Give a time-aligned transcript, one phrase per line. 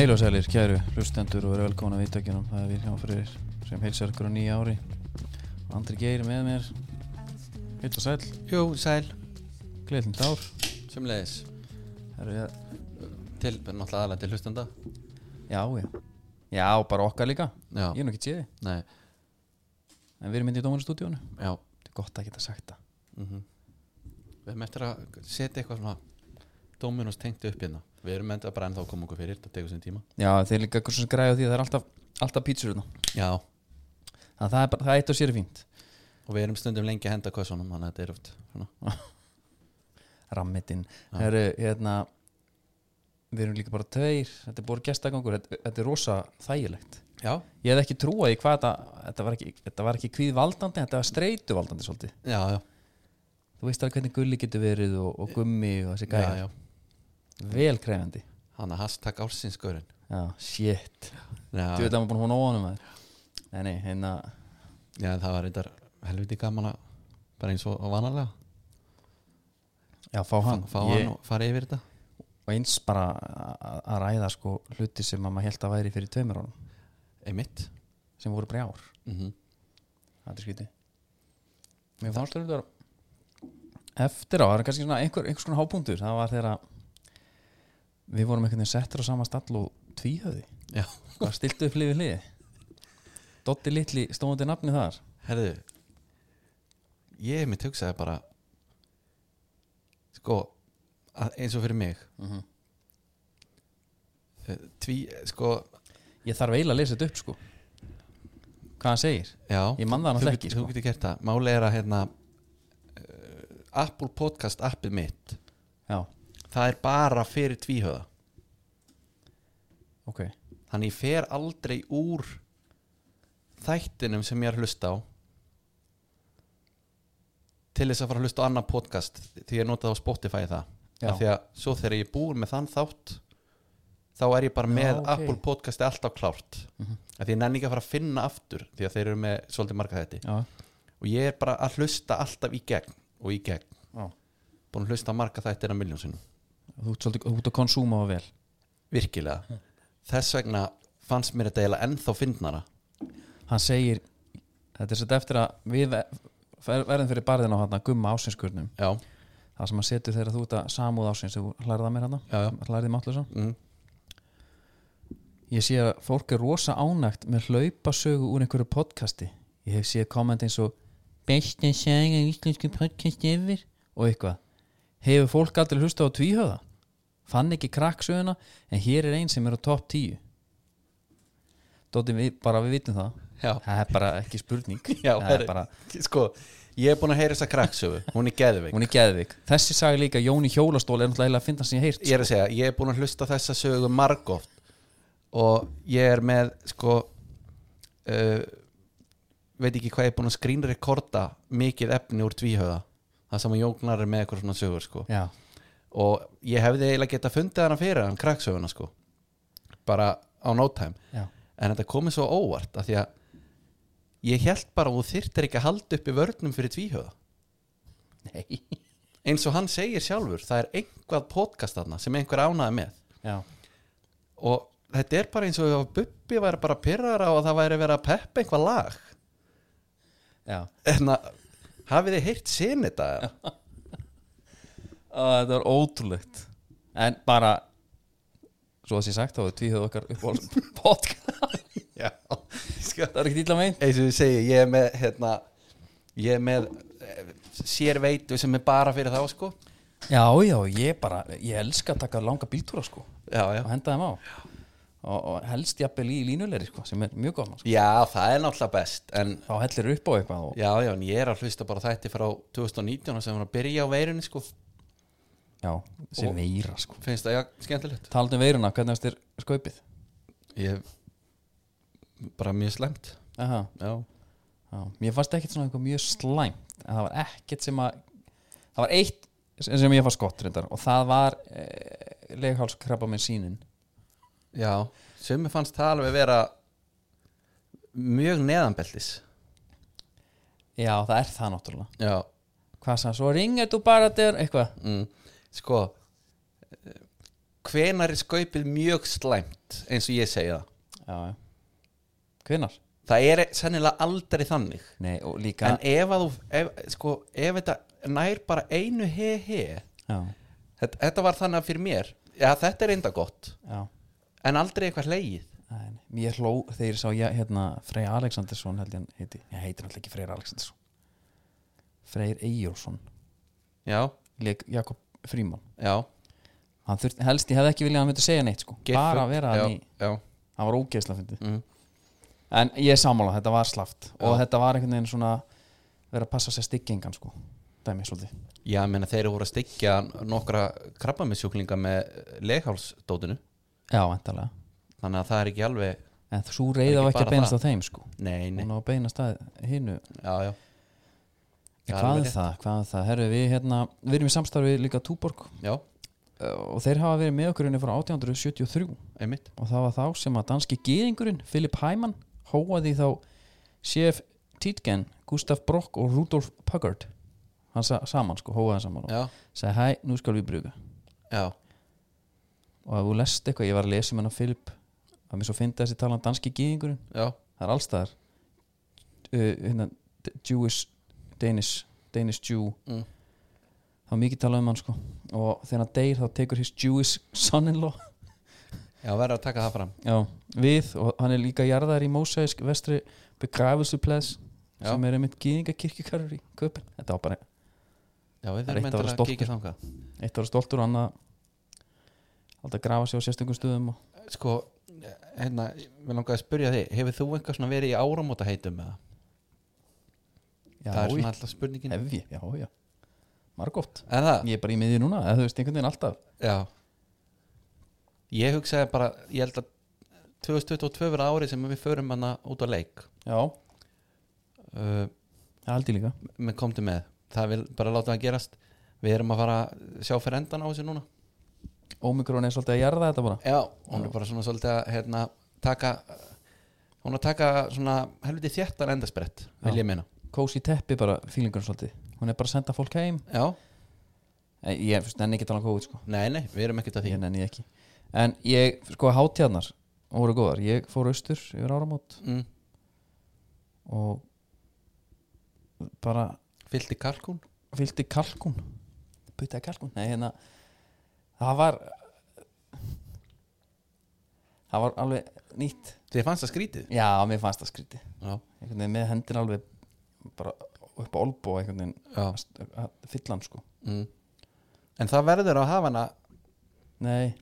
[0.00, 3.32] Heil og sælir, kæru hlustendur og eru velkomin að viðtækjunum Það er Vilhjá Freyrir
[3.68, 4.72] sem heilsar ykkur á nýja ári.
[5.76, 6.68] Andri Geir með mér.
[7.82, 9.10] Heil og sæl, Jú, sæl,
[9.90, 10.46] gleðlind ár
[10.88, 11.34] sem leiðis
[12.16, 12.46] Herru, ja,
[13.44, 14.64] Til, náttúrulega aðlega til hlustanda
[15.50, 15.84] Já, já.
[16.48, 17.50] Já, bara okkar líka.
[17.68, 18.80] Já, Ég er nú ekki séði nei,
[20.22, 21.52] En við erum myndið í dómarastúdíónu já.
[21.52, 22.80] Þetta er gott að geta sagt það.
[23.20, 23.44] Mm
[24.40, 25.96] Við erum eftir að setja eitthvað svona
[26.80, 29.72] Dóminus tengt upp hérna Við erum enda bara ennþá að koma okkur fyrir Það tegur
[29.72, 30.00] sem tíma.
[30.16, 31.88] Já, þeir líka eitthvað sem græða því að það er alltaf,
[32.26, 32.84] alltaf pítsur hérna.
[33.12, 33.30] Já,
[34.40, 35.58] Það, það er bara, það er eitt og sér er fínt.
[36.24, 38.30] Og við erum stundum lengi að henda kössunum Þannig að þetta er oft
[40.38, 40.84] Rammitinn.
[41.18, 41.94] Herru, hérna
[43.30, 44.30] Við erum líka bara tveir.
[44.46, 47.00] Þetta er búið gestagangur Þetta, þetta er rosa þægilegt.
[47.20, 47.34] Já,
[47.66, 48.72] Ég hef ekki trúað í hvað þetta
[49.10, 52.14] Þetta var ekki, þetta var ekki kvíð valdandi Þetta var streitu valdandi svolítið.
[52.24, 52.60] Já, já,
[53.60, 56.46] Þú veist alveg hvernig gulli getur verið og, og gummi og þessi já, gæja já.
[57.40, 58.22] Vel krefandi
[58.58, 61.12] Hanna hashtag ársinsgörin Já, shit.
[61.54, 62.80] Þú veit að maður búin að hún óanum að
[63.50, 64.10] Nei, nei, hérna
[65.00, 65.68] já, það var reyndar
[66.06, 66.76] helviti gaman að
[67.40, 68.28] Bara eins og vanalega.
[70.12, 70.64] Já, fá hann.
[70.68, 71.78] Fá Ég- hann og fara yfir þetta.
[72.44, 76.08] Og eins bara að- að ræða sko hluti sem að maður held að væri fyrir
[76.10, 76.52] tveimur árum.
[77.26, 77.68] Einmitt.
[78.18, 79.32] Sem voru bara í ár mm
[80.26, 80.68] Það er skytið
[82.02, 82.64] Mér fannst vera
[83.96, 85.98] Eftir á, það er kannski einhvers konar hápunktur.
[85.98, 86.60] Það var þegar að
[88.10, 90.42] Við vorum einhvern veginn settur á sama stall og tvíhöði
[90.74, 90.84] Já.
[91.18, 92.20] Hvað stiltu upp liðið hliði
[93.46, 94.98] Dotti litli stóðandi nafni þar.
[95.28, 95.52] Herðu
[97.20, 98.18] Ég mitt hugsaði bara
[100.18, 100.40] Sko
[101.14, 102.42] að, eins og fyrir mig Mhm.
[104.48, 105.52] eh, Tví, sko
[106.26, 107.34] Ég þarf eiginlega að lesa þetta upp sko.
[108.80, 109.28] Hvað hann segir?
[109.48, 110.66] Já, Ég man það þú, náttúrulega get- ekki þú sko.
[110.68, 111.20] getur gert það.
[111.24, 112.00] Máli er að hérna
[113.00, 115.36] uh, Apple Podcast appið mitt
[115.88, 116.06] Já,
[116.50, 118.04] Það er bara fyrir tvíhöða.
[120.10, 120.24] Ok.
[120.70, 122.24] Þannig ég fer aldrei úr
[123.60, 124.94] Þættinum sem ég er að hlusta á
[127.76, 130.42] Til þess að fara að hlusta á annað podcast Því ég nota það á Spotify
[130.50, 130.70] það.
[131.00, 133.14] Því að svo þegar ég er búin með þann þátt
[134.20, 135.10] Þá er ég bara Já, með ok.
[135.14, 136.58] Apple podcasti alltaf klárt.
[136.82, 136.96] Mhm.
[137.20, 139.36] Af Því ég nenni ekki að fara að finna aftur Því að þeir eru með
[139.54, 140.64] svolítið marga þetta Já,
[141.00, 143.68] Og ég er bara að hlusta alltaf í gegn Og í gegn.
[143.94, 144.06] Já.
[144.70, 146.26] Búin að hlusta marga þættir að miljón sinum
[146.80, 148.26] Þú ert svolítið, ert að konsúma það vel.
[148.96, 149.58] Virkilega.
[150.10, 150.66] Þess vegna
[151.06, 152.64] fannst mér þetta eiginlega ennþá fyndnara.
[153.50, 154.00] Hann segir
[154.80, 155.94] Þetta er sett eftir að við
[156.64, 158.70] verðum fyrir barðin á hann gumma ásinskurnum.
[158.80, 158.94] Já,
[159.60, 162.62] Það sem að setur þegar þú ert að samúð ásins Þú hlærið að mér hann
[162.64, 163.50] Hlærið máttlusa mm.
[165.52, 169.26] Ég sé að fólk er rosa ánægt með hlaupasögu úr einhverju podcasti.
[169.66, 170.76] Ég hef séð komment eins og
[171.26, 173.58] Besta saga íslensku podcast ever
[173.98, 174.38] og eitthvað.
[175.04, 176.60] Hefur fólk aldrei hlusta á tvíhöða?
[177.30, 178.34] Fann ekki krakksöguna
[178.70, 180.18] en hér er einn sem er á topp 10
[181.90, 183.14] Dóttir við, bara við vitum það.
[183.40, 184.80] Já, Það er bara ekki spurning.
[185.06, 185.64] Já, er bara,
[186.04, 186.26] sko,
[186.78, 188.02] ég er búin að heyra þessa krakksögu.
[188.14, 188.36] Hún er
[188.86, 192.14] er geðvik Þessi saga líka Jóni Hjólastól er náttúrulega að finna sem ég heyrt Ég
[192.14, 194.52] er að segja, ég er búin að hlusta þessa sögu margóft
[195.34, 198.40] Og ég er með, sko uh,
[199.60, 202.78] Veit ekki hvað ég er búin að skrínrekorda Mikið efni úr tvíhöða
[203.30, 205.04] Það sem að Jóknar er með eitthvað svona sögur, sko.
[205.06, 205.20] Já,
[205.90, 208.90] Og ég hefði eiginlega getað fundið hana fyrir hann Krakksöguna, sko.
[209.88, 210.94] Bara á no time.
[211.14, 211.24] Já,
[211.60, 213.16] En þetta komið svo óvart af Því að
[214.30, 217.12] ég held bara að þú þyrftir ekki að halda upp í vörnum fyrir tvíhöða
[218.28, 218.60] nei.
[219.24, 222.98] Eins og hann segir sjálfur það er einhvað podcast þarna sem einhver ánaði með.
[223.24, 223.36] Já,
[224.40, 227.80] og þetta er bara eins og ef Bubbi væri bara pyrrar á að það væri
[227.82, 229.00] verið að peppa einhvað lag.
[230.48, 230.60] Já.
[230.94, 231.28] En að
[231.90, 233.08] hafið þið heyrt sín þetta
[235.10, 236.44] Þetta var ótrúlegt.
[236.94, 237.56] En bara
[238.90, 240.30] Svo að sé sagt þá er tvíhöð okkar upp á
[240.80, 241.66] podcast.
[242.00, 242.08] Já.
[242.82, 243.82] Sko, Það er ekki illa meint.
[243.84, 245.32] Eins og ég segi, ég er með hérna,
[246.18, 246.66] ég er með
[247.06, 247.28] eh,
[247.60, 249.52] sér veitu sem er bara fyrir þá sko.
[250.10, 253.04] Já, já, ég bara Ég elska að taka langa bíltúra sko.
[253.30, 253.60] Já, já.
[253.62, 254.12] og henda þeim á.
[255.00, 257.68] Og, og helst jafnvel í línulegri sko sem er mjög góð sko.
[257.70, 261.04] já, það er náttúrulega best en þá hellir upp á eitthvað og, já, já, en
[261.06, 262.26] ég er að hlusta bara þætti frá
[262.58, 264.42] 2019 sem var að byrja á veirunni sko
[265.60, 265.72] já,
[266.10, 266.98] þessi veira sko.
[267.04, 268.10] finnst það já, skemmtilegt.
[268.12, 269.80] Talandi um veiruna, hvernig varst þér skaupið?
[270.60, 270.94] ég
[272.40, 273.92] bara mjög slemt Aha, já,
[274.72, 278.00] já, mér fannst ekkert svona eitthvað mjög slæmt en það var ekkert sem að
[278.74, 279.28] það var eitt
[279.60, 281.64] sem ég fannst gott reyndar og það var e,
[282.40, 283.56] leghálskrabba með sínin
[284.56, 284.74] já
[285.20, 286.38] sem mér fannst það alveg vera
[287.94, 289.08] mjög neðanbeltis.
[290.78, 291.88] Já, það er það náttúrulega.
[292.00, 292.14] Já,
[292.84, 293.32] hvað sann, svo?
[293.36, 294.70] Ringir þú bara der eitthvað?
[294.84, 295.02] Mm,
[295.54, 295.80] sko
[297.70, 300.54] hvenar er skaupið mjög slæmt eins og ég segi
[301.06, 301.34] það
[302.46, 302.78] hvenar?
[303.10, 304.88] það er sennilega aldrei þannig.
[305.02, 306.30] Nei, líka en ef að þú
[306.60, 307.76] ef, sko, ef þetta
[308.10, 309.62] nær bara einu he he
[310.08, 312.12] þetta, þetta var þannig að fyrir mér.
[312.40, 313.54] Já þetta er enda gott.
[313.66, 313.80] Já.
[314.46, 315.48] En aldrei eitthvað leið.
[316.10, 319.84] Mér hló þegar ég sá ég, hérna, Freyr Alexandersson held ég hann heiti, ég heitir
[319.84, 320.78] náttúrulega ekki Freyr Alexandersson.
[322.10, 322.40] Freyr
[324.42, 325.94] leik Jakob Fríman já.
[326.88, 328.76] Hann þurft, helst ég hefði ekki viljað að hann myndi segja neitt sko.
[328.88, 330.10] bara að vera já, hann í já,
[330.56, 331.42] hann var ógeðslega fyndið.
[331.46, 331.62] Mm,
[332.60, 335.32] en ég er sammála, þetta var slaft og þetta var einhvern veginn svona
[336.10, 337.32] vera að passa sér styggingan sko.
[337.86, 338.32] Dæmi svolítið.
[338.68, 340.66] Já menna þeir eru voru að styggja nokkra
[341.00, 342.10] krabbamissjúklinga með
[342.44, 343.38] leghálsdótinu.
[343.90, 344.50] Já, endalega
[345.00, 347.52] þannig að það er ekki alveg en svo reyða ekki var ekki bara að beinast
[347.54, 347.60] það.
[347.60, 348.02] að þeim sko.
[348.18, 349.38] Nei, nei, hún á að beinast að
[349.70, 349.96] hinu.
[350.20, 350.52] Já, já Já,
[351.98, 352.34] hvað er rétt.
[352.34, 355.44] það, hvað er það, herru við hérna við erum í samstarfi líka Túborg.
[355.64, 358.88] Já, uh, og þeir hafa verið með okkur inni frá 1873
[359.20, 359.50] einmitt.
[359.58, 362.14] Og það var þá sem að danski gýðingurinn Philip Hyman
[362.52, 363.06] hóaði þá
[363.82, 364.20] Chef
[364.60, 367.06] Tietgen, Gustaf Brock og Rudolf Puggard
[367.72, 369.20] hann sa saman sko, hóaði saman og já,
[369.54, 370.72] sagði hæ, nú skal við bruga
[371.30, 371.44] já,
[372.84, 374.72] og ef þú lest eitthvað, ég var að lesa með hann Philip
[375.30, 379.86] að mér svo fyndi þessi talan danski gýðingurinn já, það er allstaðar uh, hérna,
[380.26, 380.88] D- Jewish
[381.40, 382.70] Danish, Danish Jew.
[382.86, 383.02] Mm.
[384.04, 384.94] það var mikið talað um hann sko.
[385.32, 387.94] Og þegar hann deyr þá tekur his Jewish son-in-law.
[389.00, 389.92] Já verður að taka það fram.
[390.04, 390.16] Já,
[390.60, 393.00] við og hann er líka jarðar í Mósæsk vestri
[393.40, 394.34] begravelsuples
[394.80, 394.92] Já.
[394.92, 399.20] sem er einmitt gýðingakirkjukarur í köpun þetta var bara já, við Það er þurfum eitt
[399.20, 399.82] að kíkja þangað.
[400.20, 401.18] Eitt ára stoltur og annað
[402.60, 404.56] alltaf grafa sig á sérstökum stöðum og sko,
[405.36, 408.96] hérna, við langaði að spyrja þig hefur þú eitthvað svona verið í áramóta heitum eða?
[410.84, 411.94] Já, það er svona alltaf spurningin.
[411.94, 412.68] Hef ég, já, já.
[413.60, 414.46] Margótt, það?
[414.48, 416.16] ég er bara í miði núna þú veist einhvern veginn alltaf.
[416.40, 416.56] Já.
[418.40, 419.68] Ég hugsaði bara, ég held að
[420.46, 423.04] 2022 verða árið sem við förum hana út á leik.
[423.26, 425.04] Já, uh,
[425.66, 426.12] það ég líka.
[426.38, 427.02] með komdu með.
[427.34, 428.56] Það vil bara láta það gerast.
[429.00, 431.04] Við erum að fara að sjá fyrir endan á þessu núna.
[432.00, 433.38] Ómikrón er svolítið að jarða þetta bara.
[433.44, 433.60] Já,
[433.92, 435.22] hún er bara svona svolítið að hérna,
[435.60, 435.92] taka
[437.04, 440.04] hún er að taka svona helviti þéttan endasbrett vil ég meina
[440.34, 441.92] kósi teppi bara fílingur svolítið.
[442.20, 443.20] Hún er bara að senda fólk heim.
[443.32, 443.54] Já,
[444.60, 445.98] Eh, ég fyrst nenni ekki að tala um COVID sko.
[446.12, 447.12] Nei nei, við erum ekkert að því.
[447.14, 447.62] Ég nenni ekki.
[448.12, 449.70] En ég, sko hátjarnar
[450.12, 452.18] voru góðar, ég fór austur yfir áramót.
[452.24, 452.42] Mm.
[453.90, 454.20] og
[456.04, 456.26] bara
[456.70, 457.40] fylgdi kalkún?
[457.74, 458.54] fylgdi kalkun
[459.38, 460.28] butaði kalkun, nei hérna
[461.40, 461.78] það var
[464.70, 465.94] það var alveg nýtt.
[466.12, 466.84] Þið fannst það skrítið?
[466.94, 469.66] Já, mér fannst það skríti já, einhvern veginn með hendin alveg
[470.36, 470.52] bara
[471.00, 473.62] upp á olbú og einhvern veginn að- fylla hann sko.
[473.86, 474.06] Mm.
[475.00, 476.02] en það verður að hafa hana
[477.00, 477.34] nei,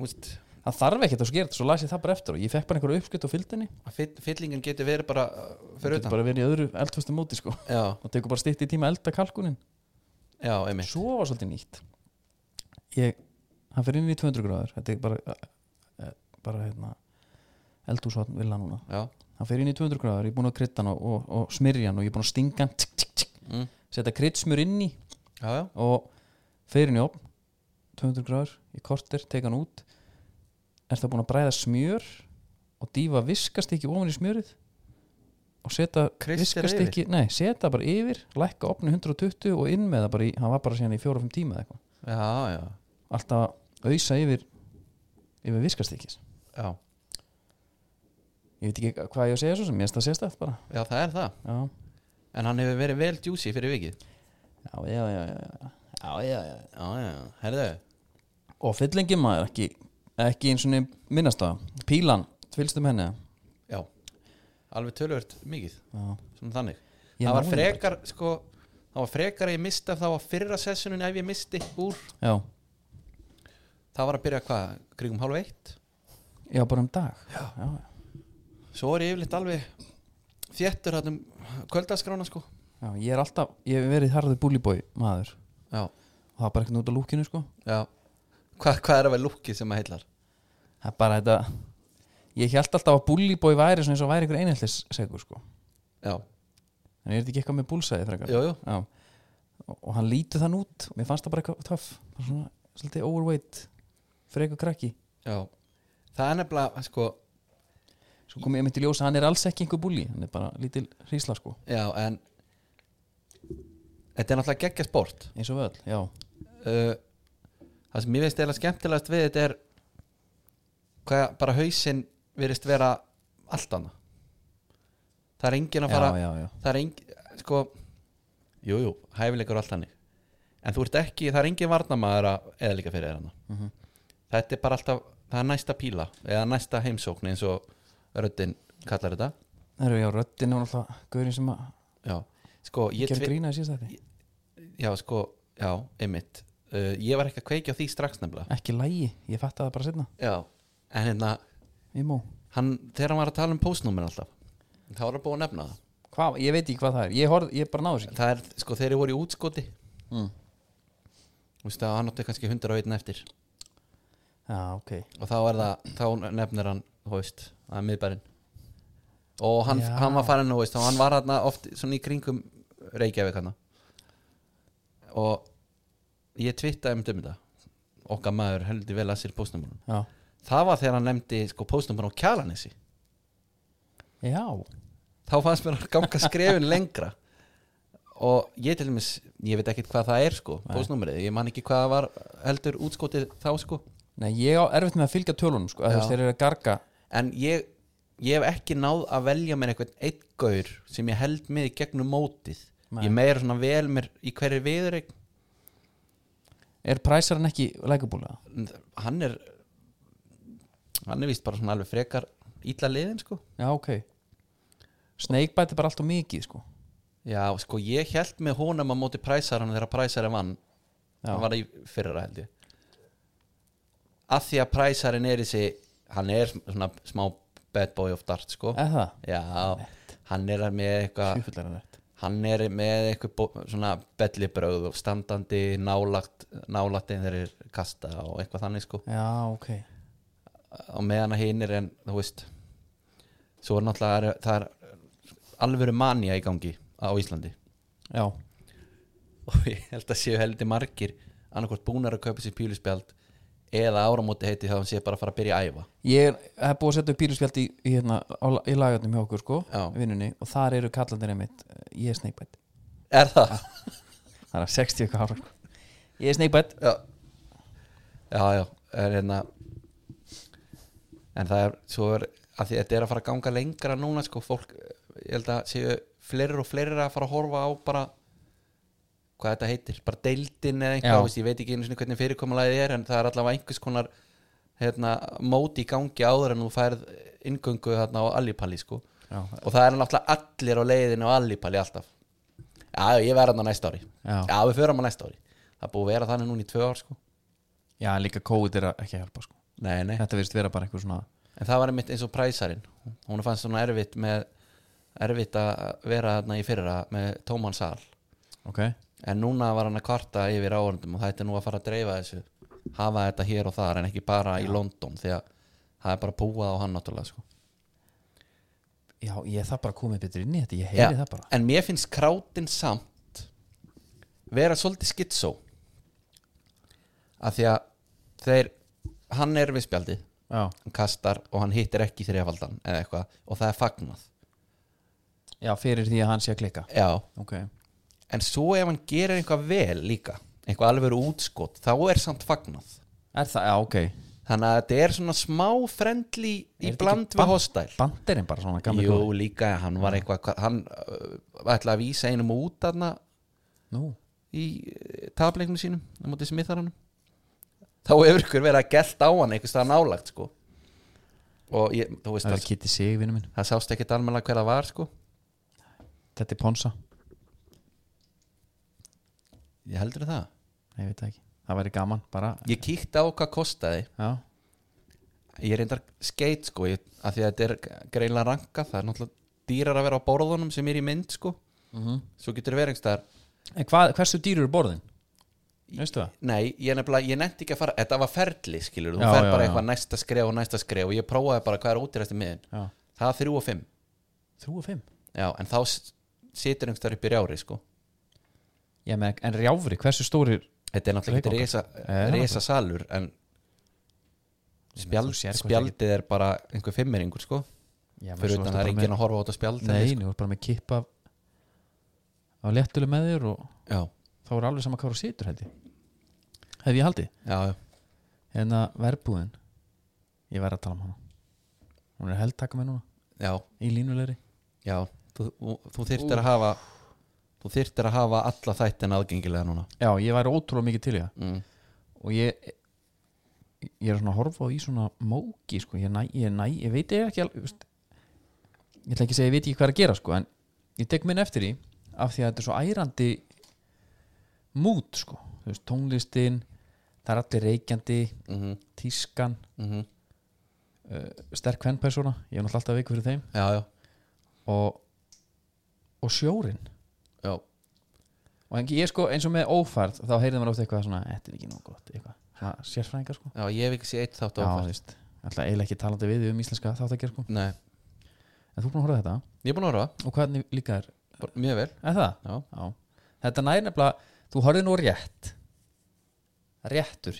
[0.00, 0.30] úst,
[0.64, 2.66] það þarf ekkert að skera þetta svo las ég það bara eftir og ég fekk
[2.70, 5.50] bara einhverju uppskrift og fylgdinni að fyll, fyllingin getur verið bara uh,
[5.82, 6.14] fyrir getur utan.
[6.14, 7.52] bara verið í öðru eldföstu móti sko.
[7.68, 9.58] Já, og tekur bara stytt í tíma að elda kalkunin
[10.40, 10.88] já, einmitt.
[10.88, 11.82] Svo var svolítið nýtt.
[12.96, 13.20] Ég,
[13.76, 14.72] hann fyrir inn í 200 gráður.
[14.76, 15.16] Þetta er bara
[16.00, 16.08] e,
[16.44, 16.90] bara hérna
[17.90, 18.80] eldhúsvatn vilja núna.
[18.88, 19.04] Já,
[19.38, 21.54] hann fyrir inn í 200 gráður, ég er búin að krydda hann og, og, og
[21.54, 23.64] smyrja hann og ég er búin að stinga hann tsk, tsk, tsk, mm.
[23.94, 26.10] setja kryddsmur inn í já, já, og
[26.72, 27.22] fyrir inn í opn
[28.00, 29.84] 200 gráður, í korter, teka hann út.
[30.90, 32.06] Er það búin að bræða smjör
[32.82, 34.50] og dýfa viskastykki ofan í smjörið
[35.64, 40.10] og setja Kristir viskastykki nei, setja bara yfir, lækka opni 120 og inn með það
[40.16, 41.80] bara í, hann var bara síðan í 4-5 tíma eða eitthvað.
[43.14, 44.44] Alltaf auðsa yfir
[45.44, 46.18] yfir viskastykkis.
[46.56, 46.74] Já.
[48.62, 50.58] Ég veit ekki hvað ég á að segja svo sem ég finnst það sést bara.
[50.70, 51.38] Já það er það.
[51.48, 51.56] Já,
[52.34, 54.04] en hann hefur verið vel juicy fyrir vikið.
[54.64, 55.70] Já, já, já, já, já,
[56.02, 56.58] já, já, já.
[56.78, 57.66] já, já, herðu.
[58.64, 59.68] Og fyllingi maður ekki
[60.22, 60.74] ekki eins og
[61.10, 61.62] minnast það.
[61.88, 63.08] Pílan, tvilstum henni
[63.70, 63.80] já,
[64.70, 65.78] alveg tölvört mikið.
[65.94, 66.02] Já,
[66.38, 66.82] svona þannig.
[67.18, 68.34] Ég það var náði frekar sko,
[68.92, 71.98] það var frekar að ég misti af þá að fyrra sessunin ef ég misti úr.
[72.20, 72.34] Já,
[73.94, 75.74] það var að byrja hvað, krigum hálf eitt?
[76.54, 77.26] Já, bara um dag.
[77.34, 77.68] Já, já,
[78.74, 79.66] svo er ég yfirleitt alveg
[80.54, 81.18] þéttur hann um
[81.72, 82.42] kvöldaskrána sko.
[82.82, 85.30] Já, ég er alltaf ég hef verið harður búlibói maður.
[85.72, 87.44] Já, og það er bara ekkert út á lúkinu sko.
[87.64, 87.78] Já.
[88.60, 90.04] Hva, hvað er að vera lúkið sem að heillar?
[90.82, 91.38] Það er bara þetta
[92.42, 95.40] ég held alltaf að búlibói væri svona eins og væri einhver einheltis segur sko.
[96.04, 98.32] Já, en er þetta ekki eitthvað með búlsæði frekar?
[98.34, 98.76] Jú, jú, Já.
[99.64, 101.86] og, og hann lítið þann út og mér fannst það bara eitthvað töff.
[102.16, 103.62] Bara svona, svolítið overweight
[104.34, 104.90] eitthvað krakki.
[105.24, 105.36] Já.
[106.14, 107.06] Það er nefnilega sko
[108.28, 110.30] svo kom ég myndi í ljós að hann er alls ekki einhver búli hann er
[110.32, 111.56] bara lítil hrísla sko.
[111.70, 112.18] Já, en
[114.14, 115.28] þetta er náttúrulega geggja sport.
[115.36, 116.94] Eins og öll, já, uh,
[117.92, 119.56] það sem ég veist eða skemmtilegast við þetta er
[121.08, 122.04] hvað bara hausinn
[122.40, 122.92] virðist vera
[123.54, 123.96] allt annað.
[125.42, 126.46] Það er engin að fara já, já, já.
[126.62, 127.58] það er engin, sko
[128.64, 129.90] jú, jú, hæfileikar og allt hannig
[130.64, 133.66] en þú ert ekki, það er engin varnamaður að eða líka fyrir þér hana Mhm.
[134.32, 137.66] þetta er bara alltaf, það er næsta píla eða næsta heimsókn eins og
[138.22, 138.54] röddin
[138.86, 139.30] kallar þetta.
[139.74, 141.62] Það eru já, röddin er náttúrulega Gaurin sem að
[142.06, 142.16] já,
[142.70, 145.22] sko, tvi- grína í síðast þetta já, sko,
[145.58, 146.44] já, einmitt.
[146.74, 148.46] Uh, ég var ekki að kveikja á því strax nefnilega.
[148.54, 150.34] Ekki lægi, ég fatt það bara setna já,
[150.94, 151.34] en hérna
[152.54, 154.30] hann, þegar hann var að tala um postnúmer alltaf
[154.94, 155.80] þá var hann búið að nefna það.
[156.14, 157.14] Hvað, ég veit ekki hvað það er.
[157.18, 159.64] Ég, horf, ég bara náðu sér það er, sko, þegar ég voru í útskoti.
[160.14, 160.28] Mm.
[161.58, 163.22] þú veist að hann átti kannski hundra og einn eftir.
[164.44, 164.92] Já, ok.
[165.18, 166.04] Og þá er það, þá
[166.36, 168.22] nefnir hann þú veist, það er miðbærin
[169.44, 169.90] og hann, Já.
[169.98, 172.42] hann var farin, þú veist, og hann var hann oft svona í kringum
[172.94, 173.52] Reykjavík hann
[175.14, 175.48] og
[176.42, 177.34] ég twittaði um þetta.
[178.14, 180.02] Okkar maður heldur vel að sér postnumurinn Já,
[180.44, 182.72] það var þegar hann nefndi sko postnumurinn á Kjalanessi
[184.24, 184.44] já.
[185.30, 187.12] þá fannst mér að ganga skrefin lengra.
[188.24, 189.08] Og ég til dæmis
[189.44, 192.06] ég veit ekkert hvað það er sko, postnumrið ég man ekki hvað það var
[192.44, 193.80] heldur útskotið þá sko.
[194.22, 195.94] Nei, ég á erfitt með að fylgja tölunum sko, að Já.
[195.96, 196.76] þú veist, þeir eru að garga
[197.14, 197.66] en ég,
[198.24, 201.74] ég hef ekki náð að velja mér einhvern einn gaur sem ég held með í
[201.80, 202.62] gegnum mótið.
[202.94, 203.06] Nei.
[203.08, 205.00] ég meira svona vel mér í hverju viður
[206.84, 208.36] Er præsarinn ekki lækubúlega?
[209.00, 209.38] hann er
[211.06, 212.26] hann er vist bara svona alveg frekar
[212.64, 213.38] ítla liðin sko.
[213.58, 213.88] Já, ok.
[215.32, 216.60] Er bara allt og mikið sko.
[217.24, 220.56] Já sko ég held með honum að móti præsar hann þegar præsar er vann.
[221.24, 221.32] Já.
[221.32, 222.48] hann var í fyrra held ég.
[224.28, 225.64] Að því að præsarinn er þessi
[226.14, 227.26] hann er svona smá
[227.74, 228.74] bad boy of dart sko.
[228.78, 229.18] Er það?
[229.28, 229.42] já,
[230.30, 231.82] hann er með eitthvað er
[232.22, 236.46] hann er með eitthvað svona bellibröð og standandi nálagt
[237.12, 239.02] einn þeir eru kasta og eitthvað þannig sko.
[239.10, 239.68] Já, ok.
[240.98, 242.46] Og meðan að hinn er en þú veist
[243.64, 244.66] svo er náttúrulega það er
[245.64, 247.52] alvöru mania í gangi á Íslandi.
[248.14, 248.24] Já,
[249.48, 251.14] og ég held að séu heldur margir
[251.54, 253.14] annarkvort búnar að kaupa sér píluspjald
[253.74, 255.84] eða áramóti heiti þá hann sé bara að fara að byrja að æfa.
[256.10, 259.42] Ég hef búið að setja upp píluspjald í, í, hérna, á, í lagarnum hjá okkur
[259.42, 259.58] sko
[259.96, 262.60] vinnunni og þar eru kallandir einmitt eh, ég er Snakebite.
[263.14, 263.56] Er það?
[264.54, 265.52] Það er 60 eitthvað ára sko.
[266.22, 266.78] Ég er Snakebite.
[266.78, 266.94] Já.
[268.34, 268.64] Já, já,
[269.04, 269.42] er hérna
[271.34, 274.22] en það er svo er að því þetta er að fara að ganga lengra núna
[274.26, 274.74] sko, fólk,
[275.24, 278.04] ég held að séu fleiri og fleiri að fara að horfa á bara
[279.40, 282.94] hvað þetta heitir, bara deildin eða einhvað, ég veit ekki einu sinni hvernig fyrirkomulagið er
[282.94, 284.08] en það er allavega einhvers konar
[284.80, 287.04] hérna, móti í gangi áður en þú færð
[287.50, 289.00] inngöngu þarna á Allipalli sko.
[289.34, 292.08] Og það er náttúrulega allir á leiðinu á Allipalli alltaf.
[292.94, 294.00] Já, ég verð þarna næsta ári.
[294.22, 294.38] Já.
[294.48, 295.38] já, við förum á næsta ári.
[295.82, 297.16] Það búið að vera þannig núna í tvö ár sko.
[298.02, 299.56] Já líka COVID er að ekki að hjálpa sko.
[299.84, 300.16] Nei, nei.
[300.20, 301.22] Þetta virðist vera bara einhver svona
[301.54, 302.84] en það var einmitt eins og præsarinn.
[303.28, 304.46] Hún fannst svona erfitt með
[305.24, 307.98] erfitt að vera þarna í fyrra með tóman sal.
[308.66, 308.80] Ok
[309.26, 311.86] en núna var hann að kvarta yfir áhörndum og það er nú að fara að
[311.88, 312.42] dreifa þessu
[312.98, 315.46] hafa þetta hér og þar en ekki bara í London því að
[316.04, 317.44] það er bara búað á hann náttúrulega sko.
[319.24, 321.46] Já, ég það bara komið betur inn í þetta Ég heyri það bara.
[321.56, 323.44] en mér finnst krátin samt
[324.52, 325.54] vera svolítið skitsó
[327.40, 327.86] af því að
[328.44, 328.68] þeir
[329.38, 330.20] hann er við spjaldið
[330.54, 334.26] Já, hann kastar og hann hittir ekki þrjafaldan eða eitthvað og það er fagnað.
[335.64, 336.84] Já fyrir því að hann sé að klikka.
[336.92, 337.08] Já,
[337.40, 337.54] Ok
[338.32, 342.94] en svo ef hann gerir eitthvað vel líka eitthvað alveg útskot, þá er samt fagnað.
[343.36, 343.96] Er það, já ok.
[344.44, 347.92] Þannig að þetta er svona smá friendly Er í bland ekki við ban- hostile?
[347.98, 349.36] Banderinn bara svona gamli Jú, góði.
[349.40, 353.08] líka, hann var eitthvað hvað- hann uh, ætlaði að vísa einum út þarna
[353.96, 354.02] Nú.
[354.52, 356.92] í uh, tableiknum sínum á móti smitharanum
[358.04, 360.50] þá hefur ykkur verið að gelta á hann eitthvað staðar nálagt sko.
[361.72, 362.52] Og ég, þú veist Það
[363.56, 365.08] það, sást ekkert almennilega hver það var sko.
[366.36, 366.92] Þetta er Ponsa
[369.90, 370.46] ég heldur það.
[370.96, 371.40] Nei, ég veit það ekki.
[371.64, 374.02] Það væri gaman, bara ég kíkti á hvað kostaði.
[374.18, 374.28] Já,
[375.64, 377.74] ég reyndar skeit sko ég, að því að þetta er
[378.12, 379.34] greinlega ranka það er náttúrulega
[379.70, 381.54] dýrar að vera á borðunum sem er í mynd sko.
[381.94, 382.20] Mhm.
[382.42, 383.22] svo getur verið einhverstaðar
[383.78, 385.00] En hvað, hversu dýrur er borðin?
[385.94, 386.30] Veistu það?
[386.42, 389.44] nei, ég nefnilega, ég nefndi ekki að fara þetta var ferli skilur, þú Já, fer
[389.44, 389.68] já, bara já.
[389.68, 392.60] eitthvað næsta skref og næsta skref og ég prófaði bara hvað er útiræsti miðin.
[392.72, 392.82] Já.
[393.20, 393.84] Það er þrjú og fimm.
[394.64, 395.02] Þrjú og fimm?
[395.34, 396.12] Já, en þá s-
[396.52, 397.80] situr einhverstaðar upp í rjári sko
[399.04, 403.30] Já, með, en rjáfri, hversu stórir þetta er náttúrulega ekki risa, Eh, salur en
[404.96, 407.62] spjald, spjaldið er bara einhver fimmeringur sko.
[408.24, 410.52] Já, fyrir utan það er enginn að horfa á þetta spjald Nei, þú er bara
[410.52, 411.00] með kippa
[412.64, 414.00] á léttuleg með þér og já,
[414.48, 415.74] þá er alveg sama hvað þú situr held ég.
[416.84, 417.28] Hef ég haldið?
[417.44, 417.74] Já, já.
[418.54, 419.50] Hérna verbúðin.
[420.54, 421.16] Ég væri að tala um hana.
[422.20, 423.02] Hún er heldtaka með núna.
[423.42, 424.36] Já, í línulegri.
[424.86, 425.02] Já
[425.34, 425.48] þú,
[425.90, 426.70] þú, þyrftir að hafa
[427.64, 429.86] þú þyrftir að hafa alla þættin aðgengilega núna.
[429.96, 431.30] Já, ég væri ótrúlega mikið til það.
[431.40, 431.62] Mm.
[432.24, 432.72] og ég
[434.00, 436.92] ég er svona að horfa á í svona móki sko, ég, næ, ég, næ, ég
[436.92, 437.66] veit ég ekki alveg
[439.04, 440.46] ég ætla ekki að segja ég veit ekki hvað að gera sko, en
[441.00, 441.72] ég tek minn eftir því
[442.14, 443.28] af því að þetta er svo ærandi
[444.84, 446.62] mút sko, veist, tónlistin
[447.24, 450.04] það er allir reykjandi Mm tískan, -hmm.
[451.52, 453.42] sterk kvennpersona ég er náttúrulega alltaf viku fyrir þeim.
[453.52, 453.82] Já, já,
[454.66, 455.00] og,
[456.22, 456.78] og sjórin
[458.74, 461.52] og en ég sko eins og með ófærð þá heyrðum maður oft eitthvað svona, þetta
[461.52, 463.52] er ekki nóg gott eitthvað, svona sérfræðingar sko.
[463.54, 465.14] Já, ég hef ekki sé eitt þátt veist,
[465.46, 467.44] alltaf eiginlega ekki talandi við um íslenska þátt að gera sko.
[467.54, 467.68] Nei,
[468.74, 469.34] en þú er búin að horfa þetta?
[469.64, 470.26] Ég er búin að horfa.
[470.26, 471.88] Og hvernig líka er, bara mjög vel.
[472.02, 472.34] Er það?
[472.50, 472.84] já, Já.
[473.44, 475.50] Þetta næri nefnilega, þú horfið nú rétt.
[476.94, 477.38] Réttur.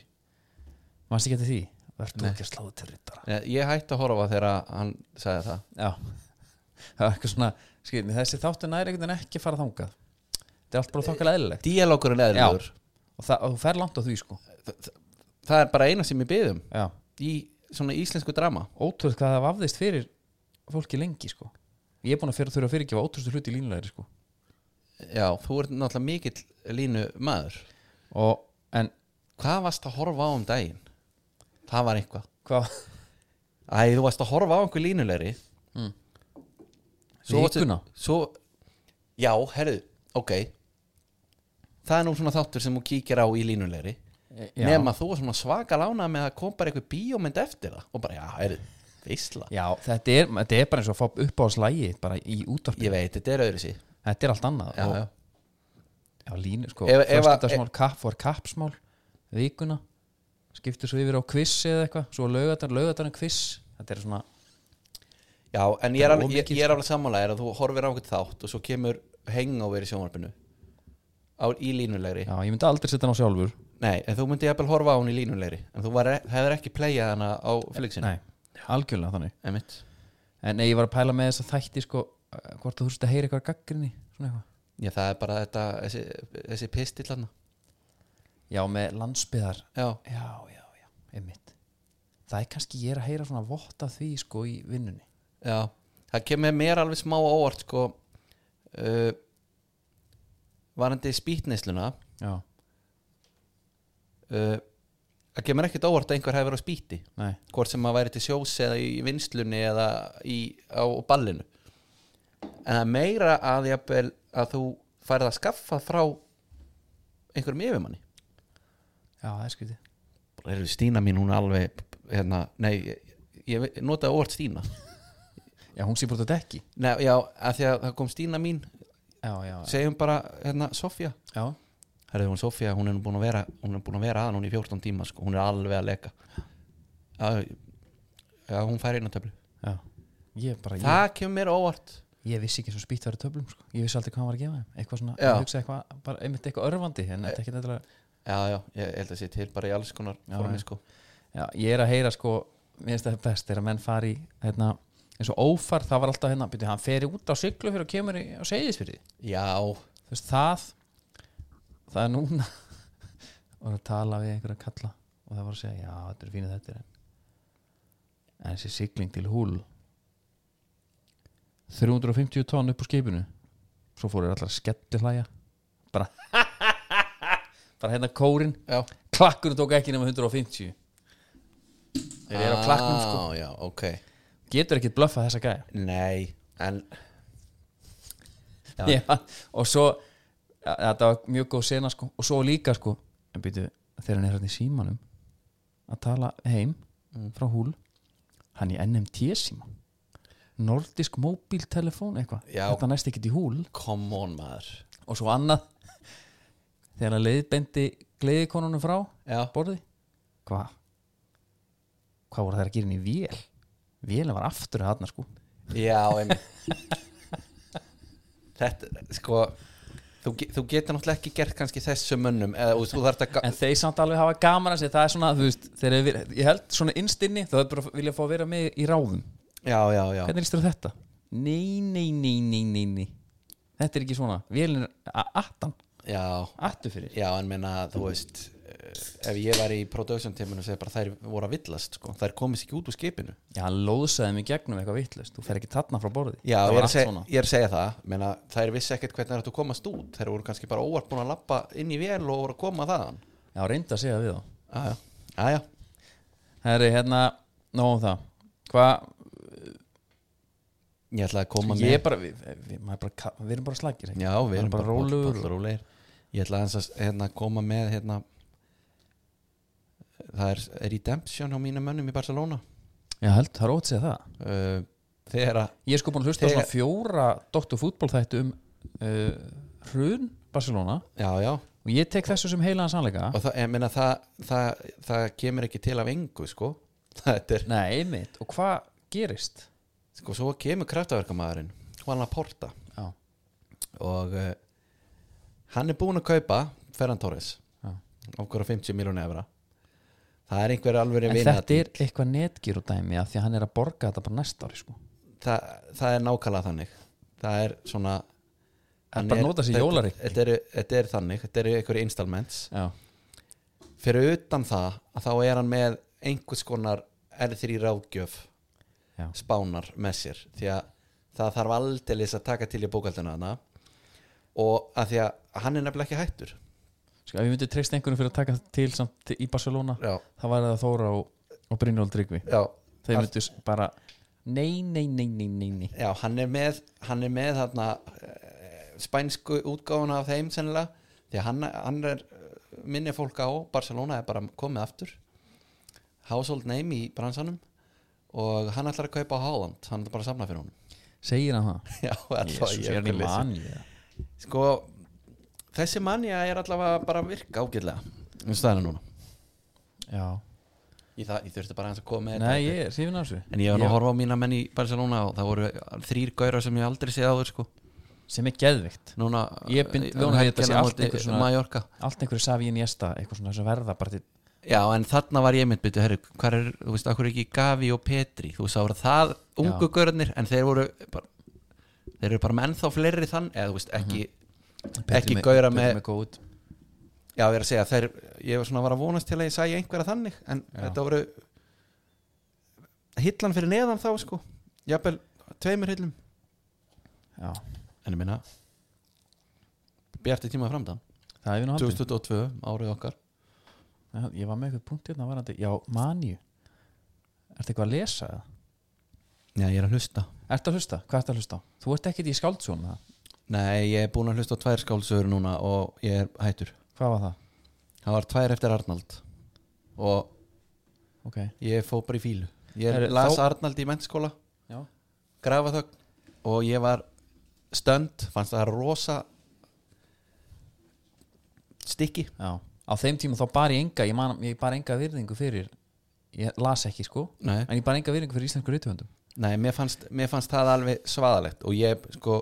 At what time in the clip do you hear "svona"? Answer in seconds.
7.34-7.50, 17.70-17.94, 42.16-42.32, 45.20-45.34, 64.06-64.22, 84.16-84.28, 93.28-93.44, 145.02-145.14, 225.16-225.30, 226.78-226.94, 234.20-234.42, 276.52-276.70, 307.84-308.14, 371.26-371.40, 373.42-373.52, 388.68-388.82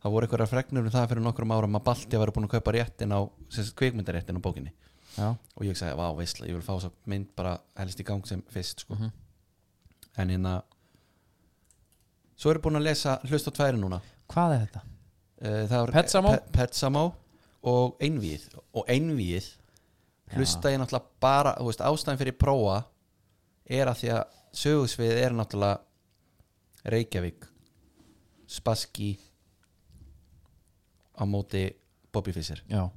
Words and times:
það 0.00 0.12
voru 0.14 0.26
einhverja 0.26 0.48
fregnur 0.50 0.86
um 0.88 0.94
það 0.94 1.08
fyrir 1.12 1.24
nokkrum 1.26 1.52
árum 1.56 1.76
að 1.78 1.84
Balti 1.90 2.16
var 2.20 2.32
búin 2.32 2.46
að 2.48 2.54
kaupa 2.56 2.72
réttin 2.76 3.12
á 3.12 3.20
kvikmyndaréttin 3.80 4.38
á 4.40 4.44
bókinni 4.44 4.72
Já 5.18 5.28
og 5.34 5.64
ég 5.66 5.74
sagði, 5.76 5.96
vá, 5.98 6.06
veistla, 6.16 6.46
ég 6.46 6.54
vil 6.54 6.62
fá 6.64 6.76
svo 6.80 6.92
mynd 7.10 7.32
bara 7.36 7.56
helst 7.76 7.98
í 8.00 8.04
gang 8.06 8.22
sem 8.26 8.42
fyrst 8.48 8.84
sko. 8.84 8.94
Mhm. 8.94 9.10
en 10.18 10.28
hérna 10.30 10.62
svo 12.36 12.50
eru 12.54 12.60
búin 12.64 12.78
að 12.80 12.86
lesa 12.88 13.18
hlust 13.28 13.48
á 13.50 13.52
tværi 13.52 13.78
núna 13.80 14.00
Hvað 14.30 14.52
er 14.54 14.60
þetta? 14.66 14.80
Eh, 15.42 15.92
Petsamó? 15.92 16.30
Pe- 16.36 16.52
Petsamó 16.54 17.04
og 17.66 17.96
Einvíð 18.00 18.44
og 18.72 18.86
Einvíð 18.88 19.48
hlusta 20.36 20.70
ég 20.70 20.78
náttúrulega 20.78 21.08
bara 21.20 21.54
veist, 21.58 21.80
ástæðan 21.82 22.18
fyrir 22.20 22.36
prófa 22.38 22.84
er 23.66 23.86
að 23.90 23.98
því 24.04 24.10
að 24.14 24.24
sögusvið 24.62 25.16
er 25.24 25.34
náttúrulega 25.34 25.80
Reykjavík 26.94 27.48
Spassky 28.46 29.18
á 31.20 31.24
móti 31.28 31.66
Bobby 32.12 32.32
Fischer. 32.32 32.62
Já. 32.70 32.88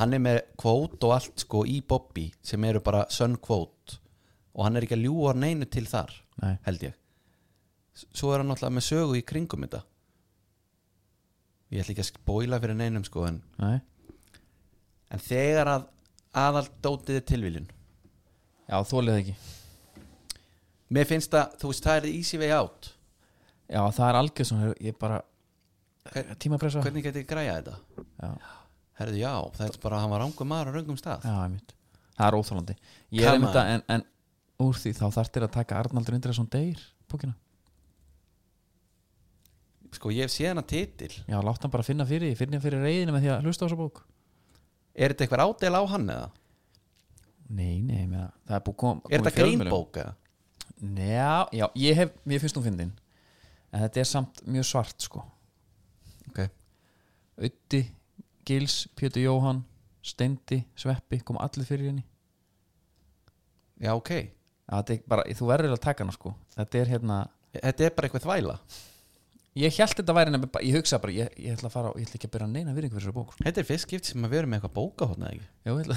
Hann 0.00 0.14
er 0.16 0.22
með 0.24 0.40
kvót 0.60 1.04
og 1.04 1.14
allt 1.14 1.44
sko 1.44 1.62
í 1.68 1.78
Bobby 1.84 2.30
sem 2.42 2.64
eru 2.64 2.80
bara 2.84 3.04
sönn 3.12 3.36
kvót 3.40 3.98
og 4.52 4.64
hann 4.66 4.76
er 4.76 4.86
ekki 4.86 4.96
að 4.98 5.06
ljúa 5.06 5.32
neinu 5.36 5.68
til 5.68 5.84
þar 5.88 6.12
Nei. 6.42 6.56
held 6.66 6.84
ég. 6.88 6.94
Svo 8.12 8.32
er 8.32 8.40
hann 8.40 8.48
náttúrulega 8.48 8.76
með 8.78 8.86
sögu 8.88 9.16
í 9.20 9.24
kringum 9.28 9.64
þetta. 9.66 9.82
Ég 11.72 11.82
ætla 11.84 11.94
ekki 11.94 12.04
að 12.04 12.10
spóila 12.10 12.60
fyrir 12.60 12.76
neinum 12.76 13.04
sko 13.04 13.26
en, 13.28 13.42
Nei. 13.60 13.78
En 15.12 15.20
þegar 15.20 15.68
að 15.68 15.86
aðal 16.40 16.66
dótið 16.84 17.18
er 17.20 17.26
tilviljun. 17.28 17.68
Já, 18.68 18.78
þólið 18.88 19.18
ekki. 19.20 19.34
Mér 20.92 21.08
finnst 21.08 21.32
það, 21.32 21.56
þú 21.60 21.70
veist 21.72 21.84
það 21.86 21.98
er 22.00 22.08
easy 22.12 22.40
way 22.40 22.52
out. 22.56 22.88
Já, 23.72 23.80
það 23.92 24.06
er 24.08 24.18
algjör 24.20 24.48
svona 24.48 24.72
Ég 24.84 24.96
bara 25.00 25.20
Tímapressa. 26.42 26.82
Hvernig 26.82 27.04
getið 27.06 27.28
græja 27.30 27.60
þetta? 27.60 28.04
Já. 28.18 28.32
Herðu 28.98 29.20
já, 29.22 29.32
það 29.56 29.68
er 29.68 29.78
bara 29.82 29.96
að 29.96 30.02
hann 30.04 30.12
var 30.12 30.22
rangum 30.26 30.50
maður 30.50 30.70
á 30.70 30.72
röngum 30.76 30.98
stað. 31.00 31.24
Já, 31.24 31.78
Það 32.12 32.26
er 32.26 32.36
óþólandi 32.36 32.74
Ég 33.16 33.24
er 33.24 33.38
að 33.48 33.54
en, 33.62 33.84
en 33.94 34.02
úr 34.60 34.76
því 34.76 34.90
þá 34.98 35.06
þarftir 35.14 35.46
að 35.46 35.54
taka 35.54 35.78
Arnaldur 35.80 36.16
Indriðsson 36.18 36.50
Deyr 36.52 36.82
bókina. 37.10 37.32
Sko 39.92 40.12
ég 40.12 40.30
séð 40.32 40.52
hana 40.52 40.64
titil. 40.64 41.10
Já, 41.28 41.38
látt 41.44 41.64
hann 41.64 41.72
bara 41.72 41.86
finna 41.86 42.04
fyrir 42.08 42.36
Finna 42.36 42.60
fyrir 42.62 42.84
reyðinu 42.84 43.14
með 43.16 43.24
því 43.24 43.32
að 43.32 43.48
hlusta 43.48 43.64
á 43.64 43.66
þessa 43.66 43.80
bók. 43.80 44.02
Er 44.92 45.12
þetta 45.14 45.26
eitthvað 45.26 45.44
ádel 45.46 45.72
á 45.80 45.82
hann 45.94 46.08
eða? 46.12 46.30
Nei, 47.52 47.80
nei, 47.84 48.04
með 48.08 48.20
það 48.20 48.32
Það 48.48 48.56
er 48.58 48.64
búið 48.66 48.78
kom, 48.84 49.02
er 49.08 49.24
þetta 49.24 49.36
grínbók 49.40 50.00
eða? 50.02 50.14
Já, 50.82 51.34
já, 51.54 51.66
ég 51.80 52.00
hef, 52.00 52.16
mér 52.28 52.42
finnst 52.42 52.58
hún 52.58 52.66
fyndin. 52.66 52.96
En 53.72 53.84
þetta 53.86 54.02
er 54.02 54.08
samt 54.08 54.44
mjög 54.44 54.68
svart 54.68 55.04
sko 55.08 55.24
Ötti, 57.40 57.84
Gils, 58.46 58.86
Pétur 58.98 59.22
Jóhann 59.22 59.62
Steindi, 60.02 60.64
Sveppi, 60.74 61.20
kom 61.22 61.38
allir 61.38 61.66
fyrir 61.66 61.92
henni. 61.92 62.02
Já 63.82 63.94
ok. 63.94 64.10
Bara, 65.10 65.24
þú 65.36 65.50
verður 65.50 65.76
að 65.76 65.84
taka 65.84 66.02
hana 66.02 66.14
sko. 66.14 66.32
Þetta 66.56 66.80
er 66.80 66.90
hérna, 66.90 67.18
þetta 67.54 67.86
er 67.86 67.94
bara 67.96 68.08
eitthvað 68.08 68.26
þvæla. 68.26 68.56
Ég 69.62 69.78
held 69.78 69.94
þetta 69.98 70.16
væri 70.16 70.32
nefnir, 70.32 70.50
ég 70.64 70.78
hugsa 70.78 70.98
bara, 71.02 71.14
ég, 71.14 71.34
ég 71.36 71.54
ætla 71.54 71.68
að 71.68 71.74
fara 71.74 71.90
og 71.92 71.98
ég 72.00 72.08
ætla 72.08 72.18
ekki 72.18 72.28
að 72.30 72.34
byrja 72.34 72.46
að 72.48 72.54
neina 72.56 72.72
virðingu 72.72 72.96
fyrir 72.96 73.04
þessari 73.04 73.16
bók 73.18 73.34
sko. 73.34 73.44
þetta 73.44 73.60
er 73.60 73.66
fyrst 73.68 73.84
skipt 73.84 74.08
sem 74.08 74.24
að 74.24 74.32
vera 74.32 74.48
með 74.48 74.58
eitthvað 74.58 74.72
bóka 74.78 75.08
hóna 75.10 75.28
ekki? 75.28 75.48
Já, 75.60 75.68
ég, 75.68 75.80
ætla, 75.82 75.96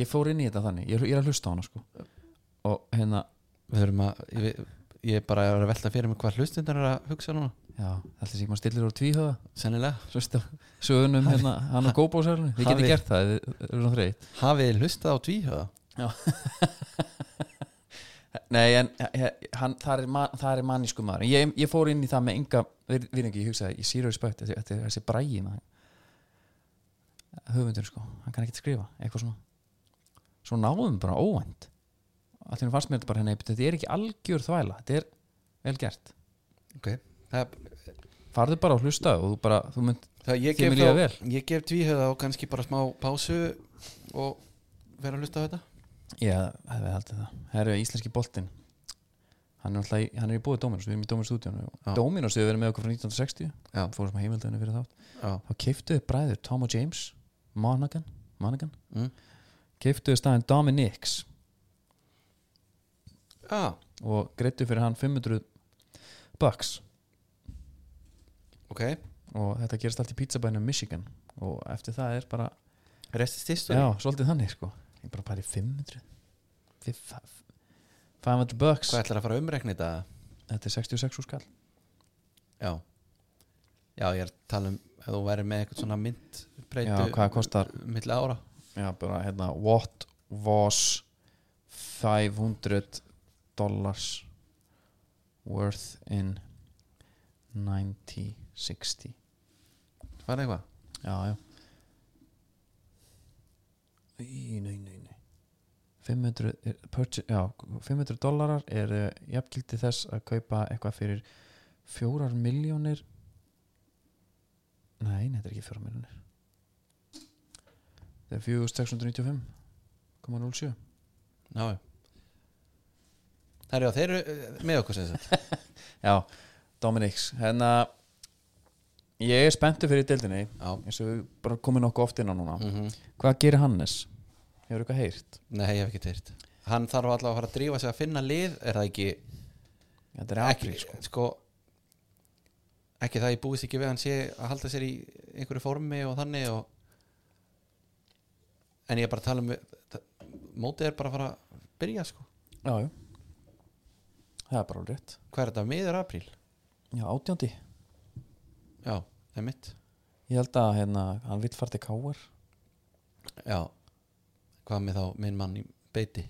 ég 0.00 0.08
fór 0.10 0.30
inn 0.32 0.40
í 0.42 0.48
þetta 0.48 0.62
þannig, 0.64 0.88
ég, 0.90 1.04
ég 1.06 1.14
er 1.14 1.20
að 1.20 1.30
hlusta 1.30 1.46
á 1.46 1.52
hana 1.52 1.66
sko. 1.68 1.84
Og 2.66 2.96
hérna, 2.98 3.20
að 3.70 4.48
ég, 4.48 4.58
er 5.14 5.22
bara 5.30 5.46
að 5.52 5.68
velta 5.70 5.92
fyrir 5.94 6.10
mig 6.10 6.18
hvað 6.18 6.40
hlustundar 6.40 6.82
er 6.82 6.88
að 6.90 7.12
hugsa 7.12 7.36
núna 7.38 7.52
já, 7.78 7.90
sé 8.26 8.34
ekki 8.38 8.48
maður 8.50 8.60
stillir 8.62 8.86
úr 8.88 8.94
tvíhöða 8.98 9.34
sennilega. 9.62 9.94
Veist 10.14 10.34
það, 10.34 10.46
sögunum 10.88 11.28
hérna, 11.30 11.52
hann 11.72 11.88
og 11.90 11.94
góbósælunum, 11.98 12.52
þið 12.58 12.66
Hafi- 12.68 12.74
getið 12.82 12.92
gert 12.92 13.06
það 13.12 13.20
þið 13.28 13.36
eru 13.68 13.78
svona 13.82 13.92
þreytt. 13.94 14.28
Hafið 14.42 14.70
þið 14.72 14.80
hlustað 14.82 15.14
á 15.14 15.18
tvíhöða 15.28 15.66
Nei, 18.54 18.74
en 18.78 18.88
hann, 19.58 19.74
það, 19.80 20.02
er 20.04 20.10
man, 20.12 20.34
það 20.38 20.60
er 20.60 20.66
mannísku 20.68 21.04
maður 21.04 21.24
ég, 21.28 21.50
ég 21.58 21.68
fór 21.70 21.88
inn 21.92 22.04
í 22.04 22.08
það 22.10 22.22
með 22.26 22.38
enga 22.38 22.60
virðingi, 22.88 23.42
ég 23.42 23.50
hugsaði, 23.50 23.78
ég 23.80 23.88
sýra 23.88 24.08
respekt 24.12 24.42
þetta 24.44 24.60
þetta 24.60 24.74
er 24.76 24.84
þessi 24.86 25.02
brægi 25.08 25.40
maður. 25.44 25.64
Höfundur 27.54 27.86
sko, 27.88 28.04
hann 28.24 28.34
kann 28.34 28.46
ekki 28.46 28.60
skrifa. 28.60 28.86
Eitthvað 29.00 29.24
svona. 29.24 29.36
Svo 30.48 30.58
náðum 30.60 30.96
bara 31.02 31.16
óvænt. 31.20 31.68
Allir 32.48 32.72
fannst 32.72 32.88
mér 32.92 33.00
þetta 33.02 33.10
bara 33.10 33.22
henni 33.22 33.34
þetta 33.36 33.56
er 33.68 33.76
ekki 33.78 33.90
algjör 33.92 34.44
þvæla, 34.46 34.78
þetta 34.80 34.96
er 35.00 35.08
vel 35.68 35.76
gert. 35.82 36.14
Ok. 36.78 36.88
Það, 37.32 37.58
farðu 38.38 38.58
bara 38.62 38.76
og 38.78 38.84
hlusta 38.86 39.16
og 39.18 39.32
þú 39.34 39.40
bara, 39.44 39.62
þú 39.74 39.86
mynd 39.88 40.06
það 40.26 40.44
ég, 40.44 40.58
gef 40.58 40.76
þá, 40.78 40.92
vel. 40.98 41.10
ég 41.34 41.48
gef 41.48 41.64
tvíhöða 41.68 42.10
og 42.12 42.20
kannski 42.20 42.48
bara 42.50 42.66
smá 42.66 42.78
pásu 43.02 43.38
og 44.14 44.38
vera 45.02 45.18
að 45.18 45.24
hlusta 45.26 45.42
á 45.42 45.44
þetta. 45.46 45.60
Já, 46.24 46.38
hefði 46.70 46.94
haldið 46.94 47.18
það. 47.20 47.34
Herru, 47.52 47.74
íslenski 47.82 48.12
boltinn. 48.14 48.48
Hann 49.64 49.76
er, 49.76 49.88
hann 50.14 50.30
er 50.30 50.38
í 50.38 50.42
búið 50.42 50.60
Dominos, 50.62 50.86
við 50.86 50.94
erum 50.94 51.02
í 51.02 51.08
Dominos 51.10 51.28
stúdíunum 51.32 51.64
Já. 51.66 51.92
Dominos 51.98 52.36
hefur 52.38 52.46
verið 52.52 52.60
með 52.62 52.70
okkur 52.72 52.84
frá 52.84 52.92
1960 52.94 53.48
Já. 53.74 53.82
Fórum 53.96 54.12
sem 54.12 54.20
heimildöðinu 54.22 54.60
fyrir 54.62 54.76
þátt. 54.76 54.92
Já, 55.18 55.32
Þá 55.48 55.50
keiftuðu 55.64 56.02
bræður 56.12 56.38
Tom 56.46 56.64
og 56.64 56.74
James 56.76 57.00
Monaghan, 57.58 58.04
Monaghan? 58.38 58.70
Mm. 58.94 59.08
Keiftuðu 59.82 60.20
staðinn 60.20 60.46
Dominics 60.48 61.16
já, 63.50 63.74
Og 64.06 64.30
greittu 64.38 64.66
fyrir 64.68 64.84
hann 64.84 64.96
500 64.98 65.42
bucks 66.38 66.76
ok. 68.70 68.82
Og 69.38 69.58
þetta 69.60 69.78
gerist 69.82 70.00
allt 70.00 70.12
í 70.12 70.18
pizzabænum 70.18 70.64
Michigan. 70.64 71.04
Og 71.44 71.60
eftir 71.70 71.94
það 71.96 72.16
er 72.18 72.26
bara 72.30 72.48
restist 73.14 73.70
Já, 73.70 73.86
svolítið 74.00 74.30
þannig 74.32 74.52
sko. 74.54 74.70
Ég 75.04 75.10
bara 75.12 75.22
pæri 75.22 75.44
500 75.46 76.00
Fiff- 76.84 77.14
500 78.24 78.56
bucks. 78.58 78.90
Hvað 78.92 79.04
ætlar 79.04 79.20
að 79.20 79.26
fara 79.26 79.36
að 79.38 79.42
umrekna 79.44 79.74
þetta? 79.74 79.90
Þetta 80.48 80.68
er 80.70 80.74
66 80.74 81.18
úr 81.20 81.26
skall. 81.26 81.44
Já. 82.58 82.72
Já, 83.98 84.06
ég 84.14 84.22
er 84.24 84.30
að 84.30 84.36
tala 84.50 84.72
um 84.72 84.78
ef 84.98 85.06
þú 85.14 85.20
væri 85.24 85.44
með 85.46 85.62
eitthvað 85.64 85.80
svona 85.82 85.96
mynd 86.00 86.40
breytu 86.70 86.90
Já, 86.92 87.08
hvað 87.14 87.30
kostar? 87.34 87.70
milli 87.86 88.12
ára. 88.14 88.36
Já, 88.76 88.88
bara 88.98 89.22
hérna 89.24 89.48
What 89.56 90.06
was 90.30 91.02
500 91.68 93.00
dollars 93.56 94.24
worth 95.44 95.96
in 96.10 96.38
1960 98.58 99.14
hvað 100.28 100.34
er 100.34 100.40
eitthvað? 100.44 100.64
Já, 100.98 101.14
já. 101.30 101.34
Í, 104.18 104.58
nei, 104.60 104.76
nei, 104.82 104.98
nei. 104.98 105.16
500, 106.08 106.52
er, 106.66 106.74
purchase, 106.92 107.24
já, 107.28 107.50
500 107.86 108.18
dollarar 108.20 108.62
er 108.68 108.92
uh, 108.92 109.10
jafngildi 109.30 109.76
þess 109.80 110.06
að 110.12 110.24
kaupa 110.32 110.66
eitthvað 110.72 110.94
fyrir 110.98 111.20
fjórar 111.88 112.32
miljónir 112.34 113.04
Nei, 114.98 115.28
nei, 115.30 115.38
þetta 115.38 115.48
er 115.48 115.52
ekki 115.54 115.68
fjórar 115.68 115.84
miljónir 115.86 116.14
Það 118.28 118.36
er 118.36 118.42
4695,07 118.48 120.68
já, 120.68 120.72
já. 121.62 121.78
Það 123.68 123.76
eru, 123.78 123.88
þeir 123.92 124.08
eru 124.08 124.18
eh, 124.32 124.36
með 124.64 124.80
okkur 124.82 124.94
sem 124.96 125.06
sagt. 125.12 125.26
Já, 126.06 126.14
Dominics 126.80 127.24
hérna 127.36 127.68
ég 129.24 129.46
er 129.48 129.50
spenntur 129.54 129.90
fyrir 129.90 130.06
deildinni 130.06 130.44
eins 130.62 131.00
og 131.02 131.08
við 131.10 131.22
bara 131.42 131.56
komum 131.58 131.82
nokkuð 131.82 132.04
oft 132.06 132.20
inn 132.22 132.30
á 132.30 132.34
núna 132.38 132.58
mm 132.60 132.88
hvað 133.18 133.38
gerir 133.42 133.58
Hannes? 133.58 133.94
Hefur 134.68 134.84
eitthvað 134.84 135.00
heyrt? 135.02 135.40
nei, 135.50 135.66
ég 135.74 135.80
hef 135.82 135.88
ekki 135.90 136.04
teirt 136.04 136.32
Hann 136.68 136.84
þarf 136.86 137.08
allavega 137.14 137.30
að 137.32 137.36
fara 137.38 137.48
að 137.48 137.54
drífa 137.56 137.78
sig 137.80 137.88
að 137.90 137.96
finna 137.98 138.20
lið 138.22 138.56
Er 138.60 138.76
það 138.76 138.88
ekki, 138.90 139.06
Þetta 140.18 140.34
er 140.34 140.40
ekki 140.42 140.66
apríl 140.68 140.80
sko. 140.82 140.96
sko. 141.06 141.24
Ekki 143.06 143.22
það 143.22 143.32
ég 143.34 143.40
búist 143.46 143.64
ekki 143.64 143.78
við 143.80 143.88
hann 143.88 144.00
sé 144.02 144.14
að 144.36 144.50
halda 144.52 144.68
sér 144.74 144.84
í 144.84 144.90
einhverju 145.38 145.62
formi 145.64 146.00
og 146.04 146.16
þannig 146.18 146.48
og 146.52 146.66
En 148.88 148.98
ég 149.00 149.08
er 149.08 149.12
bara 149.12 149.22
að 149.24 149.28
tala 149.30 149.40
um 149.40 149.50
Mótið 150.58 150.90
er 150.90 150.96
bara 150.98 151.08
að 151.10 151.16
fara 151.16 151.28
að 151.32 151.62
byrja 151.80 152.04
sko 152.10 152.26
Já, 152.66 152.74
já 152.84 152.88
Það 154.48 154.60
er 154.60 154.68
bara 154.68 154.80
alveg 154.82 154.92
rétt 154.94 155.16
Hvað 155.32 155.42
er 155.46 155.50
þetta, 155.52 155.66
miður 155.72 155.98
apríl? 156.02 156.26
Já, 156.92 157.04
átjóndi 157.08 157.50
Já, 158.88 159.02
það 159.34 159.42
er 159.42 159.46
mitt 159.50 159.74
Ég 160.28 160.40
held 160.40 160.56
að 160.60 160.74
hérna, 160.78 161.02
hann 161.28 161.42
vill 161.44 161.52
fara 161.56 161.74
til 161.74 161.82
Káar 161.84 162.20
Já 163.44 163.60
Hvað 164.68 164.84
með 164.84 164.98
þá 165.00 165.04
minn 165.24 165.36
mann 165.36 165.56
í 165.60 165.64
beiti? 165.96 166.24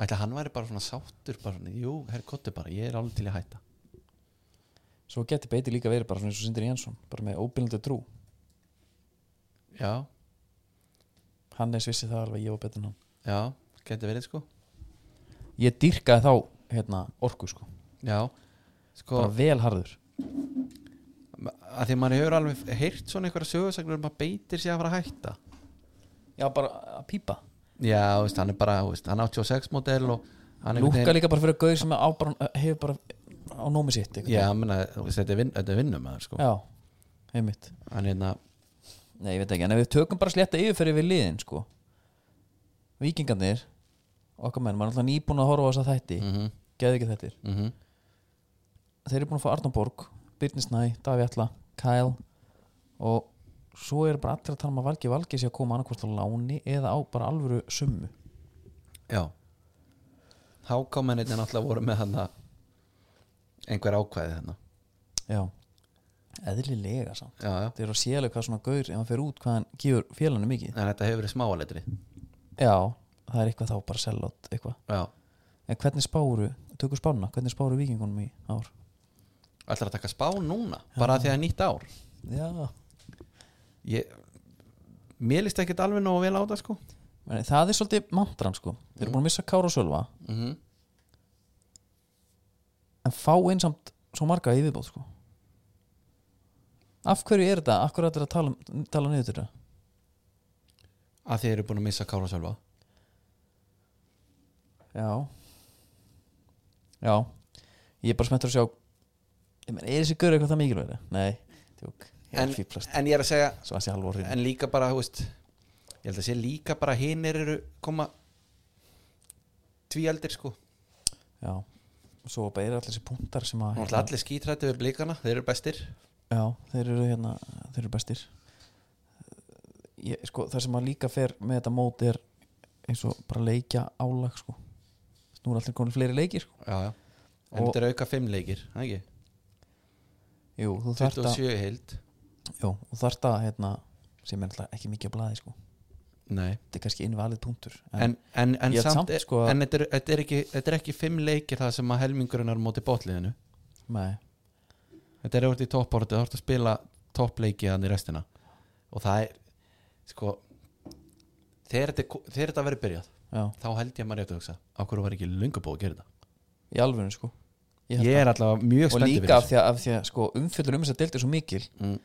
Ætla 0.00 0.16
hann 0.22 0.32
væri 0.32 0.52
bara 0.52 0.68
svona 0.68 0.80
sáttur 0.80 1.36
bara 1.42 1.58
svona, 1.58 1.72
jú, 1.76 1.98
herr 2.08 2.22
kottu 2.24 2.52
bara, 2.56 2.72
ég 2.72 2.88
er 2.88 2.96
alveg 2.96 3.18
til 3.18 3.26
að 3.28 3.34
hætta. 3.36 3.58
Svo 5.10 5.26
geti 5.28 5.50
beiti 5.52 5.74
líka 5.74 5.92
verið 5.92 6.08
bara 6.08 6.22
svona 6.22 6.32
eins 6.32 6.40
og 6.40 6.46
Sindri 6.46 6.70
Jensson 6.70 6.96
bara 7.12 7.26
með 7.26 7.42
óbyrnandi 7.42 7.82
trú. 7.84 7.98
Já, 9.76 10.06
Hannes 11.58 11.88
vissi 11.90 12.08
það 12.08 12.22
alveg, 12.24 12.46
ég 12.46 12.56
var 12.56 12.62
betur 12.64 12.80
en 12.80 12.88
hann. 12.88 12.98
Já, 13.28 13.40
geti 13.90 14.08
verið 14.08 14.24
sko. 14.24 14.40
Ég 15.60 15.76
dýrkaði 15.84 16.24
þá 16.24 16.32
hérna, 16.72 17.04
orku 17.20 17.50
sko, 17.52 17.68
Já, 18.00 18.22
sko 18.96 19.20
bara 19.20 19.34
vel 19.36 19.60
harður 19.60 19.98
að 21.70 21.90
því 21.90 21.96
maður 22.00 22.16
hefur 22.18 22.36
alveg 22.38 22.74
heyrt 22.80 23.12
svona 23.12 23.28
einhverja 23.28 23.50
sögursagnur 23.52 23.98
um 23.98 24.08
að 24.08 24.18
beitir 24.22 24.62
sig 24.62 24.72
að 24.72 24.82
fara 24.82 24.90
að 24.90 24.98
hætta. 24.98 25.32
Já, 26.40 26.46
bara 26.56 26.68
að 26.98 27.06
pípa. 27.10 27.38
Já, 27.80 28.02
þú 28.18 28.26
veist, 28.26 28.40
hann 28.42 28.52
er 28.52 28.58
bara, 28.60 28.76
þú 28.84 28.92
veist, 28.94 29.08
hann 29.10 29.22
er 29.22 29.32
86 29.32 29.72
model 29.72 30.12
og 30.16 30.28
hann 30.64 30.76
er 30.76 30.84
Lúka 30.84 31.14
líka 31.16 31.30
bara 31.32 31.44
fyrir 31.44 31.58
gauður 31.60 31.80
sem 31.82 31.96
á, 31.96 32.08
bara, 32.20 32.50
hefur 32.60 32.78
bara 32.84 32.96
á 33.56 33.66
nómi 33.72 33.94
sitt 33.96 34.12
einhvern 34.12 34.34
Já, 34.34 34.44
veginn. 34.44 34.62
menna, 34.62 34.78
þú 34.94 35.06
veist, 35.06 35.20
þetta 35.20 35.34
er, 35.34 35.40
vin, 35.40 35.52
þetta 35.56 35.74
er 35.74 35.80
vinnum 35.80 36.06
maður 36.06 36.26
sko. 36.28 36.40
Já, 36.40 36.52
einmitt. 37.34 37.72
Hann 37.90 38.06
er 38.06 38.14
hérna, 38.14 38.36
Nei, 39.20 39.34
ég 39.34 39.42
veit 39.42 39.50
ekki, 39.52 39.64
en 39.66 39.74
ef 39.74 39.82
við 39.82 39.90
tökum 39.92 40.18
bara 40.20 40.32
slétta 40.32 40.56
yfirferði 40.56 40.94
við 40.96 41.06
liðin 41.10 41.38
sko. 41.42 41.66
Víkingarnir 43.04 43.66
okkar 44.40 44.64
menn, 44.64 44.78
maður 44.80 44.94
er 44.94 44.94
alltaf 44.94 45.08
nýbúin 45.10 45.42
að 45.42 45.50
horfa 45.50 45.66
á 45.66 45.68
þess 45.68 45.80
að 45.82 45.90
þætti. 45.90 46.20
Mm 46.20 46.32
-hmm, 46.32 46.46
geði 46.80 46.98
ekki 46.98 47.08
þettir 47.10 47.34
mm 47.44 47.56
-hmm. 47.56 47.72
þeir 49.10 49.18
eru 49.20 49.28
búin 49.30 49.40
að 49.40 49.44
fá 49.44 49.50
Arnór 49.52 49.74
Borg, 49.76 50.06
Birnir 50.40 50.64
Snæ 50.64 50.82
Daví 51.04 51.26
Alla, 51.26 51.48
Kyle. 51.80 52.14
Og 53.00 53.28
svo 53.80 54.04
er 54.10 54.18
bara 54.20 54.36
allir 54.36 54.54
að 54.54 54.60
tala 54.60 54.74
um 54.74 54.80
að 54.82 54.88
Valgi 54.90 55.10
Valgi 55.12 55.40
sé 55.40 55.48
að 55.48 55.56
koma 55.56 55.76
annarkvort 55.76 56.04
á 56.04 56.08
láni 56.20 56.58
eða 56.68 56.92
á 56.92 56.98
bara 57.12 57.30
alvöru 57.32 57.62
summu. 57.72 58.10
Já. 59.10 59.24
Hákámennir 60.70 61.26
náttúrulega 61.32 61.66
voru 61.66 61.82
með 61.82 62.02
hann 62.02 62.18
einhver 63.70 63.96
ákvæði 63.98 64.34
hérna 64.36 64.54
Já, 65.30 65.40
eðlilega 66.50 67.14
samt. 67.18 67.42
Já, 67.42 67.50
já, 67.64 67.68
þeir 67.74 67.84
eru 67.86 67.94
að 67.94 68.00
sélega 68.00 68.34
hvað 68.34 68.46
svona 68.46 68.62
gaur 68.66 68.82
ef 68.84 68.94
hann 68.96 69.08
fer 69.08 69.22
út 69.22 69.40
hvað 69.42 69.56
hann 69.56 69.66
gefur 69.82 70.06
félanu 70.18 70.48
mikið. 70.50 70.74
En 70.76 70.90
þetta 70.90 71.08
hefur 71.08 71.22
verið 71.22 71.32
smáaletri 71.34 71.82
Já, 72.60 72.74
það 73.30 73.40
er 73.42 73.50
eitthvað 73.50 73.72
þá 73.72 73.76
bara 73.90 74.02
sellátt 74.04 74.50
eitthvað. 74.52 74.76
Já, 74.90 75.02
En 75.70 75.78
hvernig 75.78 76.02
spáru, 76.02 76.48
tökur 76.82 76.98
spána, 76.98 77.28
hvernig 77.30 77.52
spáru 77.54 77.76
vikingunum 77.78 78.24
í 78.24 78.28
ár? 78.50 78.66
Ætlar 79.74 79.90
að 79.90 79.96
taka 79.96 80.10
spá 80.12 80.26
núna 80.42 80.80
bara 80.96 81.18
því 81.18 81.28
að 81.28 81.30
það 81.30 81.36
er 81.36 81.42
nýtt 81.44 81.60
ár. 81.66 81.84
Já. 82.30 82.48
Ég, 83.90 84.16
Mér 85.20 85.44
líst 85.44 85.58
ekkert 85.60 85.82
alveg 85.84 86.00
nógu 86.00 86.22
vel 86.24 86.32
á 86.32 86.42
það 86.48 86.60
sko. 86.62 86.74
Það 87.28 87.70
er 87.70 87.76
svolítið 87.76 88.12
mantran 88.16 88.56
sko. 88.56 88.72
Þeir 88.96 89.04
eru 89.06 89.12
búin 89.12 89.20
að 89.20 89.28
missa 89.28 89.44
Kára 89.44 89.68
og 89.68 89.74
Sölva. 89.74 90.06
Mm 90.26 90.36
-hmm. 90.36 90.56
En 93.04 93.12
fá 93.12 93.34
einsamt 93.50 93.92
svo 94.16 94.26
marga 94.26 94.54
í 94.54 94.62
viðbóð 94.64 94.84
sko. 94.84 95.04
Af 97.04 97.24
hverju 97.24 97.44
er 97.44 97.60
þetta? 97.60 97.84
Af 97.84 97.92
hverju 97.92 98.06
er 98.06 98.12
þetta 98.12 98.26
að 98.26 98.34
tala, 98.34 98.54
um- 98.72 98.84
tala 98.84 99.08
niður 99.08 99.24
til 99.24 99.34
þetta? 99.34 99.48
Að 101.26 101.40
þið 101.40 101.52
eru 101.52 101.62
búin 101.62 101.78
að 101.78 101.82
missa 101.82 102.04
Kára 102.04 102.26
Sölva. 102.28 102.56
Já. 104.94 105.26
Já. 107.02 107.24
Ég 108.02 108.10
er 108.10 108.16
bara 108.16 108.26
spenntur 108.26 108.48
að 108.48 108.56
sjá 108.56 108.79
Ég 109.70 109.76
menn, 109.76 109.86
er 109.86 110.02
þessi 110.02 110.16
gaur 110.18 110.34
eitthvað 110.34 110.50
það 110.52 110.60
mikilvægri? 110.64 110.96
Nei, 111.14 111.30
tjók 111.78 112.06
Ég 112.30 112.38
en, 112.42 112.48
er 112.50 112.56
fýblast 112.58 112.90
en 112.94 113.06
ég 113.10 113.16
er 113.16 113.22
að 113.24 113.28
segja 113.30 113.50
Svo 113.66 113.76
að 113.78 113.84
sé 113.86 113.92
halvor 113.94 114.18
hrein 114.18 114.30
En 114.34 114.42
líka 114.42 114.68
bara, 114.70 114.90
þú 114.90 114.98
veist 115.00 115.20
ég 116.00 116.08
held 116.10 116.20
að 116.22 116.26
sé 116.26 116.34
líka 116.38 116.74
bara 116.80 116.94
hinir 116.98 117.38
eru 117.44 117.56
koma 117.84 118.06
tvíaldir 119.90 120.32
sko 120.34 120.52
já 121.42 121.54
svo 122.30 122.50
bara 122.54 122.66
eru 122.68 122.78
allir 122.78 122.90
þessi 122.92 123.02
punktar 123.06 123.46
sem 123.48 123.62
að 123.64 123.78
Náttúrulega 123.78 124.02
allir 124.04 124.22
skítrættu 124.22 124.68
við 124.70 124.78
blikana, 124.82 125.16
þeir 125.22 125.32
eru 125.38 125.44
bestir 125.48 125.78
já, 126.30 126.42
þeir 126.72 126.82
eru 126.94 127.06
hérna 127.08 127.32
þeir 127.74 127.82
eru 127.84 127.92
bestir 127.96 128.22
ég, 130.04 130.20
sko, 130.28 130.46
það 130.52 130.64
sem 130.66 130.76
að 130.78 130.88
líka 130.90 131.10
fer 131.12 131.34
með 131.40 131.60
þetta 131.60 131.72
mót 131.74 132.04
er 132.06 132.20
eins 132.90 133.04
og 133.08 133.18
bara 133.30 133.44
leikja 133.50 133.86
álag 134.02 134.36
sko. 134.40 134.54
nú 135.44 135.54
er 135.54 135.60
allir 135.62 135.76
konið 135.76 135.96
fleiri 135.96 136.16
leikir 136.16 136.46
sko. 136.46 136.64
Já, 136.66 136.76
já 136.88 136.92
En 137.50 137.64
Og- 137.64 137.72
þetta 137.72 137.80
er 137.80 137.84
auka 137.90 138.06
fimm 138.06 138.28
leikir, 138.30 138.60
ekki? 138.78 139.00
Jú, 140.58 140.76
þú 140.84 140.94
þarft 140.98 141.20
að 141.22 141.32
27 141.36 141.50
í 141.54 141.58
heild. 141.60 141.96
Jú, 142.60 142.70
þú 142.90 143.00
þarft 143.02 143.26
að 143.30 143.36
hérna, 143.46 143.72
sem 144.26 144.42
er 144.42 144.50
alltaf 144.50 144.74
ekki 144.76 144.90
mikið 144.92 145.10
að 145.10 145.16
blaði 145.18 145.40
sko. 145.40 145.54
Nei. 146.30 146.50
Þetta 146.54 146.78
er 146.78 146.82
kannski 146.84 147.06
innvalið 147.08 147.40
punktur 147.42 147.72
En, 147.90 148.12
en, 148.38 148.52
en, 148.62 148.74
held 148.76 148.84
samt, 148.86 149.10
er, 149.10 149.18
sko, 149.18 149.40
en 149.50 149.64
þetta, 149.64 149.80
er, 149.80 149.86
þetta, 149.96 150.12
er 150.14 150.20
ekki, 150.22 150.36
þetta 150.52 150.70
er 150.70 150.76
ekki 150.76 150.92
fimm 150.94 151.16
leikir 151.26 151.58
það 151.58 151.72
sem 151.74 151.90
að 151.90 152.02
helmingurinn 152.04 152.52
er 152.52 152.60
á 152.60 152.62
móti 152.62 152.84
bótliðinu 152.86 153.32
nei, 153.96 154.12
Þetta 155.24 155.40
er 155.40 155.46
orðið 155.48 155.66
í 155.66 155.70
toppborti, 155.74 156.14
það 156.14 156.22
er 156.22 156.36
að 156.38 156.42
spila 156.44 156.74
toppleiki 157.18 157.68
hann 157.68 157.82
í 157.84 157.90
restina. 157.90 158.22
Og 158.94 159.02
það 159.02 159.24
er 159.24 159.34
sko 160.12 160.36
þegar 161.70 161.92
þetta, 161.98 162.06
er- 162.46 162.54
verið 162.70 162.82
byrjað 162.84 163.10
já, 163.10 163.42
þá 163.62 163.68
held 163.80 163.90
ég 163.90 164.04
að 164.04 164.08
maður 164.10 164.22
rétt 164.22 164.32
að 164.32 164.38
hugsa 164.40 164.56
á 164.58 164.82
hverju 164.86 165.04
var 165.04 165.16
ekki 165.18 165.28
löngu 165.30 165.62
búið 165.62 165.76
að 165.76 165.82
gera 165.84 165.98
þetta? 165.98 166.30
Í 166.70 166.82
alvöru 166.86 167.14
sko 167.14 167.30
Ég 167.90 168.00
Ég 168.06 168.14
er 168.20 168.28
allavega 168.30 168.62
mjög 168.70 168.84
og 168.94 169.00
spenntið 169.00 169.20
líka 169.24 169.36
af 169.36 169.46
því 169.48 169.56
að, 169.58 169.78
því 169.82 169.92
að 169.96 170.04
sko, 170.06 170.26
umfyllur 170.38 170.74
um 170.76 170.82
þess 170.84 170.92
að 170.94 171.00
deildi 171.02 171.18
svo 171.22 171.28
mikil 171.32 171.62
mm, 171.80 171.96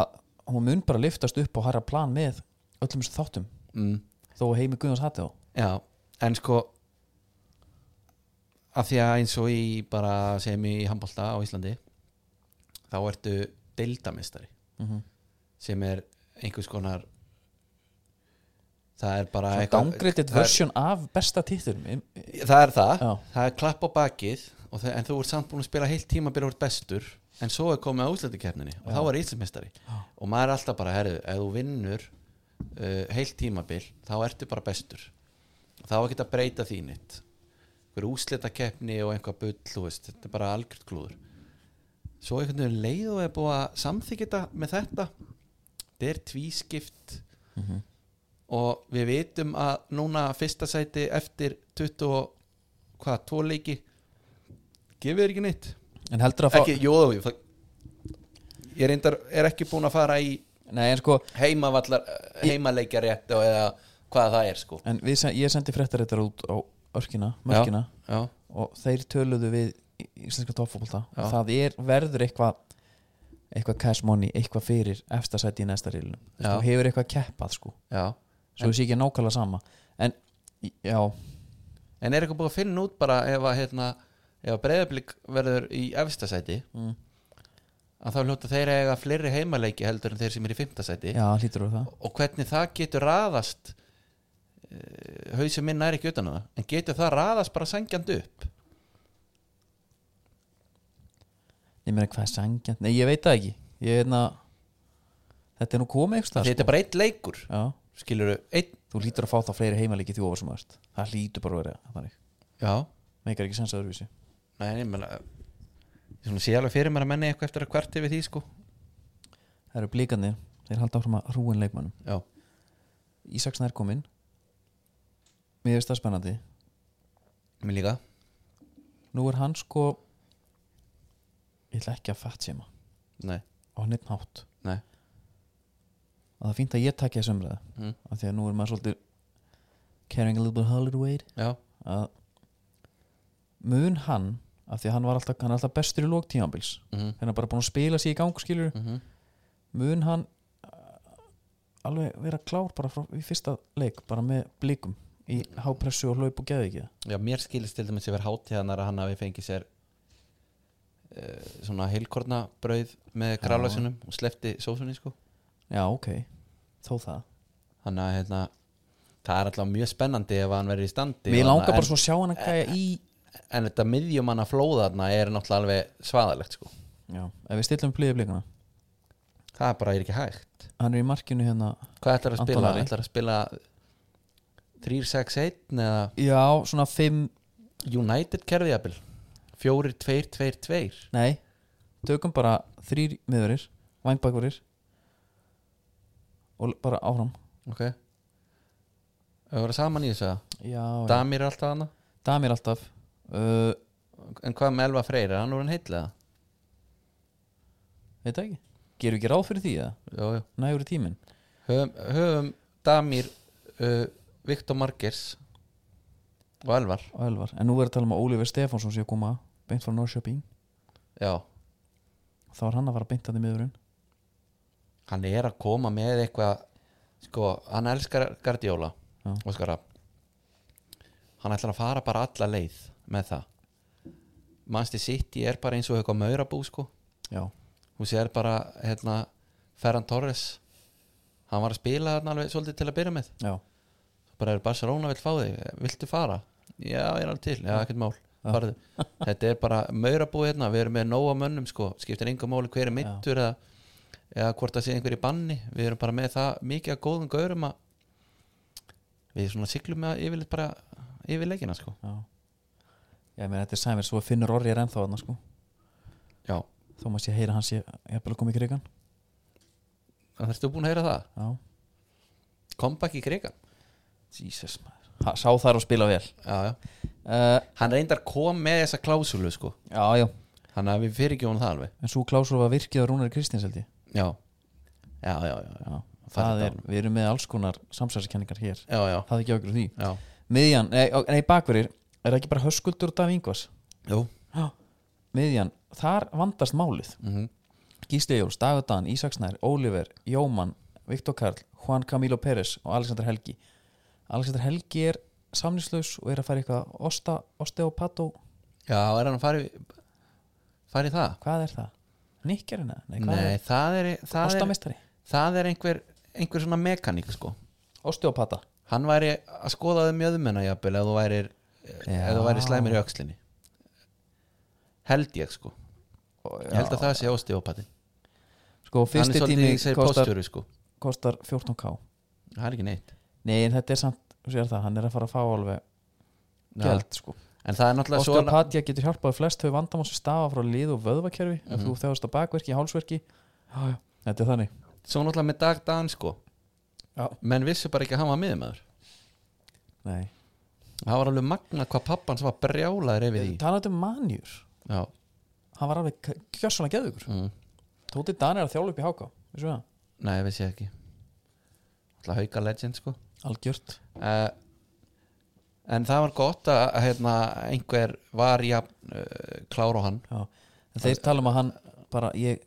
að 0.00 0.06
hún 0.48 0.64
mun 0.64 0.80
bara 0.88 0.98
liftast 1.04 1.38
upp 1.38 1.56
og 1.60 1.64
hæra 1.66 1.80
plan 1.84 2.12
með 2.14 2.40
öllum 2.80 3.02
þessu 3.04 3.12
þáttum. 3.18 3.44
Mm, 3.74 3.98
þó 4.38 4.44
heimi 4.56 4.76
Guðjóns 4.80 5.00
hati 5.04 5.20
þá 5.20 5.30
Já, 5.60 5.80
en 6.24 6.34
sko 6.34 6.60
af 8.74 8.88
því 8.88 8.98
að 9.04 9.12
eins 9.20 9.36
og 9.38 9.50
í 9.52 9.82
bara 9.90 10.14
segjum 10.42 10.64
í 10.66 10.74
handbolta 10.90 11.28
á 11.30 11.38
Íslandi 11.44 11.76
þá 12.90 12.96
ertu 13.10 13.34
deildamistari 13.78 14.48
mm 14.80 14.86
-hmm. 14.88 15.02
sem 15.58 15.82
er 15.82 16.02
einhvers 16.42 16.66
konar 16.68 17.04
það 18.98 19.18
er 19.20 19.24
bara 19.32 19.50
eitthvað- 19.60 19.92
það 20.30 20.36
er- 20.40 20.48
það 22.46 22.62
er 22.62 22.70
það, 22.70 22.98
það 23.34 23.44
er 23.46 23.50
klapp 23.50 23.82
á 23.84 23.88
bakið. 23.94 24.40
og 24.63 24.63
það, 24.82 24.92
en 24.96 25.06
þú 25.08 25.18
ert 25.20 25.30
samt 25.30 25.50
búin 25.50 25.62
að 25.62 25.68
spila 25.68 25.88
heilt 25.90 26.06
tíma 26.10 26.32
byrja 26.34 26.50
úr 26.50 26.58
bestur, 26.64 27.08
en 27.42 27.52
svo 27.52 27.70
er 27.72 27.80
komið 27.82 28.08
á 28.08 28.14
úslættikefninni 28.14 28.76
og 28.84 28.90
þá 28.94 29.00
er 29.02 29.18
Íslandsmeistari 29.20 29.70
og 29.90 30.30
maður 30.30 30.48
er 30.48 30.54
alltaf 30.54 30.78
bara, 30.78 30.94
herðu, 30.94 31.18
ef 31.20 31.40
þú 31.42 31.50
vinnur 31.56 32.06
uh, 32.06 33.04
heilt 33.16 33.36
tímabil 33.40 33.84
þá 34.06 34.14
ertu 34.24 34.48
bara 34.50 34.64
bestur. 34.64 35.04
Þá 35.84 35.94
er 35.98 36.06
ekki 36.08 36.22
að 36.24 36.32
breyta 36.32 36.66
því 36.68 36.80
nýtt 36.88 37.20
hver 37.94 38.06
úslættakefni 38.08 38.98
og 39.04 39.12
einhvað 39.14 39.40
bull 39.42 39.84
veist, 39.84 40.08
þetta 40.08 40.28
er 40.28 40.32
bara 40.34 40.52
algjört 40.56 40.86
klúður. 40.88 41.16
Svo 42.24 42.40
einhvern 42.40 42.64
veginn 42.64 42.82
leið 42.82 43.10
og 43.12 43.20
er 43.22 43.34
búið 43.36 43.54
að 43.54 43.76
samþykja 43.84 44.24
þetta 44.24 44.40
með 44.62 44.72
þetta. 44.74 45.06
Þetta 45.84 46.08
er 46.10 46.22
tvískipt. 46.32 47.18
Mhm. 47.54 47.82
og 48.54 48.84
við 48.92 49.06
vitum 49.08 49.54
að 49.56 49.84
núna 49.94 50.24
fyrsta 50.36 50.66
sæti 50.68 51.06
eftir 51.10 51.54
20 51.78 52.06
og 52.06 52.32
hvað, 53.00 53.22
tvo 53.26 53.40
leiki 53.42 53.76
gefið 55.04 55.22
þér 55.22 55.34
ekki 55.34 55.44
neitt. 55.44 55.70
En 56.12 56.20
heldur 56.24 56.48
að 56.48 56.54
fá 56.56 56.60
ekki, 56.62 56.74
jú, 56.84 56.94
jú 57.16 57.22
það, 57.24 57.38
ég 58.80 58.90
reyndar, 58.90 59.16
er 59.32 59.48
ekki 59.48 59.66
búin 59.70 59.86
að 59.88 59.94
fara 59.94 60.18
í 60.22 60.34
nei, 60.74 60.88
en 60.90 60.98
sko, 61.00 61.18
heimavallar 61.38 62.04
heimaleikjarétt 62.42 63.30
og 63.36 63.44
eða 63.46 63.64
hvað 64.14 64.34
það 64.36 64.48
er 64.50 64.60
sko. 64.60 64.80
En 64.88 65.00
við, 65.04 65.16
sen- 65.20 65.34
ég 65.36 65.52
sendi 65.52 65.74
fréttaréttar 65.74 66.22
út 66.22 66.44
á 66.50 66.54
örkina, 66.98 67.32
mörkina 67.46 67.84
já, 68.08 68.20
og 68.54 68.74
þeir 68.78 69.04
töluðu 69.10 69.50
við 69.52 69.72
í- 70.02 70.08
íslenska 70.28 70.54
toppfólta 70.54 71.04
Já. 71.16 71.24
það 71.30 71.50
er, 71.54 71.74
verður 71.78 72.22
eitthvað 72.26 72.60
eitthvað 73.54 73.78
cash 73.78 74.02
money, 74.06 74.30
eitthvað 74.34 74.64
fyrir 74.66 75.02
efstasæti 75.14 75.62
í 75.62 75.66
næsta 75.68 75.90
reilinu 75.94 76.18
Já. 76.42 76.56
þú 76.56 76.62
hefur 76.66 76.88
eitthvað 76.90 77.08
keppað 77.14 77.52
sko. 77.54 77.74
Já. 77.90 78.14
Svo 78.58 78.70
sé 78.72 78.82
ekki 78.84 78.96
nákvæmlega 78.98 79.32
sama. 79.34 79.60
En 79.98 80.12
já, 80.82 80.98
en 82.02 82.14
er 82.14 82.22
eitthvað 82.26 82.38
búin 82.38 82.50
að 82.50 82.56
finna 82.58 82.82
út 82.86 82.98
bara 82.98 83.20
ef 83.30 83.42
að 83.42 83.56
hérna, 83.60 83.94
ef 84.44 84.60
breyðablík 84.60 85.14
verður 85.32 85.66
í 85.72 85.84
efstasæti 85.96 86.58
mm, 86.76 86.92
að 88.04 88.16
þá 88.16 88.20
hljóta 88.26 88.50
þeir 88.50 88.72
eiga 88.74 88.96
fleiri 89.00 89.32
heimaleiki 89.32 89.86
heldur 89.88 90.14
en 90.14 90.20
þeir 90.20 90.34
sem 90.34 90.48
er 90.48 90.54
í 90.54 90.58
það. 91.72 91.92
Og 92.04 92.14
hvernig 92.18 92.48
það 92.50 92.66
getur 92.80 93.06
raðast 93.08 93.72
uh, 93.72 95.38
hausum 95.40 95.68
minn 95.68 95.84
er 95.86 95.96
ekki 95.96 96.12
utan 96.12 96.28
á 96.28 96.32
það 96.34 96.60
en 96.60 96.68
getur 96.74 96.98
það 96.98 97.14
raðast 97.16 97.54
bara 97.54 97.70
sangjand 97.70 98.12
upp? 98.18 98.48
Ég 101.84 101.92
meina 101.92 102.08
hvað 102.08 102.26
er 102.26 102.32
sangjant, 102.32 102.80
nei 102.84 102.92
ég 102.94 103.08
veit 103.08 103.24
það 103.24 103.38
ekki. 103.38 103.54
Ég 103.84 104.02
veit 104.02 104.16
að 104.16 104.28
þetta 105.60 105.76
er 105.76 105.82
nú 105.82 105.88
komið 105.92 106.20
eitthvað 106.20 106.50
þetta 106.50 106.64
er 106.64 106.68
bara 106.68 106.80
eitt 106.80 106.96
leikur 106.96 107.40
já, 107.44 107.60
skilur 108.00 108.34
einn, 108.34 108.76
þú 108.92 109.02
hlýtur 109.04 109.26
að 109.26 109.32
fá 109.32 109.48
þá 109.48 109.52
fleiri 109.56 109.80
heimaleiki 109.80 110.16
þjófar 110.16 110.40
sem 110.40 110.52
öst 110.52 110.76
það 110.96 111.12
hlýtur 111.12 111.44
bara 111.44 111.56
að 111.56 111.62
vera 111.62 111.74
þannig. 111.94 112.20
Já. 112.64 112.74
Meikar 113.24 113.48
ekki 113.48 113.56
sens 113.56 113.72
að 113.72 113.82
öðruvísi 113.82 114.08
nei, 114.62 114.70
ég 114.80 114.88
meina 114.88 115.10
ég 116.24 116.40
sé 116.40 116.54
alveg 116.56 116.72
fyrir 116.72 116.92
mér 116.94 117.06
að 117.06 117.12
menni 117.12 117.30
eitthvað 117.30 117.50
eftir 117.50 117.66
að 117.66 117.74
hvert 117.74 117.98
yfir 118.00 118.12
því 118.12 118.20
sko. 118.28 118.44
Það 119.72 119.80
eru 119.80 119.92
blíkandir, 119.92 120.38
þeir 120.68 120.82
halda 120.82 121.00
áfram 121.00 121.18
að 121.18 121.30
hrúin 121.34 121.60
leikmannum 121.62 121.92
já, 122.06 122.20
Ísaks 123.34 123.60
nær 123.60 123.72
kominn. 123.76 124.04
Mér 125.64 125.78
finnst 125.78 125.90
það 125.90 126.00
spennandi. 126.02 126.34
Mér 127.64 127.78
líka. 127.78 127.94
Nú 129.16 129.24
er 129.30 129.38
hann 129.40 129.54
sko 129.56 129.94
ég 131.74 131.82
ætla 131.82 131.96
ekki 131.98 132.12
að 132.12 132.20
fatt 132.20 132.46
séma 132.46 132.66
nei, 133.26 133.40
á 133.74 133.80
neitt 133.88 134.06
nátt 134.06 134.44
nei. 134.66 134.78
Og 136.38 136.46
það 136.46 136.52
er 136.52 136.58
fínt 136.58 136.76
að 136.76 136.84
ég 136.84 136.96
takja 136.98 137.22
þessu 137.22 137.34
umræðu 137.34 137.58
mm. 137.80 137.94
af 138.10 138.20
því 138.20 138.30
að 138.30 138.36
nú 138.38 138.46
er 138.48 138.56
maður 138.58 138.74
svolítið 138.74 139.00
carrying 140.12 140.38
a 140.38 140.42
little 140.42 140.54
bit 140.54 140.68
holiday 140.70 141.00
weight 141.00 141.34
já, 141.34 141.54
að 141.88 142.06
mun 143.64 143.98
hann 144.06 144.28
af 144.64 144.80
því 144.80 144.90
að 144.90 144.94
hann 144.96 145.08
var 145.08 145.18
alltaf, 145.20 145.40
hann 145.42 145.54
alltaf 145.56 145.74
bestur 145.76 146.06
í 146.06 146.10
lók 146.10 146.28
tímabils. 146.32 146.78
Mm 146.94 147.12
hann 147.20 147.32
er 147.32 147.36
bara 147.36 147.50
búin 147.50 147.62
að 147.62 147.70
spila 147.70 147.98
sig 147.98 148.14
í 148.14 148.18
gang 148.18 148.40
skilur 148.40 148.70
-hmm. 148.72 149.00
mun 149.72 150.02
hann 150.02 150.26
uh, 150.66 151.88
alveg 151.90 152.12
vera 152.22 152.38
klár 152.38 152.72
bara 152.76 152.88
frá, 152.88 153.04
í 153.12 153.22
fyrsta 153.22 153.56
leik 153.76 154.06
bara 154.06 154.22
með 154.22 154.46
blikum 154.60 154.96
í 155.28 155.42
hápressu 155.56 156.10
og 156.10 156.16
hlaup 156.16 156.40
og 156.40 156.46
geði 156.46 156.66
ekki 156.68 156.88
já, 157.12 157.18
mér 157.18 157.40
skilist 157.40 157.76
til 157.76 157.86
dæmis 157.86 158.08
yfir 158.08 158.24
hátíðanar 158.24 158.80
að 158.80 158.86
hann 158.86 158.98
hafi 158.98 159.16
fengið 159.16 159.44
sér 159.44 159.64
uh, 161.16 161.44
svona 161.62 161.88
heilkorna 161.88 162.48
brauð 162.60 162.96
með 163.12 163.38
grálasunum 163.40 163.96
og 164.06 164.12
slefti 164.12 164.56
sósunni 164.58 164.94
sko. 164.94 165.12
Já 165.70 165.86
ok, 165.88 166.24
þó 166.84 166.98
það. 166.98 167.22
Þannig 167.84 168.04
að 168.04 168.14
hérna 168.16 168.48
það 169.24 169.40
er 169.40 169.50
alltaf 169.50 169.68
mjög 169.70 169.90
spennandi 169.90 170.38
ef 170.44 170.52
hann 170.52 170.70
verður 170.70 170.84
í 170.86 170.92
standi 170.92 171.32
mér 171.32 171.48
langar 171.48 171.72
bara 171.72 171.86
svo 171.86 171.96
að 171.96 172.02
sjá 172.04 172.14
hann 172.14 172.34
að 172.34 172.42
gæja 172.44 172.76
í 172.76 172.84
en, 173.50 173.68
þetta 173.68 173.86
miðjumanna 173.88 174.46
flóðarna 174.48 175.10
er 175.14 175.32
náttúrulega 175.32 175.62
alveg 175.62 176.08
svaðalegt 176.10 176.58
sko. 176.58 176.72
Já, 177.12 177.24
ef 177.28 177.60
við 177.60 177.66
stillum 177.68 177.94
pliði 177.94 178.18
blikana 178.18 178.44
það 179.54 179.70
er 179.70 179.78
bara 179.80 179.94
er 179.94 180.04
ekki 180.04 180.16
hægt. 180.16 180.66
Hann 180.82 180.96
er 180.96 181.04
í 181.04 181.06
markinu 181.06 181.46
hérna 181.46 181.70
hvað 182.02 182.18
ætlar 182.18 182.36
að 182.36 182.42
spila? 182.42 182.70
Ari. 182.70 182.84
ætlar 182.84 183.02
að 183.02 183.08
spila 183.08 183.38
3-6-1 184.84 185.80
eða? 185.80 186.04
Já, 186.20 186.42
svona 186.70 186.86
5, 186.90 187.24
United 187.94 188.46
kerfiðabil 188.48 188.96
4-2-2-2 189.62 191.10
nei 191.14 191.38
tökum 192.04 192.34
bara 192.36 192.58
þrýr 192.84 193.18
miðurir 193.30 193.68
vangbækurir 194.04 194.58
og 196.60 196.74
bara 196.84 197.00
áfram. 197.02 197.30
Ok. 197.70 197.80
Það 199.48 199.62
voru 199.64 199.76
saman 199.76 200.04
í 200.04 200.10
þessu 200.12 200.26
eða? 200.26 200.36
já, 200.60 200.82
já. 200.82 201.06
Damir 201.08 201.42
er 201.42 201.48
alltaf 201.48 201.70
hana 201.70 201.88
Damir 202.24 202.52
alltaf 202.54 202.82
uh, 203.32 203.72
en 204.44 204.56
hvað 204.56 204.74
með 204.74 204.90
Elva 204.90 205.04
Freyr, 205.06 205.30
er 205.30 205.40
hann 205.40 205.54
úr 205.54 205.62
hann 205.64 205.72
heitlega? 205.72 206.10
veit 208.24 208.36
það 208.38 208.44
ekki, 208.44 208.58
gerum 209.02 209.16
við 209.16 209.20
ekki 209.20 209.30
ráð 209.32 209.46
fyrir 209.48 209.64
því 209.64 209.72
jú 209.76 210.28
nægur 210.64 210.84
í 210.84 210.88
tíminn. 210.88 211.16
Höfum, 211.68 211.90
höfum 212.16 212.50
Damir 212.84 213.30
uh, 213.80 214.04
Viktor 214.48 214.76
Margers 214.76 215.22
og 216.64 216.74
Elvar. 216.78 217.04
Og 217.12 217.26
Elvar, 217.28 217.52
en 217.60 217.68
nú 217.68 217.76
er 217.80 217.90
að 217.90 217.96
tala 217.96 218.08
um 218.08 218.14
að 218.16 218.24
Ólífer 218.24 218.48
Stefánsson 218.48 218.92
sé 218.94 219.04
að 219.04 219.10
koma 219.12 219.34
beint 219.68 219.84
frá 219.84 219.92
Norrköping 219.92 220.40
já, 221.20 221.38
þá 222.56 222.62
er 222.68 222.78
hann 222.78 222.88
að 222.90 222.98
fara 222.98 223.10
beint 223.12 223.28
að 223.28 223.36
því 223.36 223.44
miðurinn. 223.44 223.74
Hann 225.12 225.26
er 225.28 225.48
að 225.50 225.58
koma 225.60 225.92
með 225.92 226.24
eitthvað 226.24 226.64
sko, 227.26 227.56
hann 227.68 227.92
elskar 227.92 228.30
Guardiola 228.44 228.92
Já. 229.24 229.32
Óskara 229.48 229.78
hann 231.40 231.52
ætlar 231.54 231.72
að 231.72 231.78
fara 231.78 232.02
bara 232.04 232.24
alla 232.26 232.48
leið 232.48 232.74
með 233.10 233.28
það. 233.32 233.50
Manchester 234.64 235.02
City 235.02 235.44
er 235.44 235.58
bara 235.60 235.76
eins 235.76 235.90
og 235.92 235.98
eitthvað 235.98 236.20
maurabú 236.22 236.60
sko. 236.64 236.86
Já, 237.32 237.42
þú 237.98 238.08
sér 238.08 238.30
bara 238.32 238.56
hérna 238.80 239.24
Ferran 239.80 240.06
Torres. 240.08 240.44
Hann 241.52 241.62
var 241.62 241.74
að 241.74 241.80
spila 241.82 242.16
þarna 242.16 242.34
alveg 242.34 242.52
svolítið 242.52 242.78
til 242.78 242.88
að 242.88 242.96
byrja 242.98 243.14
með. 243.14 243.30
Já, 243.44 243.52
bara 244.40 244.54
er 244.54 244.64
Barcelona 244.64 245.10
vill 245.12 245.20
fá 245.20 245.32
þig, 245.36 245.58
viltu 245.84 246.08
fara? 246.10 246.40
Já, 246.78 247.02
ég 247.18 247.26
er 247.26 247.28
alveg 247.28 247.44
til, 247.44 247.58
já, 247.60 247.76
ekkert 247.82 248.00
mál. 248.00 248.14
Þetta 249.24 249.48
er 249.48 249.60
bara 249.60 249.84
maurabúið 249.92 250.50
hérna. 250.50 250.72
Við 250.72 250.84
erum 250.84 250.98
með 250.98 251.06
nóga 251.12 251.36
mönnum 251.44 251.68
sko, 251.68 251.92
skiptir 252.00 252.28
enga 252.32 252.48
máli 252.50 252.72
hver 252.72 252.90
er 252.90 252.96
mittur 252.96 253.40
eða, 253.40 253.54
eða 254.34 254.50
hvort 254.58 254.76
það 254.76 254.86
sé 254.86 254.96
einhver 254.96 255.16
í 255.16 255.20
banni, 255.22 255.56
við 255.76 255.90
erum 255.90 256.00
bara 256.00 256.16
með 256.16 256.34
það 256.36 256.50
mikið 256.72 256.96
að 256.96 257.02
góðum 257.06 257.32
gaurum 257.32 257.68
að 257.70 257.80
við 259.34 259.48
svona 259.50 259.70
siglum 259.70 260.04
með 260.04 260.20
yfirleitt 260.26 260.52
bara 260.52 260.68
yfir 261.24 261.48
leikina 261.50 261.76
sko. 261.76 261.96
Já 262.04 262.14
ég 263.38 263.48
meina 263.48 263.64
þetta 263.64 263.76
er 263.78 263.82
sæmir, 263.82 264.06
svo 264.06 264.22
finnur 264.24 264.54
orri 264.54 264.72
er 264.72 264.82
ennþá 264.82 265.02
þarna 265.02 265.20
sko. 265.20 265.36
Já, 266.48 266.58
þó 267.00 267.06
maður 267.08 267.24
sé 267.26 267.32
að 267.32 267.40
heyra 267.40 267.56
hans 267.56 267.72
ég 267.72 267.86
er 268.06 268.22
bara 268.24 268.38
komið 268.38 268.56
í 268.56 268.60
krigan 268.62 268.84
það 270.38 270.54
ertu 270.54 270.70
búin 270.72 270.86
að 270.86 270.94
heyra 270.94 271.04
það? 271.06 271.26
Já, 271.38 271.48
comeback 272.80 273.18
í 273.18 273.22
krigan 273.24 273.54
Jesus 274.34 274.78
maður. 274.82 275.10
Ha, 275.24 275.34
sá 275.38 275.48
þar 275.62 275.78
og 275.78 275.84
spila 275.84 276.08
vel. 276.10 276.22
Já, 276.42 276.56
já. 276.66 276.72
uh, 277.22 277.58
hann 277.78 277.94
reyndar 277.94 278.22
kom 278.26 278.58
með 278.64 278.80
þessa 278.82 278.98
klásulu 279.04 279.52
sko. 279.54 279.70
Já, 279.92 280.02
já, 280.18 280.26
hann 280.74 280.90
að 280.90 281.04
við 281.06 281.20
fyrir 281.20 281.36
ekki 281.36 281.46
honum 281.46 281.62
það 281.62 281.74
alveg. 281.76 281.92
En 282.02 282.10
svo 282.10 282.24
Klásur 282.26 282.58
var 282.58 282.72
virkið 282.72 283.06
á 283.06 283.08
Rúnari 283.10 283.34
Kristins 283.34 283.66
held 283.66 283.78
ég. 283.78 283.86
Já, 284.10 284.26
já, 285.22 285.34
já, 285.46 285.54
já, 285.54 285.76
já. 285.86 286.00
er, 286.66 286.78
við 286.88 287.00
erum 287.04 287.14
með 287.14 287.28
alls 287.30 287.46
konar 287.50 287.78
samsæðiskenningar 287.94 288.58
hér, 288.58 288.80
já, 288.82 289.00
já, 289.12 289.18
það 289.28 289.36
er 289.36 289.44
ekki 289.44 289.56
okkur 289.58 289.76
því. 289.76 289.86
Já. 290.02 290.10
miðjan, 290.58 290.90
nei, 290.90 291.06
nei 291.30 291.46
bakverðir 291.46 291.92
er 292.24 292.32
það 292.32 292.38
ekki 292.40 292.50
bara 292.52 292.64
höskuldur 292.64 293.12
og 293.12 293.18
Davíð 293.18 293.36
Ingvars 293.38 293.66
Jú. 294.08 294.24
já, 294.54 294.66
miðjan, 295.36 295.72
þar 295.96 296.30
vandast 296.32 296.76
málið 296.76 297.14
Mm 297.22 297.50
Gísli 298.04 298.36
Jóls, 298.36 298.58
Dagur 298.60 298.84
Dan, 298.84 299.06
Ísaksnær, 299.08 299.54
Óliver 299.64 300.10
Jóman, 300.28 300.74
Viktor 301.08 301.32
Karl 301.32 301.62
Juan 301.86 302.02
Camilo 302.04 302.36
Pérez 302.36 302.74
og 302.84 302.92
Alexander 302.98 303.24
Helgi 303.24 303.54
Alexander 304.28 304.60
Helgi 304.60 305.06
er 305.08 305.18
samnislaus 305.56 306.18
og 306.20 306.28
er 306.34 306.42
að 306.42 306.48
fara 306.50 306.60
eitthvað 306.60 306.90
osta, 307.00 307.38
osteopato, 307.64 308.26
já, 308.84 308.98
er 308.98 309.24
hann 309.24 309.38
að 309.38 309.40
fara 309.40 309.62
í 309.62 309.70
fara 310.92 311.08
í 311.08 311.14
það? 311.14 311.38
hvað 311.46 311.64
er 311.64 311.74
það? 311.78 311.88
Nikkerina? 312.44 313.00
Nei, 313.08 313.18
hvað 313.22 313.40
Nei, 313.40 313.54
er 313.54 313.64
það 313.64 313.98
er, 314.02 314.10
það 314.34 314.58
er, 314.92 315.00
það 315.32 315.58
er 315.62 315.70
einhver, 315.72 316.02
einhver 316.36 316.66
svona 316.66 316.80
mekaník 316.84 317.32
sko. 317.32 317.54
Osteopata? 318.04 318.60
hann 318.92 319.06
væri 319.08 319.30
að 319.32 319.72
skoða 319.72 320.08
þau 320.08 320.16
mjöðmenna 320.18 320.64
jafnvel 320.66 320.98
ef 320.98 321.06
þú 321.08 321.14
væri, 321.16 321.38
þú 321.84 322.44
væri 322.46 322.62
slæmir 322.64 322.94
í 322.96 323.00
öxlinni. 323.00 323.34
Held 325.10 325.34
ég 325.36 325.50
sko. 325.52 325.72
Ég 326.64 326.74
held 326.76 326.92
að 326.92 327.02
það 327.06 327.14
sé 327.20 327.28
osteopati 327.32 327.84
Sko, 328.88 329.02
fyrsti 329.08 329.40
tími 329.48 329.70
kostar, 329.96 330.28
sko. 330.44 330.62
kostar 331.02 331.38
14k 331.42 331.94
það 332.54 332.66
er 332.68 332.76
ekki 332.76 332.84
neitt. 332.86 333.14
Nei, 333.44 333.64
en 333.66 333.72
þetta 333.74 333.90
er 333.96 334.00
samt, 334.00 334.36
þú 334.44 334.52
sér 334.54 334.68
það, 334.70 334.82
hann 334.84 334.96
er 335.00 335.08
að 335.08 335.14
fara 335.16 335.26
að 335.26 335.32
fá 335.32 335.40
alveg 335.42 335.80
Já. 335.80 336.84
gæld, 336.84 337.08
sko. 337.18 337.34
En 337.64 337.74
það 337.74 337.88
er 337.90 337.96
náttúrulega 337.98 338.24
svona 338.28 338.42
Osteopatía 338.44 338.84
getur 338.84 339.04
hjálpað 339.08 339.34
flest 339.40 339.64
þau 339.64 339.72
vandamál 339.74 340.06
sem 340.06 340.18
stafa 340.20 340.50
frá 340.52 340.62
lið 340.68 340.92
og 340.94 341.02
vöðvakerfi. 341.02 341.58
Ef 341.64 341.78
Mhm. 341.80 341.84
þú 341.88 341.96
þjáðast 342.02 342.24
á 342.24 342.34
bakverki, 342.36 342.74
hálsverki. 342.76 343.20
Já, 343.74 343.96
þetta 344.26 344.40
er 344.40 344.48
þannig. 344.52 344.68
Svo 345.04 345.22
náttúrulega 345.24 345.48
með 345.50 345.58
dag 345.58 345.84
dan 345.84 346.08
sko. 346.08 346.36
Já. 347.16 347.28
menn 347.42 347.64
vissu 347.64 347.88
bara 347.88 348.04
ekki 348.04 348.14
að 348.16 348.18
hann 348.18 348.28
var 348.28 348.38
miðumæður 348.42 348.78
Nei, 350.04 350.30
það 351.04 351.20
var 351.20 351.30
alveg 351.32 351.46
magna 351.52 351.86
hvað 351.90 352.06
pappans 352.08 352.44
var 352.44 352.56
brjálaður 352.64 353.28
yfir 353.28 353.44
því. 353.44 353.54
talandi 353.60 353.90
um 353.92 354.00
manjur? 354.04 354.56
Já, 354.88 355.00
hann 355.80 355.90
var 355.90 356.02
alveg 356.02 356.32
kjössalega 356.54 356.98
geðugur 356.98 357.28
mm. 357.30 357.48
Tóti 358.14 358.34
Dan 358.38 358.60
er 358.60 358.68
að 358.68 358.76
þjála 358.76 358.92
upp 358.92 359.00
í 359.00 359.04
háka 359.04 359.30
Vissu 359.54 359.70
það? 359.70 359.82
nei, 360.24 360.36
vissi 360.46 360.62
ég 360.64 360.72
ekki. 360.72 360.90
Alltaf 362.24 362.38
hauka 362.40 362.62
legend 362.64 362.98
sko. 362.98 363.12
Algjört. 363.44 363.98
Uh, 364.16 364.48
en 365.92 366.06
það 366.08 366.22
var 366.24 366.34
gott 366.38 366.70
að 366.72 366.80
að, 366.86 367.00
hérna, 367.04 367.34
einhver 367.68 368.14
var 368.32 368.64
jafn 368.64 369.12
uh, 369.12 369.58
klár 369.74 369.98
á 370.00 370.06
hann. 370.06 370.20
Já. 370.30 370.46
Þeir 371.04 371.20
tala 371.26 371.42
um 371.42 371.50
að 371.50 371.58
hann 371.58 371.72
bara 372.14 372.30
ég, 372.38 372.62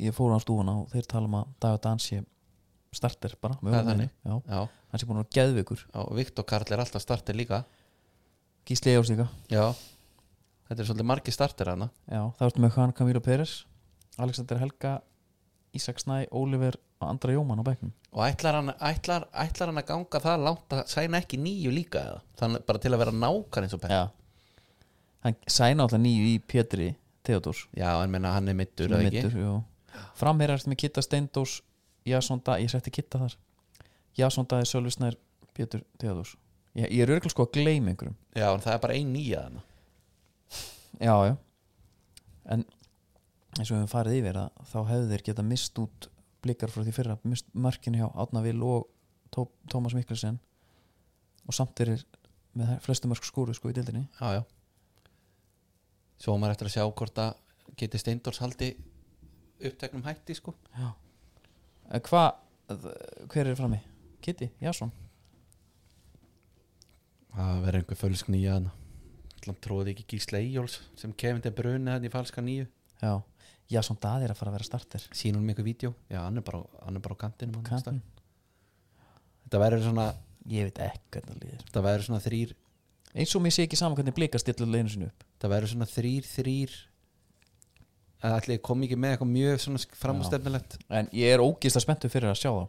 ég 0.00 0.16
fór 0.16 0.34
á 0.34 0.40
stúfuna 0.42 0.78
og 0.82 0.90
þeir 0.92 1.08
tala 1.10 1.28
um 1.28 1.38
að 1.42 1.54
Dagur 1.62 1.82
Dan 1.84 2.02
sé 2.02 2.22
starter 2.96 3.34
bara 3.40 3.58
hann 3.62 5.00
sé 5.00 5.08
búin 5.08 5.22
að 5.22 5.30
geðveikur. 5.32 5.86
Og 6.02 6.12
Viktor 6.18 6.44
Karl 6.48 6.74
er 6.74 6.82
alltaf 6.84 7.02
starter 7.04 7.36
líka. 7.36 7.62
Gísli 8.68 8.92
Ejóls 8.92 9.10
líka. 9.10 9.26
Já, 9.50 9.72
þetta 10.68 10.82
er 10.82 10.88
svolítið 10.90 11.08
margi 11.08 11.32
starter 11.34 11.72
hana 11.72 11.88
Já, 12.06 12.20
það 12.38 12.46
ertu 12.46 12.62
með 12.62 12.76
Juan 12.76 12.92
Camilo 12.96 13.22
Pérez 13.24 13.54
Alexander 14.22 14.60
Helga 14.60 14.92
Ísak 15.72 16.02
Snæ, 16.02 16.26
Oliver 16.36 16.76
og 17.00 17.08
Andra 17.08 17.32
Jóman 17.32 17.60
á 17.60 17.64
bekknum. 17.64 17.92
Og 18.12 18.22
ætlar 18.26 18.58
hann, 18.58 18.74
ætlar, 18.76 19.24
ætlar 19.32 19.70
hann 19.72 19.80
að 19.80 19.88
ganga 19.88 20.20
það 20.20 20.42
langt 20.46 20.74
að 20.76 20.82
sæna 20.92 21.20
ekki 21.22 21.40
nýju 21.40 21.72
líka 21.72 22.02
eða? 22.10 22.20
þannig 22.42 22.66
bara 22.68 22.82
til 22.82 22.92
að 22.92 23.02
vera 23.02 23.14
nákar 23.16 23.64
eins 23.66 23.76
og 23.76 23.86
Já. 23.88 24.02
Hann 25.24 25.38
sæna 25.48 25.86
alltaf 25.86 26.02
nýju 26.02 26.28
í 26.28 26.36
Pétri 26.44 26.90
Theodors 27.24 27.66
já, 27.72 27.88
en 28.02 28.10
menna 28.12 28.34
hann 28.36 28.50
er 28.50 28.58
mittur 28.58 28.90
eða 28.90 29.08
ekki? 29.08 29.48
Framherjast 30.18 30.68
með 30.68 30.82
Kitta 30.82 31.04
Steindós 31.04 31.60
Jason 32.08 32.40
Da, 32.44 32.58
ég 32.58 32.70
setti 32.72 32.90
Kitta 32.90 33.20
þar. 33.22 33.36
Jason 34.18 34.46
Da 34.48 34.58
er 34.60 34.68
Sölvisnær 34.68 35.16
Pétur 35.54 35.84
Theodors 35.98 36.36
Ég, 36.74 36.88
ég 36.88 37.02
er 37.04 37.10
örgulega 37.12 37.32
sko 37.34 37.44
að 37.44 37.58
gleyma 37.58 37.92
einhverjum. 37.92 38.16
Já, 38.32 38.46
en 38.48 38.62
það 38.64 38.74
er 38.74 38.80
bara 38.80 38.94
ein 38.96 39.10
nýja 39.12 39.42
hana 39.44 39.62
Já, 41.02 41.14
já. 41.28 41.34
En 42.52 42.64
eins 43.58 43.68
og 43.68 43.74
við 43.74 43.82
höfum 43.82 43.92
farið 43.92 44.18
yfir 44.20 44.38
að 44.40 44.64
þá 44.70 44.78
hefðu 44.88 45.10
þeir 45.10 45.24
geta 45.28 45.44
mist 45.44 45.78
út 45.82 46.08
blikar 46.42 46.72
frá 46.72 46.82
því 46.84 46.94
fyrra 46.96 47.16
mist 47.28 47.48
mörkin 47.52 47.96
hjá 47.98 48.06
Átna 48.12 48.42
Vil 48.44 48.58
og 48.66 48.88
Tó, 49.32 49.46
Tómas 49.72 49.94
Mikkelsen. 49.96 50.36
Og 51.48 51.56
samt 51.56 51.80
er 51.80 51.94
með 52.58 52.74
flestu 52.84 53.08
mörg 53.08 53.24
skúru 53.24 53.54
sko 53.56 53.70
í 53.72 53.76
dildinni 53.76 54.04
já, 54.20 54.40
já. 54.40 54.42
Svo 56.20 56.36
maður 56.38 56.54
eftir 56.56 56.68
að 56.68 56.74
sjá 56.76 56.84
hvort 56.86 57.20
að 57.24 57.32
geti 57.80 58.00
Steindors 58.00 58.42
haldi 58.44 58.74
uppteknum 59.62 60.04
hætti 60.06 60.36
sko. 60.36 60.54
Já 60.76 60.92
Hvað, 61.90 62.38
hver 63.32 63.50
er 63.50 63.58
frammi? 63.58 63.80
Kitty, 64.22 64.48
Jason? 64.62 64.92
Það 67.32 67.60
verður 67.64 67.80
einhver 67.80 68.00
fölsk 68.00 68.30
nýja 68.32 68.60
Allan 69.42 69.58
tróði 69.64 69.94
ekki 69.94 70.04
Gísle 70.12 70.38
Eyjóls 70.38 70.78
sem 70.98 71.12
kemur 71.18 71.42
til 71.42 71.50
brunni 71.56 71.90
hann 71.90 72.04
í 72.06 72.10
falska 72.12 72.44
nýju. 72.44 72.68
Já, 73.02 73.16
Jason 73.72 73.98
Dað 73.98 74.28
er 74.28 74.34
að 74.34 74.38
fara 74.38 74.52
að 74.52 74.58
vera 74.58 74.68
starter. 74.68 75.06
Sínum 75.16 75.42
mikið 75.48 75.66
vídeo? 75.66 75.94
Já, 76.12 76.20
hann 76.22 76.38
er 76.38 76.44
bara, 76.46 76.60
hann 76.84 76.98
er 76.98 77.02
bara 77.02 77.16
á 77.18 77.22
kantinum 77.24 77.58
hann 77.58 77.66
Kantin. 77.66 78.02
þetta 79.44 79.62
verður 79.64 79.88
svona 79.88 80.12
Ég 80.50 80.66
veit 80.66 80.78
ekki 80.82 81.10
hvernig 81.14 81.32
það 81.32 81.42
líður. 81.42 81.64
Þetta 81.66 81.82
verður 81.86 82.06
svona 82.08 82.22
þrýr 82.24 82.54
Eins 83.12 83.34
og 83.36 83.42
mér 83.44 83.52
sé 83.52 83.66
ekki 83.66 83.76
saman 83.76 83.98
hvernig 83.98 84.14
blika 84.16 84.40
stilla 84.40 84.66
leginu 84.66 84.88
sinni 84.92 85.08
upp. 85.10 85.24
Það 85.42 85.52
verður 85.52 85.72
svona 85.74 85.88
þrýr 85.90 86.28
þrýr 86.30 86.76
að 88.22 88.36
allir 88.38 88.60
kom 88.62 88.82
ekki 88.86 88.96
með 89.02 89.14
eitthvað 89.16 89.30
mjög 89.32 89.86
framstefnilegt 89.98 90.76
En 90.94 91.08
ég 91.16 91.32
er 91.34 91.42
ógist 91.42 91.76
að 91.78 91.84
spenntu 91.86 92.10
fyrir 92.12 92.30
að 92.30 92.38
sjá 92.38 92.50
þá. 92.54 92.64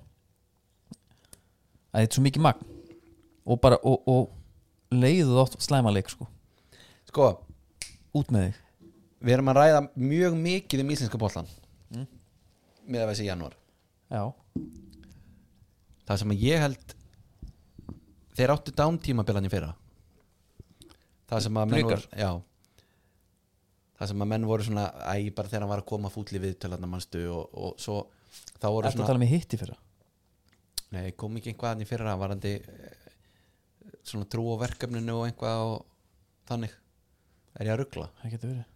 Að 1.93 1.99
þetta 2.01 2.09
er 2.09 2.15
svo 2.17 2.23
mikið 2.25 2.41
magn. 2.47 2.71
Og 3.45 3.59
bara, 3.61 3.77
og, 3.85 4.07
og 4.09 4.95
leiðu 4.95 5.35
þátt 5.37 5.59
slæma 5.61 5.91
leik 5.93 6.09
sko. 6.09 6.25
Sko, 7.09 7.27
út 8.17 8.31
með 8.33 8.47
þig. 8.47 8.59
við 9.23 9.33
erum 9.37 9.51
að 9.53 9.57
ræða 9.59 9.81
mjög 9.95 10.33
mikið 10.39 10.81
um 10.83 10.89
íslenska 10.95 11.19
bollan 11.21 11.51
Mm. 11.93 12.07
með 12.89 13.03
að 13.03 13.09
þessi 13.11 13.25
janúar. 13.27 13.53
Já, 14.09 14.23
það 16.07 16.17
sem 16.23 16.31
ég 16.41 16.63
held 16.63 16.95
þeir 18.33 18.53
áttu 18.55 18.73
dántímabilan 18.73 19.45
í 19.45 19.51
fyrra. 19.53 19.75
Það 21.29 21.43
sem 21.45 21.59
að 21.61 21.75
voru, 21.83 21.99
já 22.17 22.31
það 24.03 24.11
sem 24.11 24.25
að 24.25 24.29
menn 24.33 24.49
voru 24.49 24.67
svona 24.67 24.85
æ, 24.91 25.15
bara 25.35 25.49
þegar 25.51 25.65
hann 25.65 25.71
var 25.71 25.81
að 25.83 25.89
koma 25.93 26.11
fúll 26.13 26.27
í 26.27 26.43
viðtölarna 26.43 26.89
mannstu 26.89 27.23
og, 27.31 27.55
og 27.55 27.79
svo 27.81 28.01
þá 28.59 28.67
voru 28.67 28.89
að 28.89 28.97
svona 28.97 29.09
tala 29.09 29.23
með 29.23 29.33
hitti 29.37 29.59
fyrra? 29.61 29.79
Nei, 30.93 31.07
kom 31.17 31.39
ekki 31.39 31.53
einhvað 31.53 31.73
hann 31.73 31.85
í 31.85 31.89
fyrra 31.89 32.13
varandi 32.19 32.53
eh, 32.59 33.09
svona 34.05 34.27
trú 34.29 34.45
á 34.53 34.55
verkefninu 34.67 35.15
og 35.21 35.25
einhvað 35.29 35.65
og 35.71 35.79
þannig. 36.49 36.75
Er 37.57 37.69
ég 37.69 37.73
að 37.73 37.83
ruggla 37.83 38.07
Það 38.19 38.35
getur 38.35 38.51
verið. 38.53 38.69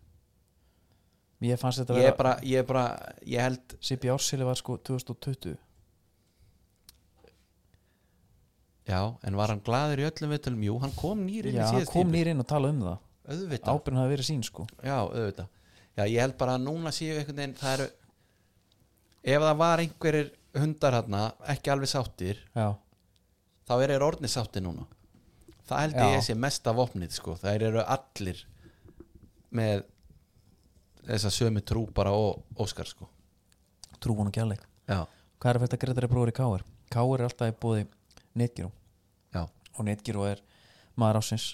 Ég 1.46 1.62
fannst 1.62 1.84
þetta 1.84 1.98
ég 1.98 2.02
er 2.02 2.10
vera 2.10 2.18
bara, 2.18 2.34
ég 2.42 2.64
er 2.64 2.66
bara, 2.66 2.86
ég 3.30 3.44
held 3.46 3.78
Sipi 3.86 4.10
Ársili 4.10 4.46
var 4.48 4.58
sko 4.58 4.80
2020 4.90 5.58
já, 8.88 9.02
en 9.22 9.38
var 9.38 9.52
hann 9.52 9.62
glaður 9.66 10.02
í 10.02 10.08
öllum 10.08 10.34
viðtölum? 10.34 10.64
Jú, 10.66 10.78
hann 10.82 10.96
kom 10.98 11.22
nýr 11.28 11.50
inn 11.50 11.60
Já, 11.60 11.60
í 11.60 11.66
hann 11.66 11.76
síðast 11.76 11.94
kom 11.94 12.10
nýr 12.14 12.32
inn 12.32 12.42
og 12.42 12.48
tala 12.50 12.72
um 12.74 12.80
það 12.86 12.98
auðvitað. 13.28 13.72
Ábyrðin 13.78 14.00
hafi 14.02 14.14
verið 14.16 14.28
sín 14.30 14.44
sko. 14.48 14.66
Já, 14.84 14.98
auðvitað. 15.04 15.48
Já, 15.98 16.04
ég 16.06 16.20
held 16.22 16.36
bara 16.38 16.56
að 16.58 16.66
núna 16.68 16.92
séu 16.94 17.16
einhvern 17.18 17.40
veginn 17.42 17.56
það 17.58 17.74
eru 17.80 17.88
ef 19.28 19.42
það 19.48 19.58
var 19.62 19.82
einhverjir 19.84 20.28
hundar 20.58 20.98
hérna 21.00 21.22
ekki 21.54 21.72
alveg 21.74 21.90
sáttir 21.92 22.40
Já, 22.56 22.68
þá 23.68 23.74
er 23.84 23.94
þeir 23.96 24.06
orðni 24.08 24.30
sáttir 24.32 24.64
núna. 24.66 24.86
Það 25.68 25.82
held 25.84 25.98
Já. 26.00 26.06
ég 26.16 26.24
sé 26.24 26.36
mesta 26.40 26.72
vopnið 26.78 27.12
sko. 27.18 27.36
það 27.42 27.66
eru 27.68 27.82
allir 27.84 28.44
með 29.58 29.84
þessa 31.08 31.32
sömu 31.34 31.64
trú 31.66 31.86
bara 31.96 32.12
og 32.16 32.44
Óskar 32.60 32.88
sko. 32.88 33.08
trúan 34.00 34.30
og 34.30 34.34
gæleik 34.36 34.62
Já, 34.88 35.04
hvað 35.40 35.50
er 35.50 35.58
að 35.58 35.64
þetta 35.66 35.80
greiðari 35.84 36.10
bróður 36.12 36.32
í 36.32 36.36
Káir 36.38 36.64
Káir 36.94 37.20
er 37.20 37.28
alltaf 37.28 37.52
í 37.52 37.56
bóði 37.60 37.86
Netgyro 38.38 38.70
já, 39.34 39.44
og 39.48 39.86
Netgyro 39.88 40.26
er 40.30 40.42
maður 40.96 41.20
ásins 41.24 41.48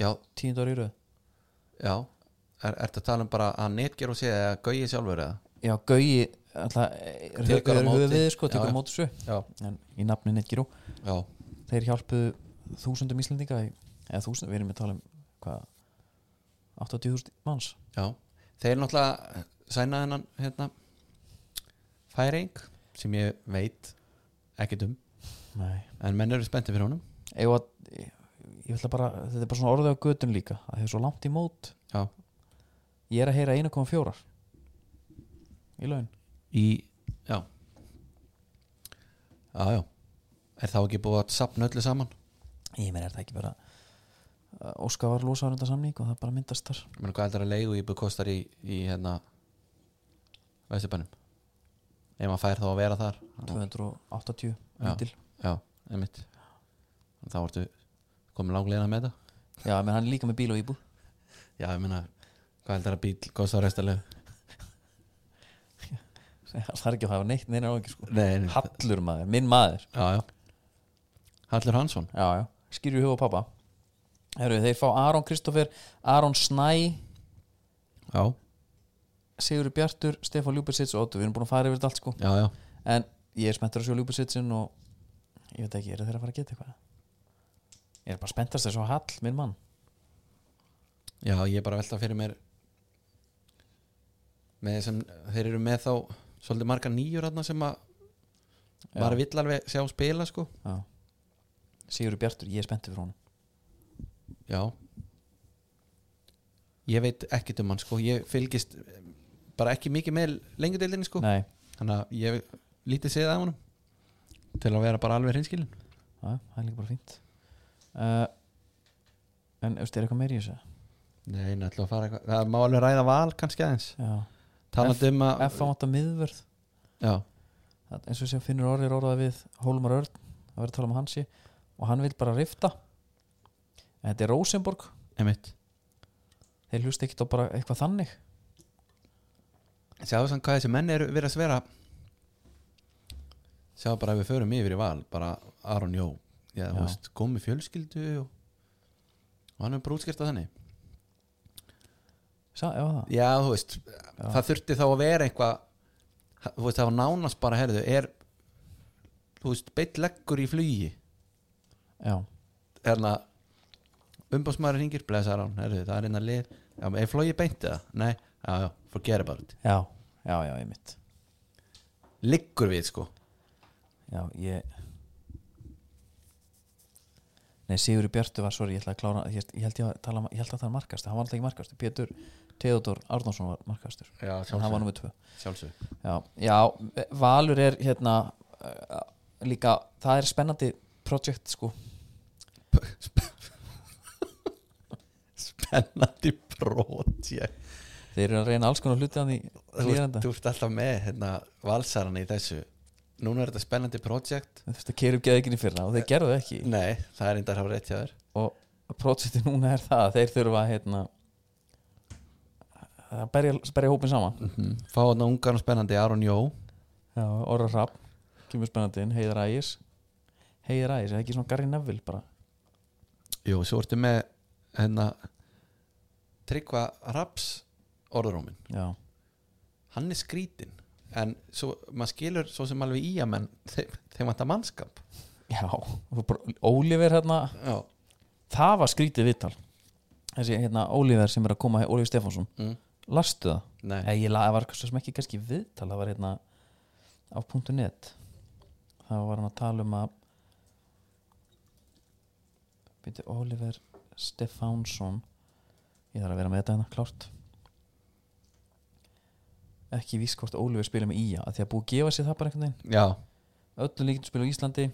já, 0.00 0.10
tíund 0.38 0.58
ári 0.62 0.74
í 0.74 0.78
röð. 0.80 0.92
Já. 1.82 1.94
Er, 2.64 2.76
Ertu 2.86 3.02
að 3.02 3.06
tala 3.10 3.24
um 3.26 3.30
bara 3.32 3.50
að 3.60 3.74
netger 3.76 4.12
og 4.12 4.16
sé 4.16 4.30
eða 4.32 4.56
gauði 4.64 4.88
sjálfur 4.88 5.20
eða? 5.26 5.38
já, 5.66 5.74
er 7.36 7.46
Tekur 7.46 7.76
á 7.76 7.82
móti. 7.84 8.20
sko, 8.32 8.48
já. 8.48 8.64
á 8.64 8.72
móti 8.72 8.94
svo 8.94 9.06
Já, 9.26 9.36
en 9.66 9.78
í 9.96 10.06
nafni 10.08 10.32
Netgyro 10.32 10.64
já, 11.04 11.16
þeir 11.68 11.88
hjálpuðu 11.90 12.30
þúsundum 12.80 13.20
Íslendinga 13.20 13.58
eða 13.66 14.22
þúsundum, 14.24 14.52
við 14.52 14.60
erum 14.60 14.72
að 14.72 14.78
tala 14.80 14.96
um 14.96 15.02
hvað 15.44 15.66
80.000 16.86 17.32
manns. 17.48 17.70
Já. 17.96 18.06
Þeir 18.60 18.80
náttúrulega 18.80 19.44
sæna 19.72 20.02
hennan 20.04 20.24
hérna 20.40 20.70
færing 22.16 22.50
sem 22.96 23.12
ég 23.16 23.36
veit 23.44 23.92
ekkert 24.60 24.86
um. 24.88 24.96
Nei. 25.56 25.80
en 26.04 26.16
menn 26.16 26.32
eru 26.36 26.44
spenntið 26.44 26.76
fyrir 26.76 26.84
honum. 26.88 27.00
Ég, 27.36 28.10
bara 28.92 29.08
þetta 29.30 29.42
er 29.44 29.50
bara 29.50 29.60
svona 29.60 29.74
orðið 29.76 29.92
á 29.94 30.02
götun 30.06 30.34
líka 30.34 30.56
að 30.66 30.78
það 30.78 30.84
er 30.86 30.92
svo 30.92 31.00
langt 31.04 31.26
í 31.28 31.32
mót. 31.32 31.72
Já, 31.92 32.02
ég 33.14 33.22
er 33.22 33.30
að 33.30 33.38
heyra 33.38 33.56
1,4 33.62 34.14
í 35.76 35.90
laun. 35.92 36.08
Í, 36.56 36.66
já. 37.28 37.38
Já, 39.56 39.64
já. 39.76 39.82
Er 40.56 40.72
þá 40.72 40.78
ekki 40.82 41.02
búið 41.04 41.20
að 41.20 41.34
sapna 41.36 41.68
öllu 41.68 41.84
saman? 41.84 42.08
ég 42.76 42.92
meina 42.92 43.06
er 43.08 43.14
það 43.14 43.22
ekki 43.22 43.36
bara 43.36 43.52
uh, 43.56 44.84
Óskar 44.84 45.14
var 45.14 45.24
losa 45.24 45.46
árunda 45.48 45.68
samning 45.68 45.96
og 45.96 46.10
það 46.10 46.18
bara 46.20 46.34
myndast 46.36 46.66
þar. 46.68 46.82
Ég 46.96 47.00
meina 47.00 47.14
hvað 47.16 47.28
heldur 47.28 47.44
að 47.46 47.52
leigu 47.54 47.78
íbúð 47.80 47.98
kostar 48.02 48.28
í, 48.32 48.38
í 48.64 48.82
hérna 48.88 49.18
Vesturbænum? 50.72 51.08
Ef 52.16 52.30
maður 52.30 52.42
fær 52.42 52.62
þá 52.62 52.68
að 52.70 52.78
vera 52.80 52.98
þar. 53.00 53.18
280 53.46 54.54
Já. 54.56 55.12
Já, 55.44 55.52
einmitt. 55.92 56.22
Þá 57.26 57.38
ertu 57.42 57.64
komin 58.36 58.56
langlegina 58.56 58.90
með 58.90 59.08
þetta? 59.08 59.32
Já, 59.64 59.76
menn 59.80 59.94
hann 59.96 60.04
er 60.04 60.12
líka 60.12 60.28
með 60.28 60.38
bíl 60.42 60.52
og 60.54 60.60
íbúð. 60.60 60.78
Já, 61.56 61.70
ég 61.72 61.80
meina 61.80 62.04
Hvað 62.66 62.80
heldur 62.80 62.94
að 62.96 63.02
bíl 63.04 63.30
kostar 63.30 63.62
restalegu? 63.62 64.00
það 66.50 66.88
er 66.90 66.96
ekki 66.96 67.06
að 67.06 67.12
hafa 67.12 67.26
neitt 67.28 67.50
neina 67.52 67.70
áhengi 67.70 67.92
sko. 67.92 68.08
Nei, 68.10 68.40
nei. 68.42 68.48
Hallur 68.50 69.02
maður, 69.06 69.28
minn 69.36 69.46
maður. 69.50 69.84
Já, 69.94 70.16
já. 70.16 70.22
Hallur 71.52 71.78
Hansson. 71.78 72.08
Já, 72.10 72.26
já, 72.40 72.42
skýrju 72.74 73.04
huga 73.04 73.20
pappa. 73.20 73.44
Heru, 74.40 74.58
þeir 74.64 74.74
fá 74.80 74.88
Aron 75.04 75.24
Kristoffer 75.28 75.70
Aron 76.02 76.34
Snæ. 76.34 76.72
Já, 78.10 78.24
Sigur 79.46 79.68
Bjartur, 79.76 80.16
Stefán 80.24 80.56
Ljúbersits 80.56 80.96
og 80.96 81.06
Óttu 81.06 81.20
við 81.20 81.28
erum 81.28 81.36
búin 81.36 81.44
að 81.44 81.52
fara 81.52 81.70
yfir 81.70 81.78
þetta 81.78 81.90
allt 81.90 82.00
sko. 82.00 82.16
Já, 82.18 82.30
já. 82.40 82.46
En 82.96 83.06
ég 83.36 83.52
er 83.52 83.58
spenntur 83.58 83.84
að 83.84 83.90
sjá 83.90 83.98
Ljúbersitsin 84.00 84.50
og 84.56 85.54
ég 85.54 85.68
veit 85.68 85.78
ekki, 85.78 85.94
eru 85.94 86.08
þeir 86.08 86.18
að 86.18 86.24
fara 86.24 86.34
að 86.34 86.38
geta 86.40 86.56
eitthvað 86.56 86.74
ég 88.06 88.14
er 88.14 88.20
bara 88.22 88.32
spenntast 88.32 88.68
þess 88.68 88.78
að 88.80 88.90
Hall, 88.90 89.16
minn 89.26 89.36
mann. 89.38 89.54
Já, 91.26 91.36
ég 91.48 91.58
er 91.58 91.64
bara 91.66 91.78
að 91.78 91.84
velta 91.84 91.98
fyrir 92.00 92.18
mér 92.18 92.36
með 94.66 94.78
sem 94.86 95.00
þeir 95.34 95.50
eru 95.50 95.60
með 95.62 95.78
þá 95.84 95.92
svolítið 96.46 96.70
marga 96.70 96.92
nýjur 96.92 97.26
þarna 97.26 97.44
sem 97.46 97.64
að 97.66 97.76
Já. 97.76 99.00
maður 99.00 99.18
vill 99.20 99.40
alveg 99.42 99.70
sjá 99.70 99.82
spila 99.90 100.26
sko. 100.28 100.46
Já. 100.64 100.76
Sigur 101.96 102.18
Bjartur, 102.20 102.50
ég 102.50 102.62
er 102.62 102.66
spenntur 102.66 102.92
fyrir 102.94 103.02
honum. 103.02 103.16
Já. 104.50 104.62
Ég 106.90 107.02
veit 107.02 107.26
ekkert 107.34 107.62
um 107.62 107.74
hann 107.74 107.82
sko. 107.82 107.98
Ég 108.02 108.26
fylgist 108.30 108.76
bara 109.58 109.74
ekki 109.74 109.90
mikið 109.90 110.14
með 110.14 110.38
lengudeildinni 110.62 111.08
sko. 111.08 111.22
Nei, 111.24 111.42
þannig 111.78 111.98
að 111.98 112.16
ég 112.20 112.42
lítið 112.86 113.16
séð 113.16 113.30
af 113.32 113.40
honum 113.42 113.56
til 114.62 114.72
að 114.72 114.84
vera 114.86 115.00
bara 115.02 115.18
alveg 115.18 115.34
hreinskilin 115.34 115.66
já, 115.66 116.28
það 116.30 116.60
er 116.60 116.66
líka 116.68 116.78
bara 116.78 116.90
fínt 116.92 117.16
uh, 117.96 118.26
en 119.66 119.78
veist, 119.80 119.96
er 119.96 120.04
eitthvað 120.06 120.20
meir 120.20 120.34
í 120.34 120.40
þessu? 120.40 120.56
Nei, 121.26 121.54
nættilega 121.58 121.86
að 121.86 121.92
fara 121.92 122.06
eitthvað 122.08 122.28
það 122.30 122.50
má 122.54 122.58
alveg 122.62 122.82
ræða 122.84 123.04
val 123.08 123.32
kannski 123.40 123.64
aðeins. 123.66 123.88
Talandi 124.76 125.08
um 125.10 125.24
að 125.26 125.42
F 125.48 125.62
átta 125.66 125.88
miðvörð. 125.90 126.42
Já, 127.02 127.14
Það- 127.90 128.06
eins 128.10 128.20
og 128.22 128.28
sem 128.30 128.42
finnur 128.42 128.72
orðir 128.74 128.94
orðað 128.96 129.20
við 129.24 129.40
Hólmar 129.62 129.92
Örn, 130.00 130.08
það 130.50 130.56
verður 130.60 130.72
að 130.72 130.76
tala 130.78 130.88
um 130.90 130.96
hansi 130.98 131.26
og 131.78 131.88
hann 131.90 132.02
vil 132.02 132.12
bara 132.18 132.34
rifta. 132.36 132.70
En 134.02 134.10
þetta 134.12 134.24
er 134.26 134.32
Rosenborg 134.32 134.86
einmitt. 135.18 135.52
Þeir 136.70 136.86
hlusta 136.86 137.06
ekkert 137.06 137.22
á 137.22 137.32
bara 137.34 137.48
eitthvað 137.54 137.80
þannig. 137.82 138.14
Sjáðu 140.06 140.28
samt 140.30 140.44
hvað 140.44 140.58
þessi 140.60 140.70
menn 140.74 140.90
eru 140.92 141.06
verið 141.08 141.30
að 141.30 141.34
svera 141.36 141.60
Sjáðu 143.76 143.98
bara 144.02 144.12
ef 144.16 144.18
við 144.22 144.28
förum 144.30 144.52
yfir 144.56 144.74
í 144.74 144.78
val 144.80 144.98
bara 145.12 145.30
Aron 145.64 145.94
Jó 145.96 146.06
Já, 146.56 146.66
Já. 146.70 146.76
veist, 146.80 147.10
gómi 147.16 147.40
fjölskyldu 147.44 148.04
og, 148.22 148.28
og 149.58 149.66
hann 149.66 149.76
er 149.76 149.82
brútskert 149.84 150.20
á 150.24 150.28
þenni 150.30 150.46
Sá, 152.56 152.70
já, 152.72 152.84
það. 152.88 153.00
Já, 153.12 153.26
þú 153.44 153.48
veist, 153.52 153.74
það 154.16 154.46
þurfti 154.48 154.76
þá 154.78 154.84
að 154.86 155.00
vera 155.02 155.24
eitthvað 155.28 155.58
veist, 156.56 156.78
það 156.78 156.86
var 156.88 156.94
nánast 156.96 157.40
bara 157.42 157.58
herðu, 157.60 157.82
er 157.84 158.06
þú 159.42 159.50
veist, 159.52 159.68
beitt 159.76 160.00
leggur 160.00 160.40
í 160.40 160.46
flugi. 160.48 160.88
Já, 162.00 162.14
hérna 162.86 163.12
umbásmaður 164.32 164.80
hringir, 164.80 165.04
blessaður 165.08 165.44
hann, 165.44 165.58
herðu, 165.60 165.82
það 165.84 165.98
er 166.00 166.08
innan 166.08 166.26
lið. 166.30 166.48
Já, 166.80 166.86
er 167.02 167.10
flogi 167.12 167.36
beint 167.36 167.68
eða? 167.68 167.76
Nei, 168.00 168.08
já, 168.16 168.56
já, 168.64 168.68
forget 168.96 169.26
about 169.26 169.44
it. 169.44 169.52
Já, 169.60 169.76
já, 170.24 170.36
já, 170.48 170.54
ég 170.62 170.66
mitt 170.72 170.96
Liggur 172.26 172.72
við, 172.72 172.88
sko. 172.88 173.04
Já, 174.16 174.22
ég 174.40 174.75
Nei, 177.66 177.78
Sigur 177.82 178.06
Bjartu 178.12 178.44
var, 178.44 178.54
sorry, 178.54 178.76
ég 178.76 178.82
ætla 178.84 178.92
að 178.94 179.00
klára 179.00 179.22
ég, 179.34 179.46
ég 179.58 179.64
held 179.66 179.80
að 179.82 179.96
tala, 180.06 180.20
um- 180.22 180.28
ég 180.30 180.38
held 180.38 180.52
að 180.54 180.60
það 180.60 180.68
er 180.68 180.74
markast 180.76 181.08
hann 181.08 181.16
var 181.16 181.24
alltaf 181.24 181.34
ekki 181.38 181.46
markast, 181.46 181.74
Pétur 181.80 182.12
Theodor 182.62 183.00
Árnánsson 183.10 183.50
var 183.50 183.64
markastur, 183.66 184.08
Já, 184.22 184.36
tvö. 185.00 185.10
Sjálfsög 185.42 185.70
já, 186.04 186.14
já, 186.46 186.58
Valur 187.10 187.58
er 187.58 187.76
hérna 187.82 188.14
uh, 188.62 189.02
líka, 189.44 189.74
það 190.00 190.22
er 190.22 190.30
spennandi 190.30 190.70
projekt, 191.06 191.50
sko. 191.52 191.72
Spennandi 195.36 196.32
projekt. 196.56 197.62
Þeir 198.16 198.24
eru 198.30 198.38
að 198.40 198.48
reyna 198.48 198.70
alls 198.70 198.80
konar 198.80 198.96
hluti 199.02 199.20
að 199.20 199.30
því 199.32 199.38
Þú 200.24 200.30
ert 200.32 200.46
alltaf 200.52 200.72
með 200.72 200.94
hérna, 201.04 201.30
valsarana 201.66 202.22
í 202.22 202.28
þessu 202.30 202.62
Núna 203.24 203.42
er 203.42 203.50
þetta 203.52 203.64
spennandi 203.64 204.00
projekt. 204.04 204.62
Þú 204.66 204.74
veist 204.76 204.92
að 204.92 204.98
kerum 205.00 205.56
í 205.56 205.60
fyrra 205.60 205.86
og 205.86 205.94
þeir 205.96 206.08
gerðu 206.10 206.32
það 206.32 206.40
ekki. 206.42 206.58
Nei, 206.68 206.96
það 207.16 207.28
er 207.28 207.38
einnig 207.38 207.52
að 207.52 207.60
hafa 207.60 207.72
rétt 207.72 207.90
hjá 207.90 207.96
þér. 207.96 208.14
Og 208.36 208.98
projekti 209.00 209.42
núna 209.46 209.72
er 209.72 209.82
það 209.82 210.04
að 210.04 210.18
þeir 210.18 210.34
þurfa 210.34 210.66
hérna 210.68 211.00
að 213.16 213.26
berja, 213.32 213.56
berja 213.74 213.90
hópin 213.94 214.12
saman. 214.12 214.36
Mm 214.40 214.50
-hmm. 214.56 214.76
Fá 214.92 215.00
þarna 215.00 215.30
ungar 215.30 215.56
og 215.56 215.62
spennandi 215.62 215.96
Aron 215.96 216.22
Jó. 216.22 216.38
Já, 217.16 217.24
Orra 217.48 217.66
Rapp, 217.72 217.96
kemur 218.52 218.68
spennandi 218.68 219.06
Heiðar 219.16 219.38
Ægis 219.46 219.78
Heiðar 220.68 220.98
Ægis, 220.98 221.12
er 221.12 221.16
það 221.16 221.22
ekki 221.22 221.36
svona 221.36 221.48
Gary 221.48 221.68
Neville 221.70 222.04
bara? 222.04 222.20
Jú, 223.46 223.62
svo 223.64 223.80
ertu 223.80 223.96
með 223.96 224.18
hérna 224.76 225.06
Tryggva 226.46 226.82
Raps 227.16 227.46
orðurómin 228.12 228.58
Já, 228.68 228.90
Hann 229.96 230.12
er 230.12 230.20
skrítin 230.20 230.74
En 231.16 231.34
svo, 231.54 231.76
maður 231.92 232.12
skilur 232.12 232.50
svo 232.50 232.66
sem 232.68 232.82
alveg 232.82 233.04
í 233.06 233.12
að 233.22 233.30
menn 233.34 233.46
þeim, 233.74 233.94
þeim 234.16 234.30
vantar 234.32 234.50
mannskap. 234.50 235.02
Já 235.52 235.62
Oliver 236.66 237.14
hérna, 237.14 237.38
Já. 237.62 237.76
það 238.56 238.74
var 238.82 238.90
skrítið 238.90 239.28
viðtal. 239.30 239.52
Þessi 240.36 240.58
hérna 240.60 240.88
Oliver 240.92 241.30
sem 241.32 241.46
er 241.46 241.54
að 241.54 241.62
koma 241.62 241.84
Oliver 241.86 242.10
Stefánsson, 242.10 242.48
mm. 242.58 242.74
lastu 243.14 243.52
það? 243.52 243.62
Nei, 243.86 244.00
ég 244.24 244.32
la- 244.32 244.42
það 244.48 244.56
var 244.58 244.66
sem 244.74 244.98
ekki 244.98 245.14
kannski 245.16 245.38
viðtal 245.38 245.86
það 245.88 246.00
var 246.02 246.10
hérna 246.10 246.32
á 247.30 247.38
.net. 247.70 248.10
Það 249.06 249.26
var 249.28 249.40
hann 249.40 249.48
að 249.48 249.58
tala 249.62 249.86
um 249.86 249.94
að 249.94 250.10
byrju 253.06 253.24
Oliver 253.30 253.78
Stefánsson 254.18 255.22
ég 256.16 256.22
þarf 256.22 256.32
að 256.34 256.40
vera 256.40 256.50
með 256.50 256.62
þetta 256.62 256.74
hérna, 256.74 256.90
klárt 256.90 257.28
ekki 260.00 260.20
víst 260.22 260.38
hvort 260.40 260.56
Oliver 260.58 260.86
spila 260.86 261.08
með 261.08 261.20
Ía 261.20 261.44
að 261.44 261.58
því 261.58 261.64
að 261.64 261.70
búið 261.72 261.84
að 261.84 261.92
gefa 261.92 262.14
sér 262.14 262.26
það 262.26 262.38
bara 262.40 262.50
einhvern 262.50 262.64
veginn. 262.66 262.96
Já, 262.96 263.04
öllum 263.86 264.10
líktum 264.10 264.30
spila 264.30 264.46
á 264.46 264.50
Íslandi. 264.50 264.88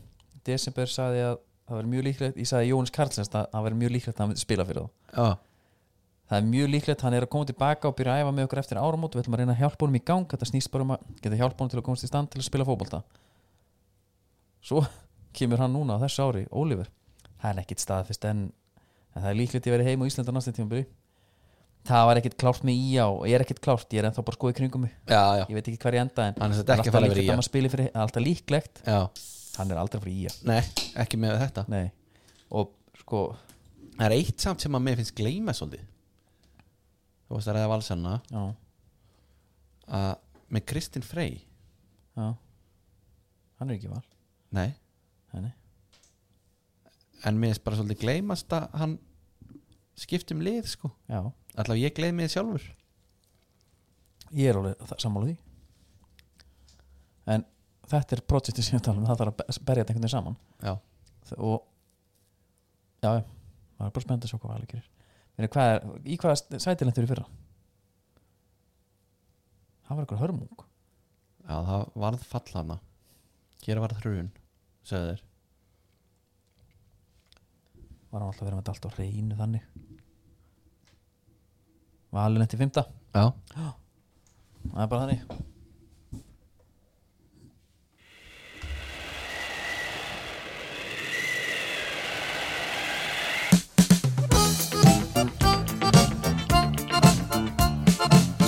Desember 0.47 0.91
sagði 0.91 1.25
að 1.29 1.35
það 1.69 1.79
verður 1.79 1.91
mjög 1.93 2.07
líklegt 2.09 2.39
ég 2.43 2.51
sagði 2.51 2.71
Jónis 2.73 2.95
Karlsens 2.95 3.31
að 3.33 3.49
það 3.53 3.67
verður 3.67 3.81
mjög 3.83 3.93
líklegt 3.97 4.21
að 4.21 4.25
hann 4.25 4.41
spila 4.43 4.67
fyrir 4.69 4.87
þá. 4.87 4.93
Já. 5.17 5.29
Það 6.33 6.39
er 6.39 6.49
mjög 6.49 6.69
líklegt, 6.73 7.03
hann 7.05 7.15
er 7.15 7.27
að 7.27 7.31
koma 7.35 7.47
tilbaka 7.49 7.89
og 7.91 7.97
byrja 7.99 8.13
að 8.15 8.23
æfa 8.23 8.33
með 8.33 8.47
okkur 8.47 8.61
eftir 8.63 8.79
áramót. 8.81 9.13
Við 9.13 9.23
ætlum 9.23 9.35
að 9.37 9.41
reyna 9.43 9.53
að 9.53 9.59
hjálpa 9.61 9.85
honum 9.85 9.99
í 9.99 10.03
gang. 10.09 10.31
Þetta 10.31 10.49
snýst 10.49 10.71
bara 10.73 10.87
um 10.87 10.95
að 10.95 11.03
geta 11.21 11.39
hjálpa 11.43 11.61
honum 11.61 11.73
til 11.75 11.81
að 11.83 11.85
komast 11.89 12.07
í 12.07 12.09
stand 12.09 12.31
til 12.33 12.41
að 12.41 12.47
spila 12.47 12.65
fótbolta. 12.65 13.03
Svo 14.65 14.81
kemur 15.37 15.61
hann 15.61 15.77
núna 15.77 15.99
á 16.01 16.03
þessu 16.07 16.25
ári, 16.25 16.47
Oliver. 16.49 16.89
Það 17.43 17.51
er 17.51 17.61
ekkit 17.67 17.85
staðfest 17.85 18.25
en, 18.31 18.47
en 19.13 19.19
það 19.19 19.29
er 19.29 19.39
líklegt 19.43 19.69
ég 19.69 19.77
verið 19.77 19.91
heim 19.91 20.07
á 20.07 20.09
Íslanda 20.09 20.33
næsta 20.33 20.57
tíma 20.57 20.73
það 21.89 22.07
var 22.09 22.21
ekkert 22.21 22.37
klárt 22.41 22.67
með 22.67 22.81
ía 22.87 23.07
og 23.11 23.23
ég 23.29 23.37
er 23.37 23.45
ekkert 23.45 23.63
klárt, 23.65 23.89
ég 23.95 24.03
er 24.03 24.09
ennþá 24.09 24.25
bara 24.27 24.39
skoðið 24.39 24.59
kringum 24.61 24.85
mig. 24.87 24.93
Já, 25.11 25.23
já, 25.41 25.45
ég 25.49 25.57
veit 25.59 25.71
ekki 25.73 25.81
hver 25.83 25.97
ég 25.99 26.05
enda 26.07 26.27
en 26.29 26.43
Hann 26.43 26.55
er 26.55 26.61
alltaf 26.63 26.99
líklegt 27.03 27.23
að 27.23 27.33
maður 27.33 27.49
spili 27.49 27.73
fyrir, 27.73 27.89
alltaf 28.05 28.25
líklegt. 28.25 28.83
Já. 28.87 29.01
hann 29.59 29.73
er 29.73 29.81
aldrei 29.83 30.03
fyrir 30.05 30.19
ía 30.27 30.35
nei, 30.49 30.61
ekki 31.03 31.21
með 31.21 31.39
þetta. 31.43 31.65
Nei. 31.73 31.87
og 32.51 32.73
sko 33.03 33.23
það 33.97 34.07
er 34.09 34.17
eitt 34.19 34.45
samt 34.45 34.65
sem 34.65 34.79
að 34.79 34.87
mér 34.87 35.01
finnst 35.01 35.17
gleyma 35.19 35.57
svolítið. 35.57 35.89
Þú 37.27 37.39
veist 37.39 37.51
að 37.51 37.59
ræða 37.59 37.73
valsanna 37.73 38.15
að 39.89 40.13
með 40.53 40.67
Kristinn 40.69 41.05
Frey. 41.07 41.41
Já. 42.17 42.33
Hann 43.59 43.71
er 43.71 43.79
ekki 43.79 43.91
val. 43.93 44.03
Nei, 44.53 44.71
Nei, 45.33 45.53
en 47.25 47.39
mér 47.39 47.53
finnst 47.53 47.65
bara 47.65 47.79
svolítið 47.79 48.03
gleymast 48.03 48.53
að 48.53 48.67
hann 48.81 48.99
skipti 49.99 50.35
um 50.37 50.43
lið 50.45 50.67
sko. 50.73 50.91
Já, 51.11 51.23
allavega 51.57 51.83
ég 51.87 51.95
gleymi 51.97 52.25
þið 52.27 52.35
sjálfur? 52.37 52.65
Ég 54.33 54.49
er 54.53 54.59
alveg 54.61 54.95
sammála 55.03 55.29
því. 55.29 55.37
En 57.35 57.45
þetta 57.93 58.17
er 58.17 58.23
projektið 58.33 58.65
sem 58.67 58.79
ég 58.79 58.85
tala 58.87 59.03
um 59.03 59.09
það 59.11 59.21
þarf 59.21 59.33
að 59.35 59.39
be- 59.43 59.65
berja 59.69 59.85
þetta 59.85 59.93
einhvern 59.95 60.07
veginn 60.07 60.15
saman. 60.17 60.39
Já, 60.65 60.73
og 61.37 61.59
já, 63.03 63.11
það 63.13 63.87
er 63.87 63.93
bara 63.93 64.05
spennandi 64.07 64.29
að 64.29 64.33
sjá 64.33 64.39
hvað 64.41 64.55
Valur 64.55 64.71
gerir. 64.73 64.89
Hvað 65.43 65.73
er, 65.75 65.87
í 66.07 66.17
hvaða 66.23 66.61
sæti 66.63 66.87
lentur 66.87 67.07
í 67.07 67.11
fyrra? 67.11 67.27
Það 69.83 69.97
var 69.99 70.05
eitthvað 70.07 70.23
hörmung. 70.25 70.65
Já 71.43 71.57
það 71.69 71.85
varð 72.05 72.25
fall 72.31 72.49
hana 72.55 72.77
hér 73.67 73.81
varð 73.83 74.01
hrun 74.03 74.29
sögðu 74.87 75.09
þeir. 75.13 75.23
Var 78.13 78.21
hann 78.21 78.29
alltaf 78.29 78.47
vera 78.47 78.59
með 78.59 78.71
allt 78.73 78.87
á 78.87 78.91
reynu 78.99 79.39
þannig 79.39 79.67
Valur 82.13 82.43
lendi 82.43 82.59
fymta 82.61 82.83
já, 83.17 83.31
það 83.57 84.83
er 84.83 84.89
bara 84.91 85.05
þannig. 85.07 85.21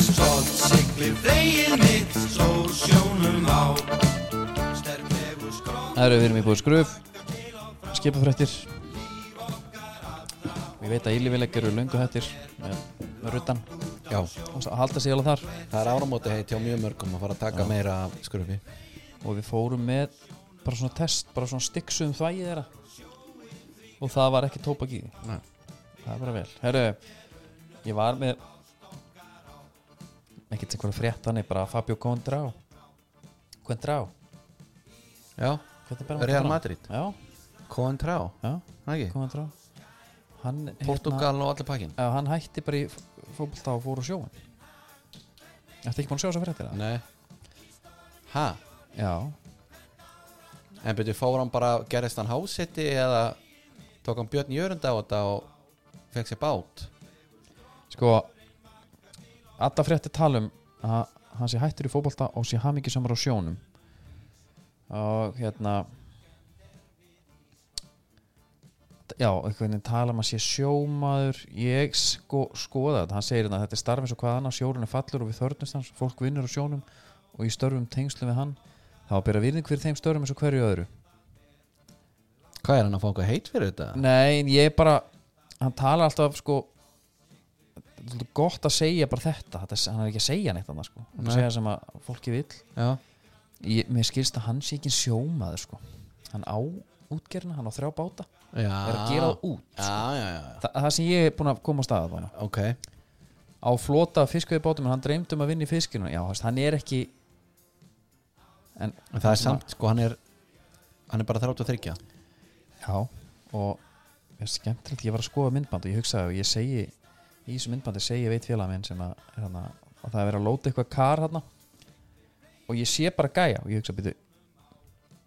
Stolt 0.04 0.50
siglir 0.60 1.16
veginn 1.24 1.80
mitt 1.80 2.18
Sól 2.34 2.68
sjónum 2.68 3.48
á 3.48 3.72
Sterklegu 4.76 5.54
skró 5.56 5.78
Það 5.94 6.04
eru 6.04 6.18
við 6.20 6.26
erum 6.28 6.42
í 6.42 6.44
búið 6.50 6.60
skruf. 6.60 6.94
Skipafrættir 7.96 8.52
Ég 10.84 10.92
veit 10.92 11.08
að 11.08 11.16
Ílifileg 11.16 11.56
eru 11.62 11.72
löngu 11.72 11.96
hættir. 11.96 12.28
með 12.60 13.13
ruttan 13.33 13.61
já. 14.11 14.20
Og 14.20 14.68
halda 14.79 15.01
sig 15.01 15.12
alveg 15.14 15.27
þar. 15.31 15.43
Það 15.72 15.81
er 15.81 15.91
áramóti 15.95 16.33
heit 16.35 16.53
hjá 16.53 16.59
mjög 16.61 16.81
mörgum 16.85 17.16
að 17.16 17.25
fara 17.25 17.37
að 17.37 17.43
taka 17.45 17.66
meira 17.68 17.97
af 18.05 18.16
skrufi 18.27 18.59
og 19.25 19.39
við 19.39 19.47
fórum 19.49 19.85
með 19.89 20.16
bara 20.64 20.77
svona 20.77 20.97
test, 20.97 21.29
bara 21.37 21.49
svona 21.49 21.64
stiksum 21.64 22.12
þvægið 22.16 22.49
þeirra. 22.51 22.64
Og 24.05 24.11
það 24.12 24.33
var 24.35 24.49
ekki 24.49 24.64
Nei. 25.29 25.39
það 26.05 26.12
er 26.14 26.25
bara 26.25 26.37
vel. 26.37 26.49
Herru, 26.61 26.85
ég 27.89 27.97
var 27.97 28.20
með 28.20 28.37
ekkert 30.55 30.77
eitthvað 30.77 30.95
frétt 30.95 31.27
hann 31.29 31.41
bara 31.49 31.64
Fabio 31.66 31.97
Condrá 32.01 32.45
Condrá 33.64 33.99
já, 35.39 35.59
Real? 36.20 36.47
Madrid. 36.47 36.79
Já, 36.89 37.12
já, 38.45 38.53
ekki. 38.95 39.11
Condrá 39.14 39.47
Hann, 40.45 40.66
hérna, 40.68 40.85
Portugal 40.85 41.41
og 41.41 41.55
allir 41.55 41.64
pakkin 41.64 41.95
Já, 41.97 42.11
hann 42.12 42.29
hætti 42.29 42.61
bara 42.64 42.83
í 42.83 42.89
fótbolta 43.37 43.75
og 43.77 43.83
fór 43.85 44.01
á 44.01 44.05
sjóin 44.09 44.35
Þetta 45.85 45.99
ekki 46.01 46.09
búin 46.11 46.18
að 46.18 46.22
sjá 46.22 46.29
þess 46.31 46.39
að 46.41 46.45
fréttir 46.47 46.68
það? 46.68 46.77
nei. 46.81 46.97
Ha, 48.35 48.47
Já, 48.99 49.12
en 50.85 50.97
byrju 50.99 51.14
fór 51.18 51.39
hann 51.41 51.51
bara 51.53 51.72
gerist 51.91 52.18
hann 52.20 52.31
hásetti 52.31 52.87
eða 52.95 53.35
tók 54.07 54.20
hann 54.20 54.31
Björn 54.33 54.53
Jörund 54.55 54.85
á 54.87 54.93
þetta 54.97 55.20
og 55.33 55.45
fekk 56.14 56.31
sér 56.33 56.41
bát? 56.43 56.85
Sko 57.95 58.14
Alla 59.59 59.85
fréttir 59.87 60.11
tala 60.14 60.41
um 60.43 60.49
að 60.85 61.05
hann 61.39 61.51
sé 61.51 61.59
hættur 61.62 61.87
í 61.89 61.93
fótbolta 61.93 62.31
og 62.39 62.47
sé 62.47 62.59
ham 62.62 62.77
ekki 62.79 62.91
samar 62.93 63.14
á 63.14 63.18
sjónum. 63.18 63.55
Og 64.95 65.39
hérna 65.39 65.85
já, 69.20 69.28
einhvern 69.30 69.70
veginn 69.70 69.84
tala 69.84 70.14
um 70.14 70.20
að 70.22 70.28
sé 70.30 70.40
sjómaður. 70.42 71.40
Ég 71.54 71.94
sko, 71.98 72.48
skoða 72.58 73.04
þetta. 73.04 73.16
Hann 73.18 73.26
segir 73.26 73.46
hérna 73.46 73.60
að 73.60 73.66
þetta 73.66 73.78
er 73.78 73.82
starf 73.82 74.04
eins 74.04 74.14
og 74.14 74.20
hvað 74.22 74.38
annað 74.40 74.56
sjórun 74.58 74.86
er 74.86 74.90
fallur 74.90 75.24
og 75.24 75.30
við 75.30 75.40
þörnust 75.40 75.78
hans, 75.78 75.90
fólk 75.98 76.22
vinnur 76.24 76.48
á 76.48 76.50
sjónum 76.50 76.84
og 77.34 77.46
í 77.46 77.52
störfum 77.52 77.86
tengslum 77.90 78.30
við 78.30 78.38
hann. 78.40 78.52
Þá 79.08 79.16
byrja 79.26 79.44
virðing 79.44 79.68
fyrir 79.68 79.84
þeim 79.84 79.98
störfum 80.00 80.26
eins 80.26 80.34
og 80.34 80.42
hverju 80.42 80.68
öðru. 80.68 80.86
Hvað 82.64 82.78
er 82.78 82.86
hann 82.86 82.96
að 82.96 83.02
fá 83.02 83.08
eitthvað 83.10 83.30
heit 83.30 83.50
fyrir 83.52 83.70
þetta? 83.72 83.88
Nei, 84.00 84.44
ég 84.54 84.76
bara 84.76 85.00
hann 85.60 85.74
tala 85.76 86.08
alltaf 86.08 86.38
sko 86.40 86.62
þetta 88.04 88.28
gott 88.36 88.66
að 88.68 88.74
segja 88.76 89.08
bara 89.08 89.24
þetta, 89.24 89.60
þetta 89.64 89.78
hann 89.92 90.04
er 90.04 90.10
ekki 90.10 90.22
að 90.22 90.26
segja 90.28 90.54
neitt 90.56 90.70
annað 90.72 90.88
sko. 90.90 91.04
Hann 91.16 91.28
Nei. 91.28 91.34
segja 91.36 91.52
sem 91.56 91.68
að 91.70 92.00
fólki 92.06 92.34
vill. 92.34 92.56
Já, 92.76 92.88
ég, 93.64 93.92
mér 93.92 94.08
skilst 94.08 94.40
að 94.40 94.48
hann 94.48 94.62
sé 94.64 94.78
ekki 94.78 94.92
sjómaður 94.92 95.62
sko. 95.64 95.80
Hann 96.32 96.44
á 96.48 96.58
útgerna, 97.14 97.56
hann 97.58 97.68
á 97.68 97.72
þrjá 97.72 97.92
báta 97.96 98.26
já. 98.55 98.70
Er 98.70 98.96
að 98.98 99.12
gera 99.12 99.28
það 99.28 99.46
út 99.50 99.78
já, 99.78 100.00
já. 100.18 100.26
Þa, 100.62 100.70
það 100.78 100.90
sem 100.96 101.09
ég 101.11 101.28
er 101.28 101.36
búin 101.38 101.50
að 101.50 101.62
koma 101.66 101.84
á 101.84 101.88
stað 101.88 102.11
bara. 102.14 102.30
ok. 102.44 102.59
Á 103.64 103.70
flota 103.80 104.26
fiskveiði 104.28 104.64
bátum 104.64 104.86
en 104.88 104.92
hann 104.92 105.05
dreymd 105.05 105.32
um 105.34 105.44
að 105.44 105.50
vinna 105.55 105.64
í 105.64 105.70
fiskinu. 105.70 106.11
Hann 106.44 106.61
er 106.61 106.76
ekki 106.76 107.00
en 108.82 108.92
en 108.92 109.22
það 109.22 109.30
er 109.30 109.40
samt, 109.40 109.70
sko, 109.72 109.88
hann 109.90 110.02
er 110.05 110.16
hann 111.12 111.22
er 111.22 111.28
bara 111.28 111.40
33 111.40 111.94
Já, 112.84 112.96
og 113.55 113.78
ég 114.34 114.44
er 114.44 114.50
skemmtilegt, 114.50 115.05
ég 115.07 115.14
var 115.14 115.22
að 115.22 115.28
skoða 115.30 115.55
myndband 115.55 115.86
og 115.86 115.92
ég 115.92 116.00
hugsaði 116.02 116.32
og 116.32 116.38
ég 116.40 116.48
segi 116.48 116.82
í 116.84 117.55
þessu 117.55 117.70
myndbandi 117.72 118.02
segi 118.02 118.26
ég 118.26 118.34
veit 118.34 118.48
félag 118.48 118.70
minn 118.72 118.84
sem 118.84 119.00
að, 119.00 119.14
hana, 119.38 119.62
að 120.02 120.11
það 120.11 120.20
er 120.20 120.28
verið 120.30 120.40
að 120.40 120.48
lóta 120.48 120.70
eitthvað 120.70 120.90
kar 120.92 121.22
hana 121.24 121.42
og 122.68 122.78
ég 122.80 122.88
sé 122.88 123.11
bara 123.14 123.30
gæja. 123.32 123.62
Og 123.64 123.72
ég 123.72 123.80
hugsa 123.80 123.94
býtu 123.96 124.14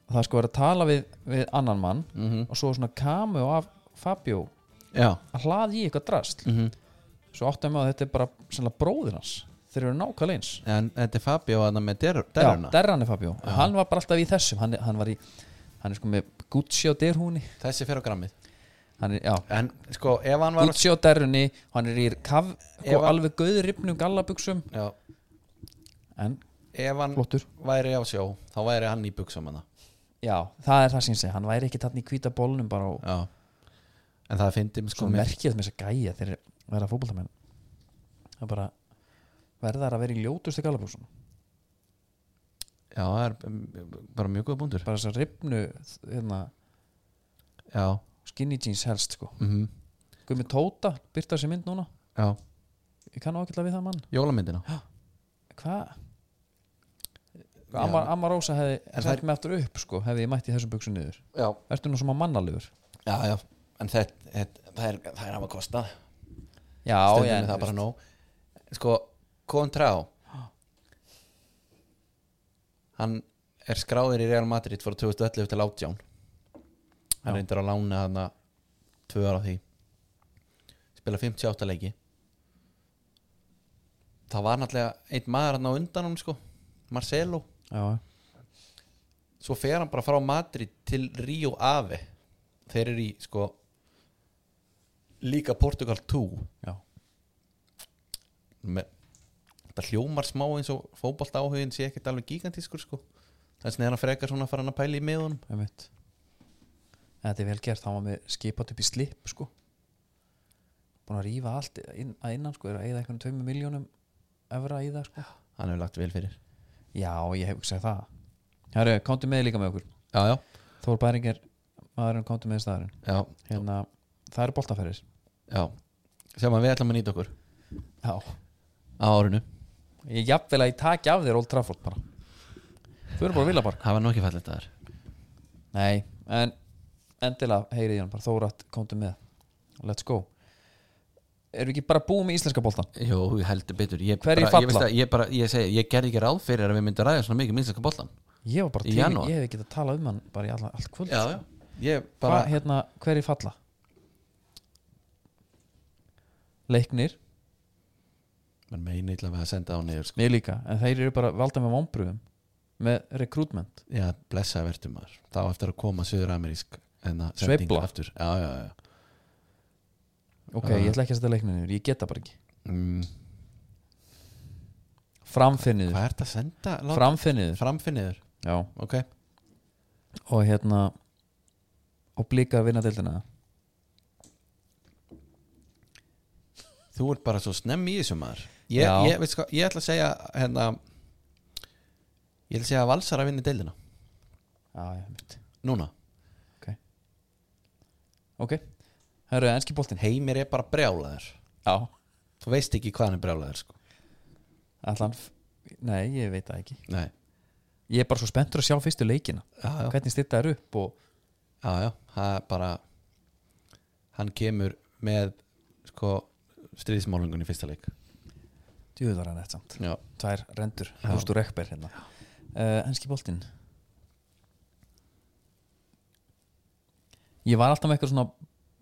það 0.07 0.19
er 0.21 0.27
sko 0.27 0.39
verið 0.39 0.51
að 0.51 0.57
tala 0.57 0.87
við, 0.87 1.03
við 1.27 1.43
annan 1.59 1.81
mann 1.81 2.03
mm 2.13 2.29
-hmm. 2.29 2.45
og 2.49 2.57
svo 2.57 2.73
svona 2.73 2.89
kamu 2.95 3.43
af 3.57 3.67
Fabio 3.95 4.47
já. 4.93 5.17
að 5.33 5.43
hlaði 5.43 5.81
í 5.81 5.83
eitthvað 5.87 6.05
drast 6.05 6.45
mm 6.45 6.53
-hmm. 6.53 6.71
svo 7.33 7.47
áttum 7.47 7.73
við 7.73 7.81
að 7.81 7.87
þetta 7.91 8.05
er 8.05 8.11
bara 8.11 8.29
bróðir 8.79 9.13
hans. 9.13 9.45
Þeir 9.67 9.83
eru 9.83 9.93
nákvæmlega 9.93 10.33
eins. 10.33 10.61
En 10.65 10.89
þetta 10.95 11.15
er 11.15 11.21
Fabio 11.21 11.61
hann 11.63 11.83
með 11.83 11.97
der, 11.99 12.23
Já, 12.33 12.69
derran 12.71 13.01
er 13.01 13.05
Fabio, 13.05 13.35
Já. 13.43 13.49
hann 13.49 13.73
var 13.73 13.85
bara 13.85 13.99
alltaf 13.99 14.17
í 14.17 14.25
þessum. 14.25 14.57
Hann, 14.57 14.73
hann 14.73 14.97
var 14.97 15.07
í, 15.07 15.17
hann 15.79 15.91
er 15.91 15.95
sko 15.95 16.07
með 16.07 16.23
Gucci 16.49 16.89
á 16.89 16.93
derhúni 16.93 17.41
þessi 17.61 17.85
fer 17.85 17.99
á 17.99 18.01
grammið. 18.01 18.31
Hann 18.99 19.11
er, 19.11 19.21
en 19.49 19.71
sko, 19.91 20.19
ef 20.23 20.39
hann 20.39 20.55
var 20.55 20.65
Gucci 20.65 20.89
á 20.89 20.95
derrunni 20.95 21.51
hann 21.73 21.85
er 21.85 21.95
í 21.95 22.15
kaf, 22.23 22.45
sko, 22.79 23.01
hann- 23.01 23.05
alveg 23.05 23.35
gauður 23.35 23.63
ripnum 23.65 23.97
gallabuxum. 23.97 24.63
Já, 24.71 24.93
en 26.17 26.39
ef 26.73 26.97
hann 26.97 27.13
flottur. 27.13 27.45
væri 27.65 27.93
á 27.97 28.01
sjó 28.05 28.35
þá 28.53 28.59
væri 28.65 28.89
hann 28.89 29.05
í 29.05 29.11
buksum 29.11 29.49
hana 29.49 29.63
já, 30.23 30.37
það 30.65 30.83
er 30.83 30.93
það 30.93 31.05
sem 31.05 31.13
ég 31.13 31.21
segi, 31.21 31.33
hann 31.33 31.49
væri 31.49 31.69
ekki 31.69 31.81
þarna 31.83 32.01
í 32.01 32.07
hvíta 32.09 32.33
bólnum 32.33 32.71
bara 32.71 32.89
og 32.93 33.03
já. 33.03 33.17
En 34.27 34.39
það 34.41 34.55
fyndi 34.57 34.81
sko 34.83 34.95
sko 34.95 35.07
með 35.07 35.21
merkið 35.21 35.53
með 35.55 35.63
þess 35.63 35.73
að 35.73 35.83
gæja 35.85 36.13
þeir 36.17 36.33
vera 36.67 36.87
fótboltamenn. 36.91 37.29
Það 38.33 38.41
er 38.43 38.49
bara 38.51 38.65
verðar 39.63 39.95
að 39.95 40.03
vera 40.03 40.17
í 40.17 40.23
ljótustu 40.25 40.65
gallabuxum 40.65 41.05
já, 42.97 43.05
það 43.05 43.23
er 43.23 43.35
um, 43.47 43.59
bara 44.17 44.31
mjög 44.33 44.47
góða 44.49 44.59
búndur 44.63 44.85
bara 44.85 44.97
þess 44.99 45.11
að 45.11 45.19
ripnu 45.21 45.61
hérna, 46.09 46.39
já, 47.73 47.85
skinny 48.31 48.57
jeans 48.57 48.85
helst 48.89 49.17
sko. 49.17 49.29
Mhm. 49.41 49.67
Guðmi 50.27 50.43
Tóta, 50.51 50.91
byrta 51.15 51.37
þessi 51.37 51.47
mynd 51.47 51.67
núna. 51.69 51.85
Já, 52.17 52.33
ég 53.13 53.23
kann 53.23 53.37
ákveðla 53.39 53.63
við 53.67 53.77
það 53.77 53.85
mann. 53.85 54.01
Jólamyndina. 54.11 54.79
Hvað? 55.57 55.93
Amma, 57.73 58.05
Amma 58.13 58.29
Rósa 58.31 58.55
hefði 58.55 58.77
sett 59.03 59.23
mig 59.27 59.33
aftur 59.35 59.57
upp 59.57 59.79
sko, 59.81 59.99
hefði 60.05 60.23
ég 60.23 60.29
mætt 60.31 60.47
í 60.47 60.53
þessum 60.55 60.71
buxum 60.71 60.95
niður. 60.95 61.17
Já, 61.35 61.49
Ertu 61.75 61.91
nú 61.91 61.99
svona 61.99 62.15
mannalegur? 62.15 62.69
já, 63.03 63.15
já. 63.27 63.37
En 63.79 63.89
þetta, 63.91 64.13
þetta 64.33 64.71
það 64.77 64.87
er, 64.87 64.99
það 65.09 65.27
er 65.27 65.35
hafa 65.35 65.49
kostað. 65.51 65.89
Já, 66.87 66.99
stundum 67.11 67.27
já, 67.27 67.35
er 67.37 67.49
það 67.51 67.59
bara 67.65 67.75
nóg. 67.75 68.05
Sko, 68.77 68.95
Contrá 69.47 69.89
hann 72.97 73.19
er 73.69 73.77
skráður 73.77 74.23
í 74.23 74.27
Real 74.29 74.47
Madrid 74.49 74.81
frá 74.81 74.95
2011 74.97 75.51
til 75.51 75.61
18 75.61 75.93
hann 75.93 75.99
Já. 77.27 77.33
reyndir 77.35 77.59
að 77.59 77.67
lána 77.67 78.01
hann 78.05 78.19
tvö 79.11 79.25
ára 79.27 79.41
því. 79.43 79.57
Spila 80.97 81.19
58 81.21 81.67
leiki. 81.67 81.91
Það 84.31 84.43
var 84.47 84.59
náttúrulega 84.59 84.93
einn 85.11 85.29
maður 85.31 85.57
hann 85.57 85.67
á 85.67 85.71
undan 85.77 86.07
hann 86.09 86.17
sko. 86.19 86.35
Marcelo, 86.91 87.41
já, 87.71 87.97
svo 89.47 89.55
fer 89.55 89.79
hann 89.79 89.91
bara 89.91 90.05
frá 90.05 90.17
Madrid 90.23 90.73
til 90.87 91.09
Rio 91.23 91.55
Ave. 91.59 91.99
Þeir 92.67 92.91
eru 92.91 93.03
í 93.05 93.11
sko 93.23 93.47
líka 95.23 95.55
Portugal 95.57 95.99
2 96.03 96.21
já. 96.67 96.73
með, 98.67 98.89
þetta 99.69 99.85
hljómar 99.89 100.27
smá 100.27 100.45
eins 100.49 100.71
og 100.73 100.89
fótbolta 100.99 101.41
áhugin 101.41 101.71
sé 101.73 101.87
ekkert 101.87 102.09
alveg 102.11 102.27
gigantískur 102.33 102.83
sko. 102.83 102.99
Þess 103.63 103.79
er 103.79 103.89
hann 103.89 103.99
frekar 104.01 104.29
svona 104.29 104.45
að 104.45 104.51
fara 104.51 104.65
hann 104.65 104.73
að 104.73 104.79
pæla 104.81 104.99
í 104.99 105.05
miðunum. 105.05 105.39
Þetta 107.23 107.41
er 107.41 107.47
vel 107.47 107.61
gert, 107.63 107.85
hann 107.87 107.97
var 107.97 108.03
með 108.11 108.27
skipat 108.35 108.73
upp 108.73 108.83
í 108.83 108.85
slip 108.85 109.31
sko. 109.31 109.47
Búin 111.07 111.21
að 111.21 111.29
rífa 111.29 111.55
allt 111.55 111.79
inn, 111.95 112.13
að 112.21 112.35
innan 112.35 112.53
sko, 112.53 112.69
er 112.69 112.81
að 112.81 112.89
eða 112.91 113.01
einhvern 113.01 113.23
tveimur 113.23 113.47
miljónum 113.47 113.87
evra 114.53 114.83
í 114.83 114.91
það 114.91 115.07
sko. 115.09 115.25
Hann 115.57 115.71
hefur 115.71 115.81
lagt 115.81 115.97
vel 115.97 116.11
fyrir 116.13 116.35
já, 116.95 117.11
ég 117.37 117.49
hef 117.49 117.59
hugsað 117.59 117.83
það. 117.83 118.05
Herru, 118.75 118.95
komdu 119.07 119.29
með 119.31 119.43
líka 119.47 119.61
með 119.61 119.71
okkur. 119.71 119.85
Já, 120.13 120.21
já, 120.31 120.35
Þór 120.85 120.99
Bæringer, 121.01 121.39
maðurinn 121.97 122.27
komdu 122.27 122.51
með 122.51 122.63
staðurinn. 122.63 122.93
Já, 123.07 123.17
hérna, 123.49 123.77
það 124.31 124.43
eru 124.45 124.55
boltaferðis 124.59 125.01
já. 125.51 125.63
Sem 126.37 126.53
að 126.53 126.63
við 126.63 126.73
ætlum 126.75 126.93
að 126.93 126.99
nýta 126.99 127.13
okkur. 127.13 127.31
Já, 128.05 128.13
á 129.01 129.07
árinu. 129.07 129.41
Ég 130.07 130.29
jafnvel 130.29 130.61
að 130.63 130.71
ég 130.71 130.79
taki 130.79 131.11
af 131.11 131.25
þér 131.25 131.41
Old 131.41 131.49
Trafford 131.51 131.83
bara. 131.83 131.99
Þú 133.17 133.27
eru 133.27 133.35
bara 133.39 133.65
bara 133.65 133.81
það 133.81 133.97
var 133.97 134.03
nú 134.03 134.13
ekki 134.13 134.23
fallið 134.23 134.45
þetta 134.45 134.73
Nei, 135.77 136.03
en 136.31 136.53
endilega 137.23 137.75
heyrið 137.75 137.97
í 137.97 138.01
hann 138.03 138.13
bara. 138.13 138.23
Þórat, 138.23 138.63
komdu 138.71 138.99
með. 138.99 139.17
Let's 139.83 140.05
go 140.07 140.23
Erum 141.57 141.71
við 141.71 141.77
ekki 141.77 141.85
bara 141.89 142.01
búið 142.05 142.25
með 142.29 142.37
íslenska 142.37 142.61
boltan? 142.65 142.87
Jú, 143.01 143.19
ég 143.41 143.47
heldur 143.49 143.77
betur 143.79 144.03
ég, 144.05 144.19
Hverjir 144.21 144.45
bara, 144.47 144.61
ég, 144.61 144.71
falla? 144.71 144.85
að, 144.87 144.95
ég, 144.97 145.09
bara, 145.13 145.27
ég, 145.33 145.49
segi, 145.51 145.71
ég 145.77 145.87
gerði 145.91 146.11
ekki 146.11 146.21
ráð 146.23 146.39
fyrir 146.45 146.69
að 146.69 146.77
við 146.77 146.85
myndum 146.87 147.07
ræða 147.07 147.23
svona 147.25 147.39
mikið 147.41 147.57
minnstaka 147.57 147.83
bollan 147.87 148.11
Ég 148.47 148.67
var 148.67 148.73
bara 148.77 148.85
Í 148.87 148.91
til, 148.93 148.99
janúar? 149.01 149.31
ég 149.31 149.39
hef 149.41 149.47
ekki 149.49 149.59
að 149.63 149.69
tala 149.73 149.95
um 149.97 150.09
hann 150.11 150.19
bara 150.35 150.47
í 150.47 150.51
alla, 150.53 150.69
allt 150.77 150.91
kvöld 150.93 151.11
já, 151.11 151.23
já. 151.33 151.39
ég 151.87 152.05
bara, 152.21 152.35
bara 152.37 152.51
hérna, 152.53 152.77
hverju 153.03 153.25
falla? 153.27 153.53
Leiknir, 156.67 157.15
man 158.71 158.83
meina 158.83 159.13
illa 159.15 159.29
við 159.31 159.43
að 159.43 159.49
senda 159.51 159.77
á 159.77 159.81
niður 159.87 160.09
sko. 160.09 160.19
mér 160.19 160.33
líka 160.33 160.57
en 160.67 160.81
þeir 160.81 161.03
eru 161.05 161.13
bara 161.15 161.31
valda 161.31 161.63
með 161.63 161.75
vombröfum 161.77 162.17
með 162.83 162.97
rekrútment 163.23 163.83
já, 163.89 164.09
blessa 164.29 164.63
verðum 164.67 164.97
maður 164.99 165.13
þá 165.33 165.39
eftir 165.47 165.71
að 165.71 165.77
koma 165.83 166.05
söður 166.07 166.33
amerísk 166.35 166.79
Sveifla? 167.39 167.79
aftur 167.87 168.09
já, 168.11 168.27
já, 168.43 168.49
já 168.67 168.86
Ok, 170.55 170.69
Já. 170.71 170.77
ég 170.79 170.89
ætla 170.91 171.03
ekki 171.03 171.13
að 171.15 171.19
setja 171.19 171.31
leiknir 171.33 171.55
niður, 171.57 171.71
ég 171.75 171.83
geta 171.83 172.07
bara 172.07 172.21
ekki. 172.23 172.35
Mm, 172.67 173.01
Framfinniður, 175.27 175.91
hvað 175.93 176.05
ert 176.07 176.21
að 176.23 176.29
senda? 176.31 176.75
Lát- 176.87 176.97
framfinniður 176.97 177.57
framfinniður, 177.59 178.19
Já, 178.47 178.55
ok. 178.79 178.93
Og 180.31 180.45
hérna 180.47 180.93
og 182.17 182.27
blika 182.29 182.61
að 182.61 182.69
vinna 182.69 182.81
deildina 182.81 183.21
þú 186.97 187.11
ert 187.13 187.23
bara 187.27 187.41
svo 187.43 187.53
snemm 187.53 187.83
í 187.91 187.97
þessu 187.99 188.17
maður. 188.17 188.45
Ég, 188.73 188.87
ég, 189.11 189.25
sko, 189.29 189.45
ég 189.53 189.67
ætla 189.67 189.81
að 189.83 189.85
segja 189.85 190.07
hérna, 190.33 190.63
ég 192.49 192.57
ætla 192.57 192.63
að 192.63 192.71
segja 192.71 192.81
að 192.85 192.89
valsar 192.93 193.21
að 193.21 193.29
vinna 193.29 193.45
deildina. 193.45 193.73
Já, 194.73 194.87
ég 194.97 195.05
veit 195.11 195.37
núna, 195.67 195.89
Ok, 198.37 198.53
það 198.61 198.76
eru 199.31 199.49
enski 199.51 199.75
boltinn 199.75 199.99
heimir 200.01 200.37
er 200.41 200.47
bara 200.51 200.63
brjálaður. 200.71 201.25
Já, 201.67 201.75
þú 202.43 202.53
veist 202.53 202.75
ekki 202.77 202.91
hvað 202.95 203.09
hann 203.09 203.17
er 203.19 203.23
brjálaður 203.25 203.61
sko. 203.63 203.75
allan 204.87 205.15
Nei, 205.83 206.07
ég 206.15 206.29
veit 206.31 206.47
það 206.47 206.61
ekki. 206.63 206.77
Nei, 206.93 207.09
Ég 207.91 208.03
er 208.03 208.07
bara 208.07 208.19
svo 208.19 208.27
spenntur 208.27 208.59
að 208.59 208.65
sjá 208.67 208.75
fyrstu 208.83 209.05
leikina. 209.07 209.41
Já, 209.63 209.67
já, 209.83 209.89
Hvernig 209.93 210.11
styrta 210.11 210.39
er 210.41 210.47
upp 210.53 210.75
og 210.79 210.93
já, 211.63 211.71
já. 211.85 211.89
Það 212.15 212.31
er 212.35 212.41
bara 212.49 212.69
hann 214.17 214.31
kemur 214.35 214.75
með 215.03 215.31
sko 215.91 216.09
stríðismálungun 216.79 217.43
í 217.43 217.47
fyrsta 217.47 217.67
leik. 217.69 217.87
Djúðar 218.97 219.29
hann 219.31 219.39
eftir 219.43 219.55
samt. 219.59 219.77
Já, 219.79 219.93
Tvær 220.19 220.43
rendur, 220.57 220.89
Já. 221.03 221.09
hústur 221.13 221.39
ekber 221.43 221.69
hérna. 221.71 221.91
Uh, 222.57 222.81
Enski 222.89 223.07
boltinn 223.11 223.43
Ég 227.47 227.55
var 227.59 227.71
alltaf 227.71 227.87
með 227.87 227.97
eitthvað 227.99 228.11
svona 228.11 228.27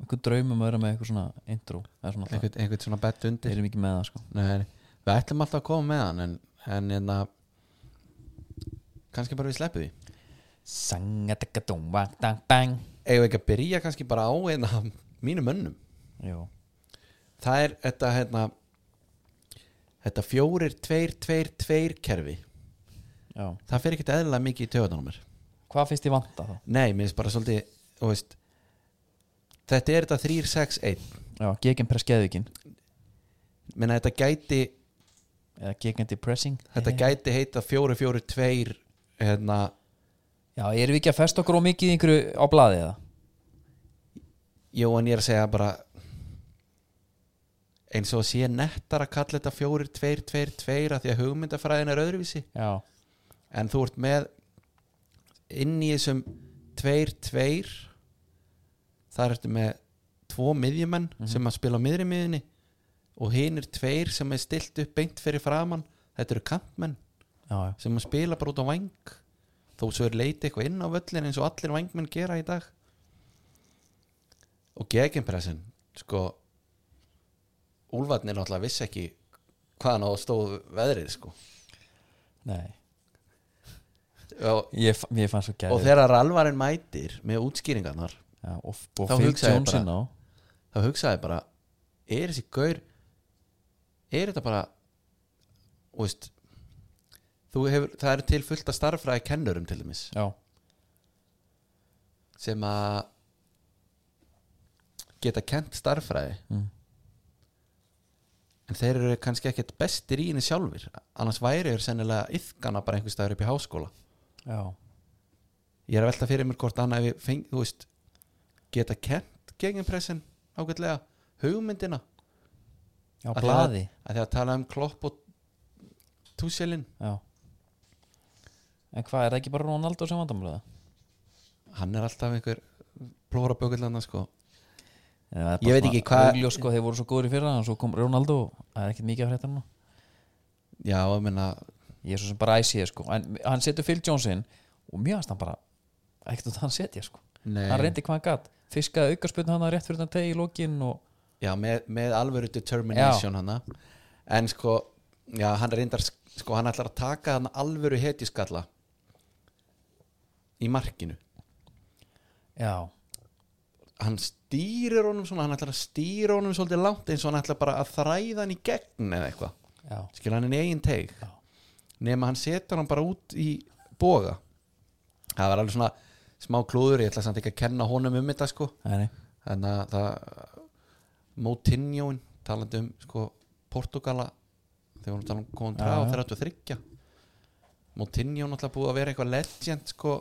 eitthvað 0.06 0.24
draumum 0.30 0.62
að 0.62 0.70
vera 0.70 0.82
með 0.82 0.94
eitthvað 0.94 1.12
svona 1.12 1.52
intro 1.52 1.82
Það 2.02 2.16
svona 2.16 2.28
einhvern, 2.32 2.58
einhvern 2.62 2.84
svona 2.86 3.02
bett 3.04 3.28
undir. 3.30 3.54
Eru 3.56 3.66
mikið 3.66 3.82
með 3.84 3.96
það 3.96 4.08
sko. 4.10 4.22
Nei, 4.38 4.66
við 5.06 5.14
ætlum 5.16 5.46
alltaf 5.46 5.62
að 5.62 5.68
koma 5.70 5.88
með 5.92 6.04
hann 6.06 6.24
en, 6.26 6.36
en 6.78 6.92
hérna 6.96 7.18
kannski 9.16 9.38
bara 9.40 9.52
við 9.52 9.60
sleppu 9.60 9.84
því. 9.84 9.90
Við 13.06 13.26
ekki 13.28 13.40
að 13.42 13.50
byrja 13.52 13.82
kannski 13.84 14.08
bara 14.10 14.28
á 14.30 14.34
einna 14.34 14.82
mínum 15.26 15.46
mönnum? 15.46 15.76
Jú, 16.26 16.46
það 17.44 17.66
er 17.66 17.76
þetta 17.84 18.12
hérna 18.16 18.46
þetta 20.06 20.24
fjórir, 20.26 20.76
tveir, 20.86 21.14
tveir, 21.22 21.52
tveir 21.62 21.96
kerfi. 22.06 22.36
Já. 23.36 23.48
Það 23.68 23.84
fer 23.84 23.96
ekkert 23.98 24.12
eðlilega 24.16 24.46
mikið 24.48 24.68
í 24.68 24.74
töðanum 24.76 25.08
mér. 25.10 25.20
Hvað 25.76 25.90
finnst 25.92 26.08
ég 26.08 26.14
vanta 26.14 26.46
þá? 26.48 26.56
nei, 26.66 26.94
mér 26.94 27.06
finnst 27.06 27.18
bara 27.18 27.32
svolítið 27.34 27.62
veist, 28.00 28.36
þetta 29.70 29.94
er 29.96 30.08
þetta 30.08 30.22
3-6-1 30.24 31.06
já, 31.40 31.50
gegin 31.66 31.90
press 31.90 32.08
geðvíkin 32.08 32.48
menna 33.76 34.00
þetta 34.00 34.16
gæti 34.16 34.62
eða 35.60 35.78
gegandi 35.82 36.18
pressing 36.20 36.60
þetta 36.76 36.96
gæti 37.00 37.34
heita 37.36 37.64
4-4-2 37.64 38.76
hérna. 39.22 39.72
Já, 40.56 40.70
erum 40.72 40.96
við 40.96 41.02
ekki 41.02 41.12
að 41.12 41.20
festa 41.20 41.44
okkur 41.44 41.60
og 41.60 41.66
mikið 41.66 41.96
ykkur 41.96 42.14
á 42.40 42.46
bladi 42.52 42.80
eða? 42.80 42.94
Jó, 44.76 44.90
en 45.00 45.08
ég 45.08 45.16
er 45.16 45.22
að 45.24 45.28
segja 45.30 45.50
bara 45.52 45.70
eins 47.96 48.12
og 48.16 48.26
sé 48.28 48.48
nettar 48.52 49.06
að 49.06 49.14
kalla 49.16 49.40
þetta 49.40 49.54
4-2-2-2 49.56 50.78
að 50.96 51.06
því 51.06 51.14
að 51.14 51.22
hugmyndafræðin 51.22 51.92
er 51.94 52.02
öðruvísi. 52.04 52.44
Já. 52.56 52.82
en 53.56 53.70
þú 53.72 53.84
ert 53.88 54.00
með 54.04 54.26
inn 55.64 55.76
í 55.84 55.92
þessum 55.94 56.24
2-2 56.82 57.46
það 59.16 59.26
er 59.26 59.36
eftir 59.38 59.56
með 59.56 59.72
tvo 60.32 60.54
miðjumenn 60.58 61.10
mm 61.10 61.18
-hmm. 61.18 61.32
sem 61.32 61.48
að 61.48 61.58
spila 61.58 61.80
á 61.80 61.86
miðri 61.86 62.06
miðjunni 62.06 62.42
og 63.16 63.32
hinn 63.32 63.58
er 63.58 63.68
tveir 63.72 64.12
sem 64.12 64.32
er 64.32 64.42
stilt 64.42 64.80
upp 64.84 64.96
beint 64.96 65.20
fyrir 65.24 65.40
framann, 65.40 65.86
þetta 66.18 66.36
eru 66.36 66.44
kampmenn 66.52 66.96
Já. 67.50 67.76
sem 67.80 67.96
að 67.96 68.08
spila 68.08 68.36
bara 68.36 68.52
út 68.52 68.60
á 68.60 68.66
vang 68.66 69.14
þó 69.80 69.92
svo 69.92 70.08
er 70.08 70.16
leiti 70.16 70.48
eitthvað 70.48 70.70
inn 70.70 70.84
á 70.84 70.88
völlin 70.92 71.28
eins 71.28 71.40
og 71.40 71.48
allir 71.50 71.74
vangmenn 71.76 72.10
gera 72.12 72.40
í 72.40 72.46
dag. 72.48 72.64
Og 74.76 74.88
geginpressin 74.92 75.62
sko 75.96 76.26
úlvarnir 77.96 78.36
náttúrulega 78.36 78.66
vissi 78.66 78.84
ekki 78.84 79.06
hvaðan 79.80 80.08
á 80.08 80.12
stóð 80.20 80.58
veðrið 80.76 81.12
sko. 81.16 81.32
Nei. 82.48 82.74
Og, 84.36 84.68
ég, 84.76 84.98
ég 85.16 85.36
og 85.72 85.80
þegar 85.80 86.12
alvarinn 86.12 86.58
mætir 86.60 87.14
með 87.24 87.46
útskýringarnar 87.46 88.16
já, 88.46 88.54
og, 88.62 88.76
og 89.02 89.10
Þá 89.10 89.16
hugsaði 89.26 89.58
ég 89.58 89.90
á. 89.90 90.00
þá 90.76 90.78
hugsaði 90.86 91.18
ég 91.18 91.24
bara 91.26 91.40
er 92.20 92.32
þessi 92.34 92.46
gaur 92.54 92.80
er 94.16 94.30
þetta 94.32 94.44
bara 94.46 94.62
veist 95.98 96.30
þú 97.56 97.66
hefur, 97.72 97.92
það 97.98 98.14
eru 98.18 98.26
til 98.30 98.42
fullt 98.44 98.70
af 98.72 98.76
starffræði 98.78 99.24
kennurum 99.30 99.66
til 99.68 99.78
dæmis. 99.82 100.06
Já, 100.16 100.26
sem 102.46 102.64
að 102.68 103.06
geta 105.24 105.42
kent 105.42 105.74
starffræði 105.80 106.36
Mm. 106.52 106.66
en 108.70 108.76
þeir 108.78 108.96
eru 109.00 109.16
kannski 109.22 109.50
ekkert 109.50 109.72
bestir 109.80 110.20
í 110.22 110.28
henni 110.30 110.42
sjálfur 110.44 110.88
annars 111.16 111.40
væri 111.42 111.72
þeir 111.72 111.84
sennilega 111.86 112.28
yfkana 112.38 112.82
bara 112.86 112.98
einhvers 113.00 113.14
staðar 113.18 113.36
upp 113.36 113.42
í 113.46 113.50
háskóla. 113.50 113.90
Já, 114.46 114.60
ég 115.90 115.98
er 116.00 116.04
að 116.06 116.12
velta 116.12 116.28
fyrir 116.30 116.46
mér 116.50 116.58
hvort 116.62 116.80
annað 116.82 117.08
við 117.08 117.20
feng, 117.26 117.44
þú 117.50 117.62
veist, 117.64 117.88
geta 118.76 118.96
kent 118.96 119.54
gegenpressin 119.62 120.22
ágætlega 120.58 121.00
hugmyndina. 121.44 122.00
Því 123.26 123.34
blaði. 123.42 123.84
að 124.06 124.16
því 124.18 124.22
að 124.22 124.30
tala 124.36 124.56
um 124.60 124.64
klopp 124.70 125.06
og 125.10 125.16
túselin 126.38 126.84
Já. 127.02 127.16
En 128.96 129.04
hvað, 129.04 129.26
er 129.26 129.34
það 129.34 129.40
ekki 129.42 129.52
bara 129.56 129.66
Ronaldo 129.68 130.08
sem 130.08 130.20
vandamlega? 130.20 130.62
hann 131.76 131.96
er 131.96 132.06
alltaf 132.08 132.32
einhver 132.32 132.60
plóra 133.34 133.56
bökullana 133.60 134.00
sko 134.04 134.28
Ég 135.36 135.66
Ég 135.66 135.74
veit 135.74 135.88
ekki 135.90 136.04
hvað- 136.08 136.52
sko, 136.54 136.70
þeir 136.72 136.84
voru 136.86 136.96
svo 136.96 137.06
góður 137.10 137.28
í 137.28 137.32
fyrra 137.34 137.58
en 137.58 137.66
svo 137.68 137.76
kom 137.76 137.92
Ronaldo 137.98 138.36
og 138.46 138.66
það 138.76 138.84
er 138.86 138.94
ekkert 138.94 139.08
mikið 139.10 139.26
af 139.26 139.32
fréttar 139.34 139.52
nú 139.52 139.64
já, 140.86 141.00
ég 141.04 141.22
menna, 141.22 141.56
Ég 142.06 142.14
er 142.14 142.18
svo 142.22 142.28
sem 142.30 142.38
bara 142.38 142.60
æsið 142.62 142.86
sko. 142.92 143.04
En 143.12 143.38
hann 143.44 143.62
setur 143.62 143.84
Phil 143.84 144.00
Johnson 144.06 144.46
og 144.94 145.00
mjög 145.02 145.16
hans 145.16 145.28
hann 145.28 145.38
bara 145.42 145.56
ekkert 146.28 146.52
að 146.54 146.58
hann 146.62 146.70
setja 146.70 147.02
sko. 147.02 147.20
Nei. 147.46 147.66
Hann 147.68 147.82
reyndi 147.82 148.04
hvað 148.06 148.14
hann 148.14 148.22
gatt 148.22 148.50
Fiskaði 148.76 149.16
aukarspötn 149.16 149.54
hann 149.54 149.66
rétt 149.72 149.88
fyrir 149.88 150.02
þann 150.04 150.14
tegi 150.18 150.34
í 150.34 150.38
lokin 150.38 150.76
og 150.84 151.00
já, 151.44 151.54
með, 151.60 151.86
með 151.88 152.16
alvöru 152.18 152.50
determination 152.52 153.38
hana 153.40 153.60
en 154.26 154.50
sko, 154.52 154.78
já, 155.32 155.50
hann 155.62 155.74
reyndar 155.74 156.04
sko, 156.04 156.56
hann 156.58 156.68
ætlar 156.72 156.90
að 156.92 156.98
taka 157.00 157.38
hann 157.38 157.48
alvöru 157.54 158.00
hetjuskalla 158.02 158.66
í 160.64 160.70
markinu. 160.72 161.16
Já, 162.56 162.88
hann 164.00 164.18
stýrir 164.22 165.04
honum 165.04 165.28
svona, 165.28 165.46
hann 165.46 165.56
ætlar 165.58 165.74
að 165.74 165.80
stýra 165.82 166.38
honum 166.40 166.56
svolítið 166.56 166.84
langt 166.84 167.12
eins 167.12 167.26
og 167.26 167.32
hann 167.32 167.42
ætlar 167.42 167.60
bara 167.60 167.78
að 167.82 167.92
þræða 167.98 168.42
hann 168.44 168.54
í 168.56 168.60
gegn 168.70 169.16
eða 169.18 169.30
eitthvað. 169.30 169.56
Já, 169.86 170.00
skilur 170.18 170.38
hann 170.40 170.56
í 170.56 170.62
eigin 170.64 170.84
teig. 170.84 171.12
Já. 171.22 171.32
nema 172.06 172.28
hann 172.28 172.36
setur 172.40 172.80
hann 172.80 172.90
bara 172.90 173.04
út 173.06 173.36
í 173.40 173.60
boga. 174.00 174.36
Það 175.36 175.52
var 175.52 175.62
alveg 175.62 175.76
svona 175.76 175.92
smá 176.42 176.60
klúður, 176.68 177.04
ég 177.06 177.12
ætla 177.12 177.24
samt 177.26 177.40
ekki 177.40 177.54
að 177.54 177.60
kenna 177.64 177.88
honum 177.90 178.16
um 178.20 178.28
þetta 178.32 178.48
sko. 178.52 178.70
Nei, 178.86 179.08
en 179.52 179.66
að 179.70 179.82
það 179.94 180.10
Moutinhoin 181.46 182.20
talandi 182.48 182.80
um 182.80 182.92
sko 183.04 183.26
Portugala 183.72 184.30
þegar 185.02 185.16
hún 185.18 185.26
tala 185.28 185.42
um 185.42 185.48
komum 185.52 185.76
Já, 185.76 185.98
já. 186.00 186.12
33 186.14 186.78
Moutinho 187.96 188.48
náttúrulega 188.52 188.76
búið 188.76 188.90
að 188.92 188.98
vera 189.00 189.12
eitthvað 189.12 189.34
legend 189.34 189.92
sko 189.92 190.14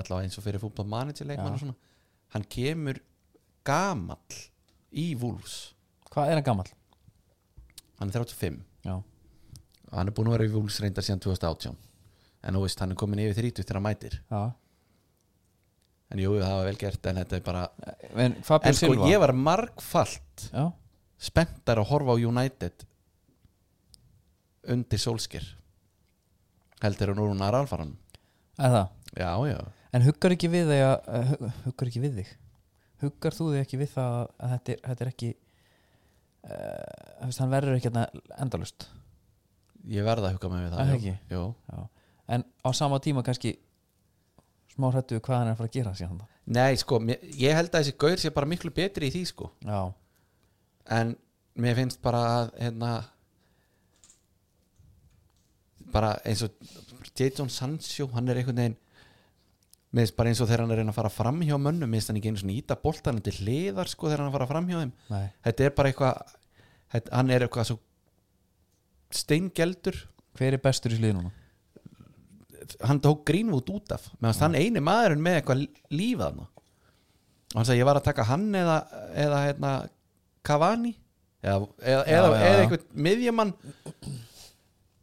allavega 0.00 0.26
eins 0.26 0.38
og 0.38 0.44
fyrir 0.46 0.62
fútbol 0.62 0.86
manager 0.90 1.26
leikmann 1.26 1.50
Já. 1.50 1.56
og 1.56 1.62
svona. 1.64 1.76
Hann 2.34 2.44
kemur 2.46 3.00
gamall 3.66 4.36
í 4.94 5.06
Wolves. 5.18 5.74
Hvað 6.10 6.30
er 6.30 6.38
hann 6.40 6.46
gamall? 6.46 6.70
hann 8.00 8.08
er 8.08 8.16
35 8.16 8.54
já, 8.86 8.94
og 8.96 9.92
hann 9.92 10.08
er 10.08 10.14
búin 10.16 10.30
að 10.30 10.38
vera 10.38 10.46
í 10.48 10.52
Wolves 10.54 10.78
reyndar 10.80 11.04
síðan 11.04 11.20
2018 11.20 11.74
en 12.48 12.56
þú 12.56 12.62
veist 12.64 12.80
hann 12.80 12.94
er 12.94 12.96
komin 12.96 13.20
yfir 13.20 13.36
30 13.42 13.60
þegar 13.66 13.76
hann 13.76 13.84
mætir. 13.84 14.14
Já 14.30 14.40
en 16.10 16.18
jú, 16.22 16.32
það 16.42 16.54
var 16.58 16.64
vel 16.68 16.78
gert 16.80 17.06
en 17.10 17.20
þetta 17.20 17.36
er 17.38 17.42
bara 17.46 17.64
en 18.14 18.34
en 18.34 18.42
sko 18.74 18.92
Silva? 18.92 19.08
ég 19.12 19.20
var 19.22 19.32
margfalt 19.36 20.46
já, 20.50 20.64
spenntar 21.20 21.78
að 21.82 21.90
horfa 21.92 22.16
á 22.16 22.22
United 22.26 22.86
undir 24.74 25.00
Solskir 25.00 25.44
heldur 26.82 27.12
hún 27.14 27.22
úr 27.24 27.32
hún 27.34 27.44
aðra 27.44 27.62
alfaran 27.64 27.94
það? 28.58 28.88
Já, 29.18 29.30
já, 29.50 29.58
En 29.90 30.04
huggar 30.06 30.30
ekki 30.36 30.46
við 30.52 30.68
þig 30.70 30.80
að, 30.86 31.24
hug- 31.32 31.46
huggar 31.64 31.88
ekki 31.90 32.00
við 32.04 32.18
þig? 32.20 32.28
Huggar 33.02 33.34
þú 33.34 33.46
þig 33.54 33.62
ekki 33.64 33.78
við 33.80 33.88
það 33.96 34.12
að 34.38 34.52
þetta 34.52 34.72
er, 34.74 34.82
þetta 34.84 35.04
er 35.06 35.10
ekki 35.10 35.30
uh, 36.46 37.32
hann 37.40 37.54
verður 37.56 37.78
ekki 37.78 37.88
hérna 37.90 38.04
endalust 38.44 38.86
ég 39.90 40.04
verða 40.06 40.28
að 40.30 40.36
hugga 40.36 40.50
mig 40.52 40.66
við 40.66 40.76
það. 40.76 41.08
Já. 41.32 41.80
en 42.36 42.44
á 42.62 42.68
sama 42.76 43.00
tíma 43.02 43.24
kannski 43.26 43.54
smá 44.80 44.90
hrættu 44.90 45.16
við 45.16 45.24
hvað 45.28 45.38
hann 45.38 45.52
er 45.52 45.54
að 45.54 45.62
fara 45.62 45.70
að 45.70 45.78
gera 45.78 45.94
síðan 46.00 46.20
nei, 46.50 46.74
sko, 46.80 46.98
mér, 47.04 47.24
ég 47.38 47.56
held 47.56 47.70
að 47.70 47.84
þessi 47.84 47.96
gaur 48.00 48.20
sé 48.20 48.34
bara 48.34 48.48
miklu 48.50 48.72
betri 48.74 49.10
í 49.10 49.14
því, 49.14 49.24
sko. 49.28 49.50
Já, 49.62 49.80
en 50.96 51.14
mér 51.60 51.76
finnst 51.78 52.00
bara 52.02 52.22
að 52.40 52.52
hérna 52.58 52.92
bara 55.90 56.14
eins 56.24 56.44
og 56.46 56.54
Jadon 57.18 57.50
Sancho, 57.52 58.08
hann 58.14 58.30
er 58.30 58.40
einhvern 58.40 58.62
veginn 58.62 58.78
mér 59.90 60.06
finnst 60.06 60.16
bara 60.18 60.30
eins 60.30 60.40
og 60.42 60.48
þegar 60.48 60.62
hann 60.64 60.70
er 60.70 60.78
að 60.78 60.82
reyna 60.84 60.92
að 60.94 60.98
fara 61.00 61.12
fram 61.12 61.40
hjá 61.42 61.56
mönnum, 61.58 61.90
mér 61.90 61.98
finnst 61.98 62.12
hann 62.12 62.20
ekki 62.20 62.30
einu 62.30 62.42
svona 62.42 62.56
íta 62.56 62.76
boltan 62.78 63.18
til 63.26 63.34
hliðar 63.40 63.90
sko 63.90 64.06
þegar 64.06 64.22
hann 64.22 64.28
er 64.28 64.32
að 64.32 64.38
fara 64.38 64.50
fram 64.52 64.70
hjá 64.70 64.78
þeim. 64.78 64.92
Nei, 65.10 65.24
þetta 65.46 65.66
er 65.66 65.74
bara 65.80 65.90
eitthvað 65.90 66.34
þetta, 66.94 67.14
hann 67.18 67.34
er 67.34 67.46
eitthvað 67.46 67.70
svo 67.72 67.78
steingeldur. 69.20 69.98
Hver 70.38 70.54
er 70.54 70.62
bestur 70.62 70.94
í 70.94 71.00
slið 71.00 71.16
núna? 71.16 71.32
Hann 72.86 73.00
tók 73.02 73.24
Greenwood 73.28 73.70
út 73.72 73.92
af. 73.94 74.08
Meðan 74.20 74.40
hann 74.44 74.58
eini 74.58 74.82
maðurinn 74.84 75.22
með 75.24 75.38
eitthvað 75.40 75.62
líf 75.94 76.20
þarna. 76.20 76.46
Og 77.50 77.56
hann 77.58 77.68
sagði 77.68 77.82
ég 77.82 77.88
var 77.88 78.00
að 78.00 78.06
taka 78.08 78.26
hann 78.28 78.46
eða, 78.54 78.76
eða 79.24 79.40
hérna 79.46 79.72
Cavani 80.46 80.92
eða, 81.42 81.56
eða, 81.80 82.04
Já, 82.04 82.14
eða, 82.16 82.28
já. 82.40 82.52
eitthvað 82.60 82.86
miðjumann. 83.06 83.54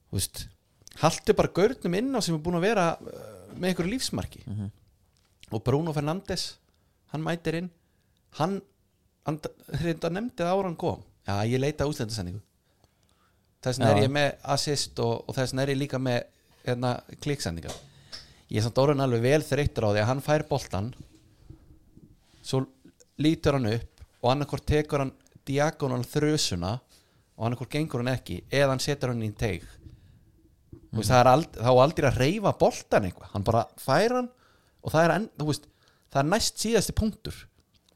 Þú 0.08 0.20
veist 0.20 0.46
haltu 1.02 1.36
bara 1.38 1.54
gaurnum 1.60 1.98
inn 2.00 2.16
á 2.16 2.20
sem 2.24 2.38
er 2.38 2.44
búin 2.46 2.58
að 2.58 2.68
vera 2.70 2.88
uh, 2.98 3.28
með 3.58 3.72
einhverju 3.72 3.94
lífsmarki. 3.96 4.44
Mhm. 4.48 4.74
og 5.56 5.62
Bruno 5.64 5.94
Fernandes 5.96 6.58
hann 7.14 7.24
mætir 7.24 7.56
inn. 7.62 7.70
Hann, 8.40 8.58
hann 9.26 9.40
nefndi 9.40 10.44
það 10.44 10.52
ára 10.52 10.68
hann 10.68 10.76
kom. 10.80 11.04
Já 11.28 11.44
ég 11.48 11.60
leita 11.60 11.88
útlendasendingu 11.88 12.42
þess 13.64 13.80
vegna 13.80 13.94
er 13.94 14.04
ég 14.06 14.12
með 14.14 14.28
assist 14.56 15.00
og, 15.04 15.24
og 15.28 15.36
þess 15.36 15.54
vegna 15.54 15.66
er 15.66 15.72
ég 15.74 15.80
líka 15.82 16.00
með 16.02 16.20
hérna, 16.68 16.98
kliksendingar 17.24 17.76
ég 18.48 18.60
er 18.60 18.66
samt 18.66 18.80
orðin 18.82 19.04
alveg 19.04 19.24
vel 19.26 19.44
þreyttur 19.44 19.88
á 19.88 19.90
því 19.92 20.02
að 20.04 20.10
hann 20.12 20.26
fær 20.26 20.46
boltan 20.50 20.92
svo 22.48 22.64
lítur 23.20 23.58
hann 23.58 23.72
upp 23.74 24.06
og 24.22 24.32
annarkvort 24.32 24.68
tekur 24.68 25.04
hann 25.04 25.16
diagonal 25.48 26.04
þrösuna 26.08 26.78
og 27.38 27.46
annarkvort 27.46 27.74
gengur 27.74 28.04
hann 28.04 28.14
ekki 28.14 28.42
eða 28.50 28.72
hann 28.74 28.84
setur 28.84 29.14
hann 29.14 29.26
í 29.26 29.32
teig. 29.38 29.66
Mm. 30.88 31.00
veist, 31.00 31.12
það 31.12 31.20
er 31.20 31.30
ald, 31.32 31.60
aldrei 31.84 32.10
að 32.10 32.20
reyfa 32.24 32.54
boltan 32.60 33.08
eitthvað, 33.08 33.32
hann 33.34 33.46
bara 33.48 33.64
fær 33.82 34.16
hann 34.22 34.30
og 34.82 34.94
það 34.94 35.04
er, 35.04 35.14
enn, 35.18 35.28
veist, 35.48 35.68
það 36.14 36.22
er 36.24 36.30
næst 36.32 36.64
síðasti 36.64 36.96
punktur. 36.98 37.40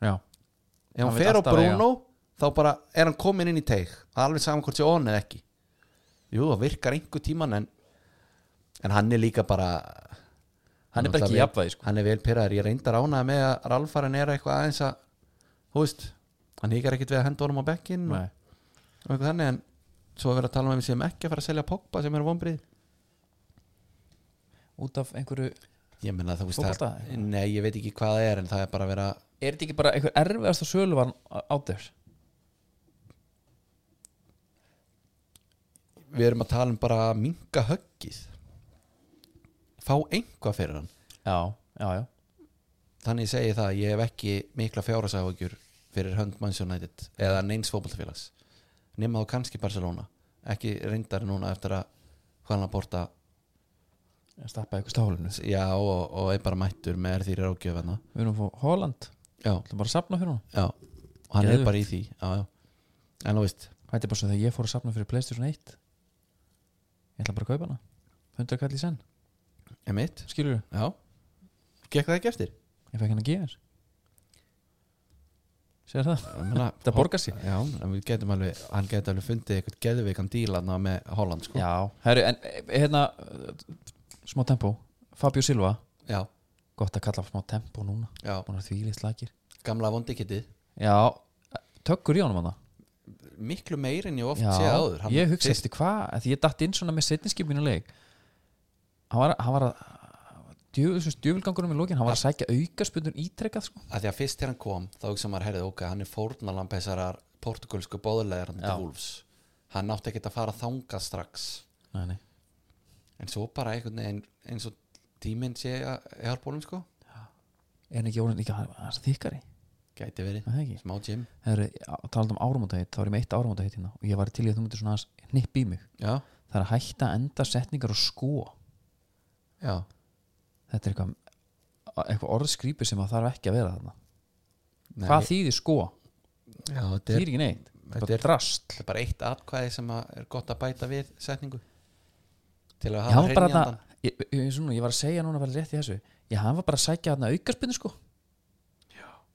Já, 0.01 0.15
ef 0.95 1.05
Hann 1.05 1.17
fer 1.17 1.39
á 1.39 1.41
Bruno 1.45 1.89
þá 2.41 2.47
bara 2.57 2.75
er 2.93 3.07
hann 3.07 3.17
komin 3.19 3.51
inn 3.51 3.61
í 3.61 3.65
teig. 3.65 3.91
Alveg 4.19 4.43
saman 4.43 4.63
hvort 4.65 4.79
sé 4.79 4.85
on 4.85 5.07
eða 5.07 5.21
ekki. 5.21 5.41
Jú, 6.31 6.47
það 6.51 6.63
virkar 6.65 6.97
einhver 6.97 7.23
tíman 7.23 7.57
en, 7.59 7.67
en 8.81 8.95
hann 8.95 9.11
er 9.11 9.21
líka 9.21 9.45
bara 9.47 9.69
hann 10.95 11.07
er 11.07 11.13
bara 11.13 11.27
ekki 11.27 11.39
jafnvægi 11.39 11.75
sko. 11.75 11.85
hann 11.87 12.01
er 12.01 12.07
vel 12.07 12.19
pyrraður, 12.23 12.57
ég 12.59 12.67
reyndar 12.67 12.97
ánað 12.99 13.27
með 13.29 13.43
að 13.47 13.69
Ralfarin 13.73 14.17
er 14.19 14.33
eitthvað 14.33 14.57
aðeins 14.57 14.81
að 14.85 14.95
þú 15.71 15.85
veist, 15.85 16.05
hann 16.61 16.75
híkar 16.75 16.97
ekkit 16.97 17.13
við 17.13 17.21
að 17.21 17.27
henda 17.29 17.45
honum 17.45 17.61
á 17.63 17.69
bekkinn 17.71 18.07
og, 18.11 18.17
og 19.05 19.13
eitthvað 19.13 19.27
þannig 19.29 19.51
en 19.53 19.61
svo 20.17 20.31
er 20.31 20.39
verið 20.41 20.49
að 20.49 20.55
tala 20.57 20.67
um 20.67 20.75
að 20.75 20.81
við 20.81 20.87
séum 20.89 21.05
ekki 21.07 21.27
að 21.27 21.33
fara 21.33 21.43
að 21.43 21.49
selja 21.49 21.67
Pogba 21.71 22.03
sem 22.03 22.17
er 22.17 22.27
vonbrið 22.27 22.59
út 24.81 25.01
af 25.01 25.13
einhverju 25.15 25.51
ég 26.01 26.15
menna 26.17 26.35
þú 26.39 26.49
veist 26.49 26.81
það 26.81 27.01
nei, 27.21 27.45
ég 27.53 27.63
veit 27.63 27.75
ekki 27.77 27.93
hvað 27.95 28.17
það 28.17 28.27
er 28.27 28.41
en 28.41 28.51
það 28.51 28.65
er 28.65 28.71
bara 28.73 28.87
að 28.87 28.93
vera 28.95 29.07
er 29.41 29.55
þetta 29.55 29.67
ekki 29.67 29.77
bara 29.77 29.93
einhver 29.95 30.15
erfiðasta 30.21 30.67
söluvarn 30.69 31.13
át 31.29 31.71
þér? 31.71 31.89
við 36.11 36.27
erum 36.27 36.43
að 36.43 36.51
tala 36.51 36.73
um 36.73 36.79
bara 36.81 36.99
að 37.09 37.21
minka 37.21 37.63
höggið 37.69 38.19
fá 39.81 39.95
einhvað 40.13 40.57
fyrir 40.57 40.79
hann. 40.79 40.89
Já, 41.25 41.37
já, 41.79 41.87
já. 41.99 42.03
Þannig 43.01 43.25
ég 43.25 43.31
segi 43.33 43.53
það, 43.57 43.71
ég 43.81 43.95
hef 43.95 44.03
ekki 44.05 44.33
mikla 44.59 44.83
fjárhagsáhugjur 44.85 45.55
fyrir 45.91 46.17
hönd 46.19 46.37
Manchester 46.41 46.67
United 46.69 47.07
eða 47.17 47.41
neins 47.45 47.71
fótboltafélags. 47.73 48.27
Nema 49.01 49.23
þá 49.23 49.31
kannski 49.33 49.59
Barcelona. 49.61 50.05
Ekki 50.53 50.75
reyndar 50.85 51.25
núna 51.25 51.49
eftir 51.53 51.73
að 51.79 51.89
hvaðan 52.47 52.67
að 52.67 52.71
borta 52.75 53.01
að 54.41 54.51
stappa 54.53 54.77
eitthvað 54.79 54.93
stálinu. 54.95 55.33
Já 55.45 55.65
og, 55.75 56.13
og 56.17 56.31
er 56.33 56.41
bara 56.45 56.57
mættur 56.57 56.97
með 56.97 57.17
er 57.19 57.25
þýri 57.27 57.45
rákjöfana 57.45 57.97
við 58.13 58.23
erum 58.23 58.33
að 58.33 58.39
fá 58.39 58.63
Holland, 58.63 59.09
já, 59.43 59.51
ætlum 59.53 59.81
bara 59.81 59.89
að 59.89 59.93
sapna 59.93 60.17
fyrir 60.21 60.31
hún 60.31 60.39
já, 60.55 60.65
og 60.65 61.35
hann 61.35 61.45
Geðveikt. 61.45 61.61
er 61.61 61.67
bara 61.67 61.81
í 61.81 61.85
því. 61.89 62.01
Já, 62.15 62.27
já. 62.39 62.43
en 63.25 63.37
þú 63.37 63.43
veist, 63.45 63.67
þetta 63.91 64.07
er 64.07 64.13
bara 64.13 64.21
svo 64.21 64.29
þegar 64.31 64.41
ég 64.45 64.55
fór 64.55 64.69
að 64.69 64.73
sapna 64.73 64.93
fyrir 64.95 65.09
Playstation 65.11 65.47
1 65.49 65.75
ég 65.75 67.23
ætla 67.25 67.35
bara 67.37 67.45
að 67.47 67.51
kaupa 67.53 67.67
hana. 67.69 67.79
100 68.41 68.61
kall 68.63 68.73
í 68.73 68.81
senn, 68.81 68.97
er 69.87 69.97
mitt 69.97 70.23
skilur 70.31 70.59
þú? 70.59 70.61
já, 70.77 70.85
gekk 71.89 72.07
það 72.09 72.17
ekki 72.19 72.31
eftir? 72.31 72.53
Ég 72.91 73.01
fekk 73.01 73.13
hann 73.13 73.21
að 73.23 73.29
gefa 73.31 73.51
sér 75.91 76.07
það, 76.07 76.25
meina, 76.39 76.67
þetta 76.79 76.93
borgar 76.95 77.19
sig. 77.19 77.35
Já, 77.43 77.57
en 77.59 77.91
við 77.91 78.05
getum 78.07 78.29
alveg 78.35 78.61
hann 78.71 78.87
geti 78.87 79.11
alveg 79.11 79.25
fundið 79.27 79.57
eitthvað 79.57 79.79
geðveikan 79.83 80.29
díla 80.31 80.61
með 80.63 81.09
Holland 81.17 81.47
sko. 81.47 81.59
Já, 81.59 81.73
herru, 82.05 82.23
en 82.29 82.39
eh, 82.47 82.61
hérna 82.71 83.01
smá 84.31 84.45
tempo, 84.47 84.77
Fabio 85.19 85.43
Silva. 85.43 85.73
Já, 86.07 86.21
gott 86.79 86.95
að 86.95 87.03
kalla 87.09 87.25
smá 87.27 87.43
tempo 87.43 87.83
núna. 87.83 88.07
Já. 88.23 88.37
búin 88.47 88.61
að 88.61 88.69
því 88.71 88.95
slagir 88.95 89.33
gamla 89.65 89.91
vondikittið 89.93 90.45
já, 90.81 90.95
tökkur 91.85 92.17
í 92.17 92.23
honum 92.23 92.41
hann 92.41 92.55
miklu 93.41 93.77
meir 93.79 94.05
en 94.05 94.19
ég 94.21 94.27
oft 94.29 94.41
Já, 94.43 94.51
sé 94.53 94.67
áður. 94.69 94.99
Hann- 95.01 95.13
ég 95.15 95.31
hugsa 95.31 95.49
eftir 95.49 95.71
hvað? 95.73 96.01
Að 96.13 96.21
því 96.23 96.33
ég 96.35 96.41
datt 96.41 96.61
inn 96.61 96.73
svona 96.77 96.93
með 96.93 97.07
setninskipinu 97.07 97.63
leik 97.65 97.87
hann 99.11 99.53
var, 99.53 99.65
að 99.67 99.73
djöfulsins 100.75 101.17
djöfulgangurum 101.23 101.73
í 101.73 101.77
lókin 101.79 101.99
hann 101.99 102.07
var 102.07 102.15
að 102.15 102.23
sækja 102.23 102.47
aukaspundun 102.53 103.17
ítrekkað 103.19 103.65
sko. 103.67 103.81
að 103.91 104.05
því 104.05 104.09
að 104.11 104.17
fyrst 104.21 104.39
þegar 104.39 104.53
hann 104.53 104.61
kom 104.65 104.85
þá 105.01 105.05
hugsa 105.11 105.31
maður 105.31 105.47
herrið 105.49 105.67
ok, 105.67 105.83
hann 105.91 106.01
er 106.05 106.09
fórnalampesarar 106.11 107.19
portugalsku 107.43 107.99
bóðulegar 107.99 108.53
hann 108.53 108.61
Já. 108.63 108.69
til 108.69 108.83
Wolves. 108.85 109.07
Hann 109.75 109.91
átti 109.91 110.11
ekki 110.11 110.21
að 110.27 110.35
fara 110.35 110.53
þangað 110.55 111.03
strax. 111.05 111.45
Nei, 111.95 112.05
nei. 112.13 112.17
en 113.21 113.29
svo 113.31 113.45
bara 113.53 113.73
einhvern 113.75 113.99
veginn 113.99 114.23
eins 114.49 114.65
og 114.69 114.75
tíminn 115.21 115.55
sé 115.59 115.75
að 115.85 116.07
hjálpólum 116.23 116.63
sko. 116.63 116.81
Er 117.91 117.99
hann 117.99 118.07
ekki 118.09 118.21
orðin 118.23 118.39
líka 118.39 118.55
hann 118.55 118.71
er 118.87 118.99
þykkari. 119.03 119.41
Gæti 119.99 120.23
verið, 120.23 120.45
Er 120.47 120.53
það 120.55 120.61
ekki? 120.63 120.77
smá 120.79 120.93
gym. 121.03 121.25
Heru, 121.45 121.65
talað 122.09 122.31
um 122.31 122.39
áramótaheit, 122.41 122.87
þá 122.89 123.01
er 123.01 123.09
ég 123.09 123.13
með 123.13 123.23
eitt 123.25 123.33
áramótaheit 123.35 123.75
hérna 123.75 123.91
og 123.91 124.07
ég 124.07 124.17
var 124.17 124.29
til 124.31 124.45
í 124.45 124.49
að 124.49 124.55
þú 124.57 124.63
myndir 124.63 124.79
svona 124.79 124.93
aðeins 124.95 125.31
hnipp 125.33 125.59
í 125.59 125.63
mig. 125.67 125.81
Já, 125.99 126.13
það 126.47 126.55
er 126.57 126.63
að 126.63 126.71
hætta 126.71 127.09
að 127.09 127.15
enda 127.19 127.45
setningar 127.51 127.91
og 127.93 127.99
sko 127.99 128.31
já, 129.61 129.75
þetta 130.71 130.89
er 130.89 130.93
eitthvað, 130.93 131.15
eitthvað 132.05 132.33
orðskrýpi 132.37 132.87
sem 132.89 133.01
að 133.03 133.11
þarf 133.15 133.29
ekki 133.35 133.51
að 133.51 133.57
vera 133.59 133.73
þarna. 133.75 133.93
Nei, 134.95 135.07
hvað 135.07 135.27
þýðir 135.31 135.57
sko? 135.57 135.77
já 136.71 136.81
þetta 136.81 137.13
þýðir 137.13 137.21
er, 137.21 137.27
ekki 137.31 137.41
neitt, 137.41 137.69
þetta 137.71 137.99
bara 138.05 138.15
er- 138.17 138.23
drast 138.25 138.65
þetta 138.71 138.83
er 138.83 138.89
bara 138.91 139.03
eitt 139.05 139.25
atkvæði 139.31 139.71
sem 139.77 139.91
er 139.97 140.25
gott 140.29 140.51
að 140.53 140.59
bæta 140.65 140.89
við 140.91 141.11
setningu. 141.21 141.59
Til 142.81 142.91
að 142.95 143.07
hafa 143.07 143.21
bara 143.35 143.47
hreinjandan 143.47 143.51
þarna- 143.51 143.99
ég, 144.03 144.25
ég, 144.31 144.51
svona, 144.55 144.73
ég 144.75 144.81
var 144.81 144.93
að 144.95 144.99
segja 145.01 145.23
núna 145.23 145.39
bara 145.39 145.51
rétt 145.55 145.73
í 145.73 145.77
þessu. 145.79 145.99
Ég 146.31 146.37
hann 146.41 146.55
var 146.55 146.63
bara 146.63 146.77
að 146.79 146.85
sækja 146.87 147.13
þarna 147.15 147.31
aukaspinnu 147.35 147.73
sko. 147.75 147.93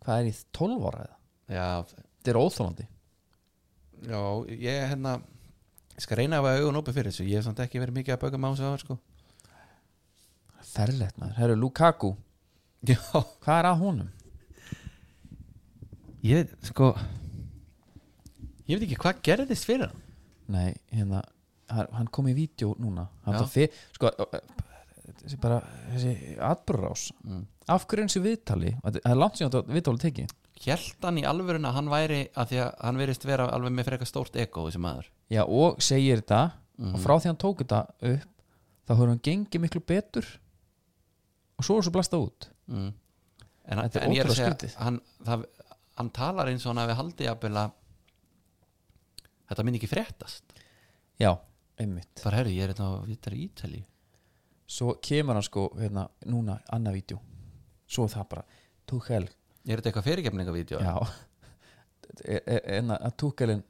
Hvað 0.07 0.21
er 0.23 0.29
í 0.31 0.35
12 0.55 0.85
ára 0.87 1.01
eða? 1.07 1.17
Já, 1.57 1.67
þetta 1.91 2.31
er 2.33 2.39
óþólandi 2.41 2.87
já, 4.07 4.21
ég 4.53 4.89
hérna 4.93 5.17
Ég 5.97 6.05
skal 6.05 6.19
reyna 6.21 6.37
að 6.37 6.45
hafa 6.45 6.61
augun 6.61 6.77
opið 6.83 6.97
fyrir 6.99 7.09
þessu. 7.15 7.25
Ég 7.25 7.39
hef 7.41 7.47
samt 7.47 7.61
ekki 7.65 7.81
verið 7.81 7.97
mikið 7.97 8.13
að 8.13 8.21
bauka 8.27 8.37
másu 8.43 8.61
á 8.61 8.69
það 8.69 8.83
sko 8.83 8.97
ferlegt 10.75 11.19
maður, 11.21 11.37
herru 11.41 11.57
Lukaku. 11.61 12.13
Já. 12.87 12.99
Hvað 13.43 13.59
er 13.59 13.69
að 13.71 13.81
honum? 13.83 14.11
Ég, 16.27 16.51
sko 16.67 16.93
Ég 18.67 18.79
veit 18.81 18.87
ekki 18.89 18.99
hvað 18.99 19.21
gerðist 19.27 19.67
fyrir 19.69 19.89
hann? 19.91 20.01
Nei, 20.51 20.73
hérna 20.95 21.21
hann 21.71 21.91
hann 21.95 22.09
kom 22.15 22.29
í 22.31 22.35
vídeo 22.35 22.73
núna. 22.83 23.09
Hann 23.27 23.35
Já. 23.35 23.41
það 23.43 23.53
fyr, 23.55 23.79
sko 23.95 24.11
þessi 25.23 25.39
bara, 25.43 25.61
þessi 25.93 26.13
atbrúrás 26.47 27.09
mm. 27.27 27.45
af 27.75 27.87
hverju 27.91 28.07
eins 28.07 28.19
í 28.19 28.23
viðtali? 28.23 28.73
Það 28.83 28.99
er 29.11 29.19
langt 29.19 29.39
síðan 29.39 29.55
þetta 29.55 29.77
viðtali 29.77 30.03
tekið. 30.05 30.35
Hjælt 30.67 31.07
hann 31.07 31.19
í 31.21 31.25
alvörun 31.29 31.69
að 31.69 31.77
hann 31.79 31.91
væri 31.93 32.21
að 32.33 32.53
því 32.53 32.61
að 32.65 32.71
hann 32.87 33.01
verist 33.03 33.27
vera 33.29 33.49
alveg 33.55 33.75
með 33.77 33.89
frekar 33.91 34.11
stórt 34.11 34.39
ego 34.41 34.67
þessi 34.69 34.83
maður. 34.83 35.11
Já, 35.31 35.43
og 35.45 35.83
segir 35.85 36.23
þetta 36.23 36.45
Mhm. 36.77 36.95
og 36.95 37.01
frá 37.01 37.15
því 37.17 37.31
hann 37.31 37.41
tók 37.41 37.63
þetta 37.63 37.81
upp 38.13 38.27
þá 38.87 38.91
hefur 38.93 39.09
hann 39.09 39.23
gengið 39.25 39.63
miklu 39.63 39.81
betur 39.81 40.27
og 41.57 41.65
svo 41.67 41.79
er 41.79 41.87
svo 41.87 41.93
blasta 41.95 42.21
út. 42.21 42.49
Mm. 42.71 42.93
En, 43.67 43.81
en 43.83 44.15
ég 44.15 44.23
er 44.23 44.31
að 44.31 44.39
segja 44.39 44.71
hann, 44.79 45.01
það, 45.27 45.45
hann 45.99 46.11
talar 46.15 46.51
eins 46.51 46.67
og 46.67 46.73
hann 46.75 46.83
hafi 46.85 46.99
haldið 47.01 47.31
að 47.33 47.75
þetta 49.47 49.65
minn 49.67 49.79
ekki 49.79 49.91
fréttast. 49.91 50.57
Já, 51.23 51.31
einmitt. 51.81 52.23
Bara 52.25 52.41
herru, 52.41 52.53
ég 52.55 52.67
er 52.67 52.75
þetta 52.75 52.89
að 52.91 53.07
vita 53.11 53.33
í 53.33 53.45
Ítali. 53.47 53.83
Svo 54.67 54.97
kemur 55.03 55.39
hann 55.39 55.47
sko, 55.47 55.69
hérna, 55.79 56.09
núna 56.27 56.59
annað 56.75 56.99
vídeo. 56.99 57.21
Svo 57.87 58.09
það 58.11 58.29
bara, 58.33 58.45
Tuchel. 58.87 59.29
Er 59.67 59.79
þetta 59.81 59.91
eitthvað 59.93 60.09
fyrirgefningavídeó? 60.11 60.83
já. 60.83 60.97
E- 62.23 62.39
e- 62.47 62.63
en 62.79 62.93
að 62.95 63.17
Tuchelin 63.19 63.65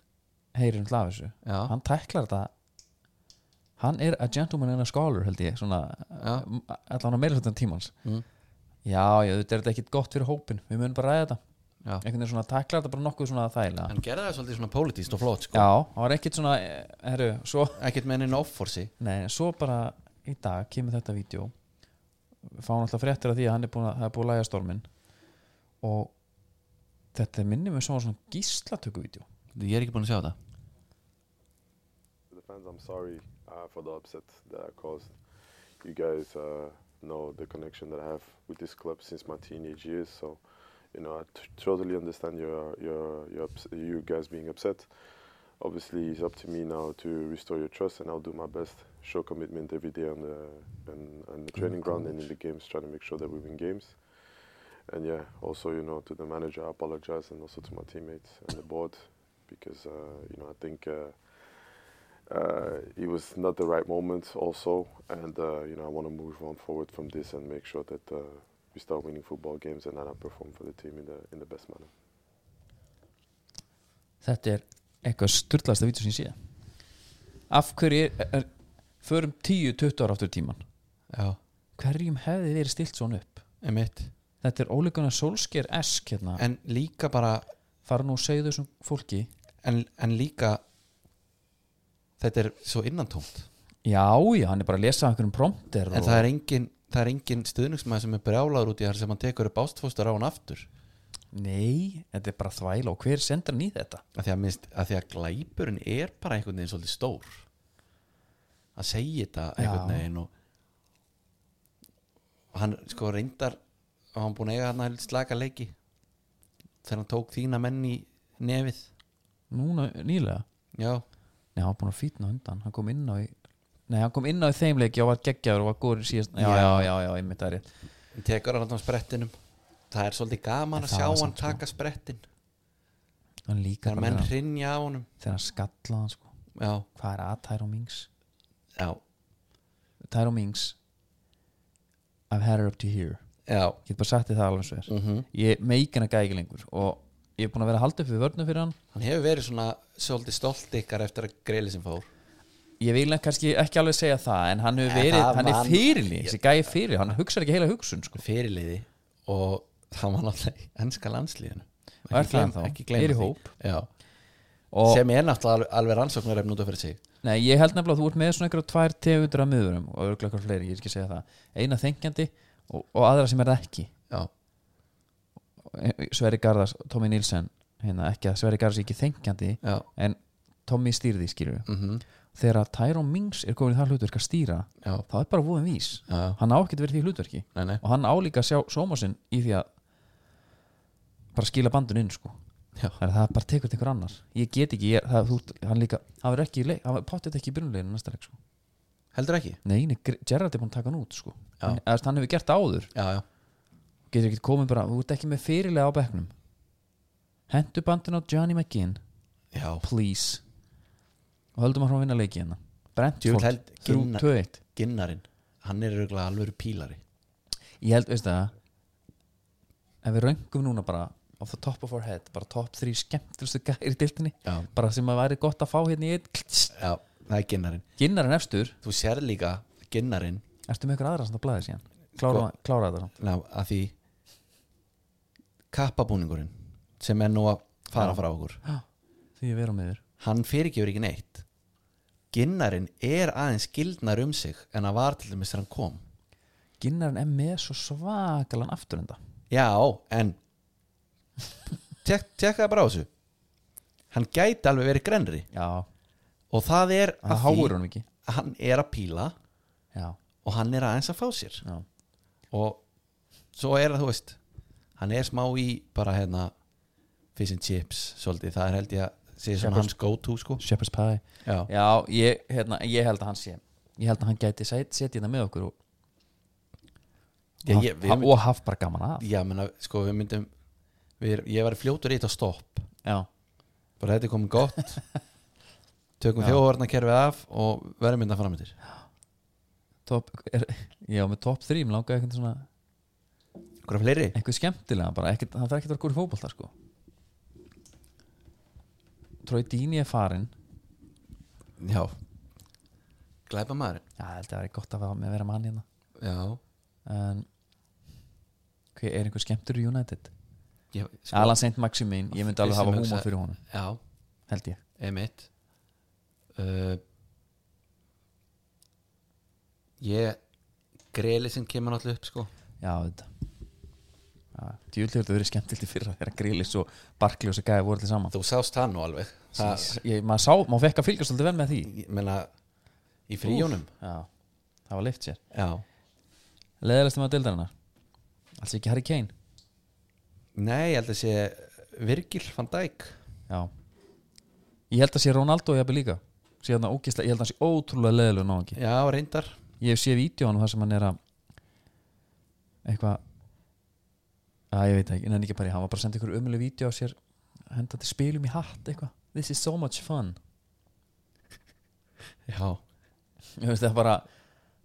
heyrir 0.55 0.83
um 0.83 0.87
Já. 0.87 1.67
hann 1.71 1.81
tæklar 1.81 2.27
þetta 2.27 2.41
hann 3.83 4.01
er 4.01 4.17
a 4.21 4.29
gentleman 4.33 4.73
and 4.73 4.81
a 4.85 4.89
scholar 4.89 5.25
held 5.27 5.41
ég 5.45 5.59
svona, 5.61 5.83
Já. 6.11 6.37
allan 6.97 7.17
á 7.17 7.19
meira 7.21 7.37
hlutan 7.37 7.57
tímans. 7.57 7.91
Mm. 8.05 8.23
já, 8.87 9.07
já, 9.27 9.35
þetta 9.43 9.59
er 9.59 9.69
ekkit 9.75 9.91
gott 9.93 10.13
fyrir 10.15 10.27
hópin 10.31 10.61
við 10.71 10.81
munum 10.81 10.97
bara 10.97 11.13
ræða 11.13 11.27
þetta. 11.27 11.39
Já. 11.87 11.93
einhvern 12.01 12.19
veginn 12.19 12.33
svona 12.33 12.47
tæklar 12.51 12.83
þetta 12.83 12.93
bara 12.97 13.05
nokkuð 13.07 13.29
svona 13.31 13.47
þægilega. 13.55 13.89
Hann 13.93 14.03
gerði 14.03 14.25
það 14.27 14.35
svolítið 14.39 14.59
svona 14.59 14.73
pólitíst 14.73 15.15
og 15.15 15.21
flott 15.23 15.47
sko. 15.47 15.61
já, 15.61 15.69
það 15.95 16.03
var 16.07 16.15
ekkit 16.17 16.41
svona 16.41 16.55
eh, 16.59 16.81
herru, 17.05 17.29
svo, 17.47 17.69
Ekkert 17.91 18.09
með 18.11 18.25
henni 18.25 18.39
offorsi. 18.41 18.89
Nei, 19.07 19.29
svo 19.31 19.53
bara 19.55 19.79
í 20.27 20.35
dag 20.43 20.67
kemur 20.73 20.97
þetta 20.97 21.15
vídeo. 21.15 21.47
Fáum 22.63 22.83
alltaf 22.83 23.03
fréttir 23.03 23.31
af 23.31 23.39
því 23.39 23.47
að 23.47 23.55
hann 23.55 23.67
er 23.67 23.71
búin 23.75 23.87
að 23.87 23.97
það 24.01 24.09
er 24.09 24.15
búin 24.17 24.27
að 24.27 24.33
læga 24.33 24.47
stormin 24.47 24.83
og 25.87 26.03
þetta 27.17 27.45
minnir 27.45 27.75
mig 27.75 27.85
svona 27.87 28.03
svona 28.05 28.19
gíslatöku 28.33 29.03
vídeo 29.03 29.25
Ég 29.63 29.77
er 29.79 29.85
ekki 29.87 29.95
búin 29.95 30.05
að 30.07 30.11
sjá 30.13 30.19
það 30.21 30.35
the 32.37 32.43
fans, 32.47 32.67
I'm 32.67 32.79
sorry 32.79 33.19
uh, 33.49 33.67
for 33.73 33.83
the 33.83 33.91
upset 33.91 34.23
that 34.51 34.61
I 34.61 34.71
caused. 34.77 35.09
You 35.85 35.95
guys 35.95 36.35
uh, 36.37 36.69
know 37.03 37.33
the 37.37 37.47
connection 37.47 37.91
that 37.91 38.01
I 38.01 38.05
have 38.07 38.23
with 38.49 38.59
this 38.59 38.75
club 38.75 38.99
since 39.03 39.29
my 39.29 39.37
teenage 39.37 39.85
years, 39.85 40.09
so 40.09 40.39
you 40.97 41.03
know 41.03 41.19
I 41.19 41.23
t- 41.35 41.49
totally 41.57 41.95
understand 41.97 42.39
your 42.39 42.75
your 42.81 43.29
your 43.33 43.45
ups- 43.45 43.69
you 43.73 44.03
guys 44.05 44.29
being 44.29 44.49
upset. 44.49 44.85
Obviously, 45.63 46.09
it's 46.09 46.23
up 46.23 46.35
to 46.37 46.51
me 46.51 46.65
now 46.65 46.95
to 46.99 47.09
restore 47.29 47.59
your 47.59 47.69
trust, 47.69 48.01
and 48.01 48.11
I'll 48.11 48.21
do 48.21 48.33
my 48.33 48.47
best. 48.47 48.77
Show 49.03 49.23
commitment 49.23 49.73
every 49.73 49.91
day 49.91 50.09
on 50.09 50.21
the 50.23 50.37
on, 50.93 51.25
on 51.33 51.45
the 51.45 51.53
training 51.53 51.81
ground 51.81 52.07
and 52.07 52.21
in 52.21 52.29
the 52.29 52.35
games, 52.35 52.67
trying 52.67 52.83
to 52.85 52.91
make 52.91 53.03
sure 53.03 53.19
that 53.19 53.31
we 53.31 53.39
win 53.39 53.57
games. 53.57 53.95
And 54.93 55.07
yeah, 55.07 55.23
also 55.41 55.71
you 55.71 55.83
know 55.83 56.01
to 56.07 56.15
the 56.15 56.25
manager, 56.27 56.67
I 56.67 56.71
apologize, 56.71 57.31
and 57.31 57.41
also 57.41 57.61
to 57.61 57.75
my 57.75 57.83
teammates 57.87 58.31
and 58.49 58.59
the 58.59 58.63
board, 58.63 58.93
because 59.49 59.87
uh, 59.87 59.91
you 60.31 60.37
know 60.43 60.49
I 60.51 60.55
think. 60.61 60.89
Uh, 60.89 61.13
uh, 62.31 62.79
it 62.97 63.09
was 63.09 63.37
not 63.37 63.57
the 63.57 63.65
right 63.65 63.87
moment 63.89 64.33
also 64.35 64.87
and 65.09 65.39
uh, 65.39 65.63
you 65.65 65.77
know 65.77 65.85
I 65.85 65.89
want 65.89 66.07
to 66.07 66.15
move 66.15 66.37
on 66.43 66.57
forward 66.57 66.91
from 66.91 67.09
this 67.09 67.35
and 67.35 67.49
make 67.49 67.67
sure 67.67 67.85
that 67.85 68.13
uh, 68.13 68.19
we 68.75 68.81
start 68.81 69.05
winning 69.05 69.23
football 69.23 69.59
games 69.59 69.87
and 69.87 69.97
that 69.97 70.07
I 70.07 70.15
perform 70.19 70.53
for 70.53 70.65
the 70.65 70.73
team 70.73 70.99
in 70.99 71.07
the 71.07 71.19
in 71.33 71.39
the 71.39 71.47
best 71.47 71.69
manner. 71.69 71.89
þetta 74.27 74.57
er 74.57 74.63
eitthvað 75.07 75.31
styrlaðasta 75.31 75.87
vídeo 75.87 76.03
sem 76.03 76.11
ég 76.11 76.17
sé. 76.19 76.33
Af 77.55 77.75
hverju 77.79 78.09
er, 78.09 78.29
er 78.35 78.47
förum 78.99 79.33
10-20 79.47 80.03
ára 80.03 80.17
áttur 80.17 80.31
tíman 80.35 80.65
Já, 81.15 81.37
hverjum 81.79 82.17
hefði 82.25 82.57
verið 82.57 82.73
stilt 82.73 82.99
svona 82.99 83.21
upp? 83.21 83.45
Emitt 83.63 84.03
þetta 84.47 84.65
er 84.65 84.73
ólíkunar 84.73 85.15
solsker 85.15 85.69
esk 85.75 86.13
hérna. 86.15 86.37
En 86.43 86.59
líka 86.71 87.11
bara 87.13 87.39
fara 87.87 88.07
nú 88.07 88.17
og 88.17 88.23
segja 88.23 88.47
þessum 88.47 88.69
fólki. 88.85 89.25
En, 89.67 89.85
en 89.99 90.15
líka 90.19 90.57
Þetta 92.23 92.43
er 92.43 92.49
svo 92.65 92.83
innantómt. 92.89 93.45
Já, 93.87 94.09
já, 94.35 94.47
hann 94.51 94.63
er 94.63 94.67
bara 94.69 94.81
að 94.81 94.87
lesa 94.89 95.07
af 95.07 95.13
einhverjum 95.13 95.35
prompter 95.37 95.93
En 95.95 96.03
það 96.03 96.19
er 96.19 96.29
engin 96.31 96.71
engin 96.97 97.45
stuðningsmæð 97.45 98.05
sem 98.05 98.17
er 98.17 98.23
brjálaður 98.25 98.73
út 98.73 98.81
í 98.81 98.87
þar 98.87 98.99
sem 98.99 99.11
hann 99.13 99.21
tekur 99.21 99.51
upp 99.51 99.59
ástfóstur 99.61 100.09
á 100.09 100.15
hann 100.15 100.27
aftur. 100.27 100.63
Nei, 101.37 102.05
þetta 102.15 102.31
er 102.31 102.37
bara 102.39 102.55
þvæla 102.55 102.93
og 102.93 103.03
hver 103.05 103.21
sendur 103.21 103.53
hann 103.53 103.65
í 103.67 103.69
þetta? 103.75 104.01
Að 104.17 104.25
því 104.25 104.33
að, 104.33 104.41
minnst, 104.45 104.69
að 104.73 104.89
því 104.89 104.97
að 104.97 105.09
glæpurinn 105.13 105.81
er 105.83 106.15
bara 106.23 106.39
einhvern 106.39 106.57
veginn 106.57 106.73
svolítið 106.73 106.95
stór. 106.95 107.29
Að 108.77 108.89
segja 108.89 109.27
þetta 109.27 109.47
einhvern 109.61 109.93
veginn 109.93 110.21
og, 110.23 110.41
og 112.55 112.63
hann 112.63 112.77
sko 112.93 113.13
reyndar 113.13 113.59
og 114.15 114.23
hann 114.23 114.37
búin 114.39 114.55
að 114.55 114.61
eiga 114.61 114.71
hann 114.71 114.85
að 114.87 114.99
slaka 115.05 115.37
leiki 115.37 115.69
þegar 116.87 117.03
hann 117.03 117.11
tók 117.13 117.35
þína 117.37 117.61
menn 117.61 117.83
í 117.85 117.97
nefið. 118.41 118.81
Núna 119.57 119.91
nýlega? 120.01 120.41
Já, 120.81 120.97
nei, 121.57 121.63
hann 121.65 121.73
var 121.73 121.79
búin 121.81 121.91
að 121.93 121.99
fýtna 122.03 122.29
undan. 122.31 122.61
Hann 122.67 122.73
kom 122.77 122.89
inn 122.93 123.07
á 123.09 123.17
í 123.23 123.27
nei, 123.89 124.01
hann 124.03 124.11
kom 124.13 124.27
inn 124.29 124.43
á 124.45 124.49
í 124.53 124.57
þeim 124.57 124.79
leiki 124.83 125.03
og 125.03 125.09
var 125.15 125.21
geggjaður 125.25 125.65
og 125.65 125.69
var 125.73 125.79
góður 125.81 126.05
síðast 126.11 126.33
já, 126.37 126.47
Já. 126.47 126.57
já, 126.61 126.71
já, 126.85 126.95
já, 127.07 127.11
einmitt 127.17 127.39
það 127.43 127.59
er 127.59 127.61
hann 128.17 128.25
tekur 128.31 128.59
hann 128.61 128.73
á 128.77 128.79
sprettinum. 128.83 129.31
Það 129.97 130.07
er 130.11 130.17
svolítið 130.19 130.43
gaman 130.43 130.83
En 130.83 130.89
að 130.89 130.95
sjá 130.97 131.05
hann 131.07 131.17
samt 131.21 131.37
sko- 131.39 131.47
taka 131.47 131.67
sprettin. 131.71 132.19
Hann 133.47 133.61
líka 133.63 133.91
þegar 133.93 134.01
menn 134.03 134.19
hrinja 134.27 134.73
á 134.75 134.79
honum. 134.83 135.05
þegar 135.21 135.37
hann 135.37 135.45
skallaði 135.47 136.01
hann 136.01 136.09
sko. 136.11 136.33
Já, 136.61 136.73
hvað 136.99 137.13
er 137.15 137.21
að 137.27 137.43
Tyrone 137.47 137.71
Mings? 137.77 138.09
Já, 138.81 138.89
Tyrone 140.11 140.35
Mings 140.35 140.75
I've 142.31 142.43
had 142.43 142.59
her 142.61 142.67
up 142.67 142.77
to 142.79 142.89
here. 142.89 143.19
Já. 143.47 143.71
Ég 143.87 143.87
get 143.93 143.97
bara 144.01 144.09
sagt 144.11 144.29
þið 144.29 144.37
það 144.41 144.49
alveg 144.51 144.65
svo 144.67 144.77
er. 144.81 144.87
Mm 144.91 145.25
ég 145.39 145.61
meikinn 145.61 146.03
að 146.03 146.17
ekki 146.19 146.35
lengur 146.41 146.65
og 146.73 146.99
ég 147.37 147.47
er 147.49 147.53
búin 147.53 147.65
að 147.67 147.71
vera 147.73 147.81
upp 148.03 148.11
við 148.11 148.23
vörnum 148.23 148.47
fyrir 148.49 148.61
hann. 148.63 148.75
Hann 148.95 149.05
hefur 149.07 149.25
verið 149.27 149.47
svona 149.49 149.67
svolítið 150.01 150.37
stolt 150.39 150.77
ykkar 150.81 151.05
eftir 151.05 151.29
að 151.29 151.35
greili 151.49 151.73
sem 151.75 151.83
fór. 151.85 152.05
Ég 152.85 152.93
vil 152.93 153.13
kannski 153.25 153.55
ekki 153.57 153.81
alveg 153.81 153.97
segja 153.97 154.17
það 154.21 154.51
en 154.53 154.63
hann 154.65 154.79
hefur 154.83 154.97
En 154.97 155.05
verið, 155.07 155.23
hann 155.39 155.47
er 155.49 155.57
man- 155.57 155.71
fyrirli 155.71 156.19
þessi 156.27 156.41
gæði 156.45 156.65
fyrir, 156.69 156.99
hann 157.01 157.15
hugsar 157.17 157.43
ekki 157.45 157.57
heila 157.57 157.69
hugsun 157.71 158.03
sko. 158.05 158.19
fyrirliði 158.21 158.83
og 159.33 159.63
það 159.97 160.13
var 160.17 160.27
náttúrulega 160.27 160.69
ennska 160.85 161.13
landslíðinu 161.13 161.65
ennþá? 162.13 162.65
ekki 162.69 162.85
gleyma 162.85 163.15
því. 163.17 163.31
sem 164.95 165.11
er 165.11 165.23
náttúrulega 165.25 165.57
alveg, 165.57 165.69
alveg 165.73 165.97
rannsóknarefn 165.97 166.53
út 166.53 166.61
af 166.61 166.67
fyrir 166.69 166.79
sig. 166.79 166.97
Nei, 167.25 167.41
ég 167.49 167.59
held 167.59 167.73
nefnilega 167.75 167.97
að 167.97 168.03
þú 168.03 168.09
ert 168.11 168.19
með 168.21 168.33
svona 168.37 168.49
einhverja 168.49 168.71
tvær 168.73 168.95
tegundur 169.07 169.41
af 169.43 169.49
miðurum 169.49 169.87
og 169.95 170.11
eitthvað 170.13 170.45
fleiri, 170.45 170.67
ég 170.69 170.77
er 170.77 170.81
ekki 170.83 170.91
að 170.91 170.97
segja 170.97 171.09
það. 171.11 171.23
Eina 171.57 171.79
þengjandi 171.81 172.27
og, 172.71 172.85
og 172.95 173.03
aðra 173.09 173.29
sem 173.31 173.41
er 173.41 173.51
ekki. 173.57 173.87
Já, 174.13 174.21
Sverri 176.13 176.41
Garðars, 176.43 176.77
Tommy 176.93 177.11
Nilsen 177.13 177.51
hérna, 177.85 178.11
ekki 178.13 178.31
að 178.31 178.39
Sverri 178.43 178.61
Garðars 178.61 178.81
er 178.81 178.87
ekki 178.87 179.01
þengjandi 179.01 179.51
já, 179.61 179.77
en 179.97 180.17
Tommy 180.67 180.93
stýrði 180.95 181.29
skilur 181.31 181.61
mm 181.67 181.99
þegar 182.37 182.59
að 182.61 182.73
Tyrone 182.77 183.13
Mings 183.13 183.45
er 183.49 183.57
komin 183.57 183.75
í 183.75 183.79
það 183.79 183.93
hlutverk 183.93 184.19
að 184.19 184.25
stýra 184.27 184.57
já, 184.85 184.93
þá 185.09 185.15
er 185.21 185.29
bara 185.33 185.45
voðum 185.45 185.69
vís. 185.71 185.91
Já, 186.09 186.19
hann 186.41 186.53
á 186.53 186.59
ekkert 186.59 186.83
verið 186.85 186.99
því 186.99 187.05
hlutverki. 187.07 187.43
Nei, 187.57 187.63
nei. 187.71 187.77
og 187.81 187.93
hann 187.93 188.09
álíka 188.09 188.43
að 188.43 188.51
sjá 188.51 188.59
sóma 188.73 188.99
sinn 189.01 189.15
í 189.33 189.41
því 189.45 189.55
að 189.61 189.71
bara 191.37 191.51
skila 191.51 191.73
bandun 191.73 192.03
inn 192.03 192.13
sko. 192.13 192.33
Já. 192.77 192.91
þannig 192.99 193.07
að 193.07 193.15
það 193.17 193.31
bara 193.39 193.49
tekur 193.49 193.71
til 193.73 193.79
einhver 193.79 193.91
annar. 193.95 194.17
Ég 194.37 194.51
get 194.53 194.75
ekki, 194.77 194.91
ég, 194.93 195.07
það, 195.09 195.31
þú, 195.31 195.55
hann 195.71 195.81
líka 195.81 196.01
hann 196.21 196.35
verður 196.35 196.45
ekki, 196.45 196.65
hann 196.85 197.07
potið 197.09 197.39
ekki 197.39 197.49
í 197.49 197.57
byrjuleginu 197.57 197.95
næsta 197.95 198.13
leik 198.13 198.27
sko. 198.29 198.37
heldur 199.17 199.39
ekki? 199.39 199.55
Nei, 199.65 199.79
Gerrard 200.29 200.53
er 200.53 200.61
búin 200.61 200.69
að 200.69 200.77
taka 200.77 200.91
hann 200.91 200.99
út 201.01 201.17
sko. 201.17 201.33
Hann, 201.63 201.81
hann 201.89 202.21
hefur 202.21 202.33
gert 202.35 202.51
það 202.51 202.67
áður. 202.67 202.89
Já, 202.93 203.07
já, 203.17 203.23
getur 204.13 204.31
ekki 204.31 204.43
komið 204.49 204.69
bara, 204.73 204.85
þú 204.89 204.99
ert 205.03 205.15
ekki 205.17 205.29
með 205.31 205.43
fyrirlega 205.45 205.91
á 205.91 205.97
bekknum. 205.99 206.27
Hendu 207.55 207.83
bandin 207.87 208.19
á 208.19 208.21
Johnny 208.27 208.55
McGinn. 208.57 208.97
Já. 209.57 209.79
please. 209.83 210.41
Og 211.57 211.65
höldum 211.65 211.87
að 211.87 211.93
hann 211.95 212.03
vinna 212.05 212.17
leiki 212.19 212.43
hérna. 212.43 212.57
Djöfull 212.59 212.95
Brentford, 212.97 213.43
held- 213.45 213.71
Ginnar- 213.87 214.21
3-2-1 214.21 214.61
Ginnarinn, 214.77 215.21
hann 215.69 215.83
er 215.83 215.91
auðvitað 215.97 216.23
alveg 216.27 216.53
pílari. 216.57 216.97
Ég 217.83 217.93
held, 217.97 218.09
veist 218.09 218.25
það 218.25 218.51
ef 220.07 220.15
við 220.15 220.23
röngum 220.27 220.63
núna 220.65 220.85
bara 220.87 221.07
off 221.41 221.51
the 221.53 221.57
top 221.61 221.83
of 221.85 221.93
our 221.93 222.01
head, 222.07 222.23
bara 222.33 222.47
top 222.49 222.71
3 222.73 222.95
skemmtilegustu 222.97 223.61
gæri 223.67 223.91
í 223.93 223.97
diltinni, 224.01 224.33
já, 224.47 224.55
bara 224.75 224.91
sem 224.95 225.05
að 225.13 225.19
væri 225.21 225.39
gott 225.41 225.59
að 225.65 225.69
fá 225.73 225.81
hérna 225.85 226.09
í 226.09 226.13
einn 226.17 226.29
já, 226.33 226.93
það 227.29 227.37
er 227.39 227.47
Ginnarinn. 227.53 227.83
Ginnar 228.01 228.25
en 228.31 228.33
efstur, 228.39 228.73
þú 228.85 228.95
sér 228.97 229.21
líka 229.25 229.59
Ginnarinn. 229.93 230.41
Ertu 230.69 230.87
með 230.89 230.97
ykkur 230.97 231.11
aðra 231.13 231.27
það 231.29 231.43
blæði 231.45 231.67
síðan 231.69 231.85
klára, 232.21 232.43
Sko- 232.49 232.63
klára 232.67 232.91
þetta 232.95 233.25
ná, 233.29 233.35
að 233.61 233.71
því 233.71 233.81
kappabúningurinn 235.77 236.51
sem 237.03 237.23
er 237.23 237.33
nú 237.33 237.47
að 237.51 237.61
fara 237.93 238.13
Já. 238.13 238.19
frá 238.19 238.29
okkur 238.33 238.55
því 239.37 239.51
ég 239.51 239.59
vera 239.59 239.73
með 239.77 239.91
þér. 239.91 239.99
hann 240.27 240.43
fyrirgefur 240.49 240.89
ekki 240.93 241.03
neitt. 241.05 241.43
Ginnarinn 242.37 242.89
er 243.05 243.31
aðeins 243.33 243.67
gildnar 243.73 244.21
um 244.21 244.33
sig 244.33 244.57
en 244.75 244.85
að 244.89 244.97
var 244.97 245.15
til 245.17 245.31
dæmis 245.33 245.53
þegar 245.53 245.61
hann 245.63 245.71
kom. 245.73 245.99
Ginnarinn 246.81 247.21
er 247.21 247.29
með 247.29 247.55
svo 247.63 247.77
svakalan 247.77 248.73
afturenda. 248.75 249.17
Já, 249.53 249.69
en 250.11 250.35
tek, 252.05 252.27
tekka 252.37 252.69
bara 252.69 252.85
á 252.85 252.89
þessu. 252.89 253.07
Hann 254.17 254.27
gæti 254.33 254.69
alveg 254.71 254.89
verið 254.89 255.05
grenri 255.05 255.43
Já, 255.53 255.85
og 256.53 256.63
það 256.65 256.93
er 256.97 257.13
það 257.21 257.33
að 257.37 257.43
að 258.27 258.35
hann 258.39 258.55
er 258.59 258.81
að 258.81 258.91
píla 258.91 259.27
Já, 259.95 260.07
og 260.47 260.53
hann 260.57 260.73
er 260.75 260.87
aðeins 260.89 261.11
að 261.13 261.19
fá 261.21 261.27
sér. 261.37 261.57
Já, 261.61 261.77
og 262.53 262.77
svo 263.57 263.77
er 263.79 263.91
það, 263.95 264.01
þú 264.03 264.07
veist 264.11 264.37
hann 265.01 265.13
er 265.13 265.23
smá 265.29 265.43
í 265.61 265.83
bara 265.95 266.13
hérna 266.17 266.51
fish 267.37 267.53
and 267.53 267.61
chips, 267.63 268.15
svolítið, 268.21 268.53
það 268.57 268.69
er 268.71 268.77
held 268.79 268.93
ég 268.97 269.03
að 269.07 269.13
sé 269.37 269.57
svona 269.61 269.77
hans 269.83 269.95
go 270.01 270.15
to 270.17 270.37
sko. 270.41 270.57
Shepherd's 270.65 270.89
Pie. 270.95 271.21
Já, 271.47 271.59
Já, 271.69 271.87
ég, 272.09 272.45
hérna, 272.49 272.79
ég 272.89 273.05
held 273.05 273.21
að 273.21 273.27
hann 273.33 273.37
sé 273.37 273.59
Ég 273.99 274.09
held 274.11 274.21
að 274.21 274.27
hann 274.31 274.37
gæti 274.41 274.65
set, 274.69 274.93
setja 274.93 275.21
þetta 275.21 275.29
með 275.33 275.45
okkur 275.49 275.63
og, 275.71 275.75
Já, 277.67 277.77
ég- 277.83 277.97
við 277.99 278.09
haf, 278.11 278.19
mynd- 278.21 278.31
og 278.33 278.39
haft 278.39 278.65
bara 278.65 278.77
gaman 278.81 279.03
af. 279.03 279.23
Já 279.23 279.43
menna, 279.45 279.69
sko 279.81 280.05
við 280.07 280.15
myndum 280.15 280.47
við, 281.21 281.43
ég 281.49 281.65
var 281.65 281.75
fljótur 281.75 282.13
í 282.13 282.19
þetta 282.19 282.29
stopp. 282.31 282.81
Já, 283.05 283.25
bara 284.01 284.17
þetta 284.19 284.29
er 284.29 284.33
komið 284.35 284.49
gott. 284.49 284.97
Tökum 286.21 286.43
Já. 286.45 286.49
þjóðvarnakerfið 286.53 287.17
af 287.17 287.41
og 287.51 287.83
verðum 288.01 288.23
mynda 288.25 288.37
framöndir 288.39 288.71
top, 290.09 290.31
er, 290.55 290.65
já 291.11 291.25
með 291.29 291.41
top 291.47 291.63
3 291.67 291.85
Mér 291.87 291.97
langaði 291.99 292.19
eitthvað 292.21 292.39
svona 292.41 292.55
Hvað 293.87 294.03
fleiri? 294.03 294.27
Eitthvað 294.35 294.57
skemmtilega 294.59 295.13
bara, 295.15 295.33
ekkert, 295.37 295.53
hann 295.55 295.69
fer 295.71 295.79
ekkert 295.79 295.93
að 295.93 295.97
vera 295.97 296.03
góð 296.07 296.15
í 296.15 296.17
fótbolta 296.17 296.49
sko. 296.51 296.71
Trói 299.47 299.63
Dini 299.71 300.01
er 300.03 300.09
farin 300.09 300.49
Já. 301.87 302.03
Glæpa 303.53 303.77
maður 303.79 304.01
Já, 304.17 304.25
ég 304.25 304.33
held 304.41 304.49
að 304.49 304.55
það 304.57 304.65
er 304.67 304.73
gott 304.75 304.97
að 304.97 305.05
vera 305.05 305.19
með 305.21 305.29
að 305.29 305.35
vera 305.37 305.47
mann 305.51 305.67
hérna. 305.69 305.85
Já. 306.25 306.39
En 307.15 307.45
Hver 308.97 309.13
er 309.13 309.27
einhver 309.29 309.45
skemmtur 309.45 309.77
í 309.79 309.85
United? 309.87 310.31
ég, 310.97 311.05
sko, 311.21 311.37
Alan 311.37 311.59
St. 311.61 311.77
Maximin, 311.83 312.31
ég 312.33 312.47
myndi 312.49 312.63
alveg 312.65 312.73
Fyrst 312.73 312.81
hafa 312.81 312.89
sem 312.89 312.97
húmor 312.97 313.05
hugsa- 313.05 313.25
fyrir 313.27 313.37
honum. 313.37 313.59
Já, 313.75 313.85
Held 314.51 314.69
ég. 314.73 314.79
Emitt 315.11 315.43
uh, 316.59 316.95
Ég 320.05 320.37
Greli 321.17 321.49
sem 321.53 321.65
kemur 321.65 321.95
náttúrulega 321.95 322.21
upp 322.21 322.29
sko. 322.29 322.47
Já, 322.83 322.93
þetta. 323.07 323.31
Djúlega 324.93 325.21
þetta 325.21 325.35
verið 325.35 325.49
skemmtilegt 325.51 325.85
í 325.85 325.89
fyrra 325.89 326.13
þegar 326.17 326.37
Grillis 326.37 326.71
og 326.81 326.93
Barkley 327.21 327.51
og 327.51 327.57
þessi 327.57 327.65
gæði 327.67 327.85
voru 327.85 328.01
allir 328.01 328.11
saman. 328.11 328.33
Þú 328.33 328.43
sást 328.49 328.77
það 328.77 328.93
nú 328.93 329.03
alveg. 329.05 329.33
Ég, 330.09 330.23
maður 330.25 330.85
fekk 330.85 331.01
að 331.03 331.09
fylgjast 331.11 331.33
alltaf 331.35 331.49
vel 331.49 331.57
með 331.59 331.73
því. 331.73 331.81
Ég 332.03 332.15
meina 332.17 332.37
Í 333.27 333.37
fríjónum 333.41 333.83
Já, 333.99 334.23
það 334.87 334.99
var 334.99 335.05
leift 335.09 335.27
sér. 335.27 335.39
Já. 335.51 335.69
Leðalegst 336.87 337.19
með 337.19 337.27
að 337.27 337.35
deildarinnar 337.35 337.73
Alls 338.63 338.77
ekki 338.79 338.93
Harry 338.93 339.05
Kane? 339.05 339.33
Nei, 340.57 340.93
ég 340.93 341.01
held 341.01 341.11
að 341.13 341.19
sé 341.21 341.33
Virgil 342.07 342.45
van 342.57 342.69
Dijk. 342.73 343.05
Já. 343.51 343.59
Ég 344.95 345.03
held 345.03 345.19
að 345.19 345.25
sé 345.25 345.35
Ronaldo 345.37 345.77
jafnir 345.77 345.99
líka. 345.99 346.17
Sé 346.65 346.77
hann 346.77 346.89
ógislega, 346.89 347.27
Ég 347.29 347.35
held 347.35 347.43
að 347.43 347.45
hann 347.45 347.53
sé 347.53 347.59
ótrúlega 347.61 348.61
ekki 348.63 348.79
Já, 348.81 348.95
reyndar 349.13 349.51
Ég 349.83 349.93
hef 349.93 350.01
séð 350.03 350.21
vídeo 350.23 350.53
þar 350.57 350.73
sem 350.73 350.85
hann 350.85 350.97
er 350.97 351.07
að 351.11 351.19
eitthvað 352.87 353.17
að 354.77 354.89
ég 354.91 354.99
veit 355.01 355.13
ekki, 355.17 355.29
en 355.29 355.43
ekki 355.43 355.57
bara 355.59 355.75
hann 355.75 355.85
var 355.85 355.93
bara 355.93 356.01
að 356.01 356.07
senda 356.07 356.21
ykkur 356.21 356.35
umölu 356.39 356.61
vídeo 356.61 356.89
á 356.89 356.93
sér 356.95 357.15
henda 357.75 357.99
til 357.99 358.09
spilum 358.09 358.47
í 358.47 358.53
hatt 358.53 358.89
eitthvað. 358.89 359.13
This 359.37 359.51
is 359.53 359.61
so 359.61 359.77
much 359.77 360.01
fun. 360.05 360.35
Já, 362.49 362.77
Ég 363.61 363.69
veist 363.71 363.83
það 363.83 363.91
er 363.91 363.97
bara 363.97 364.17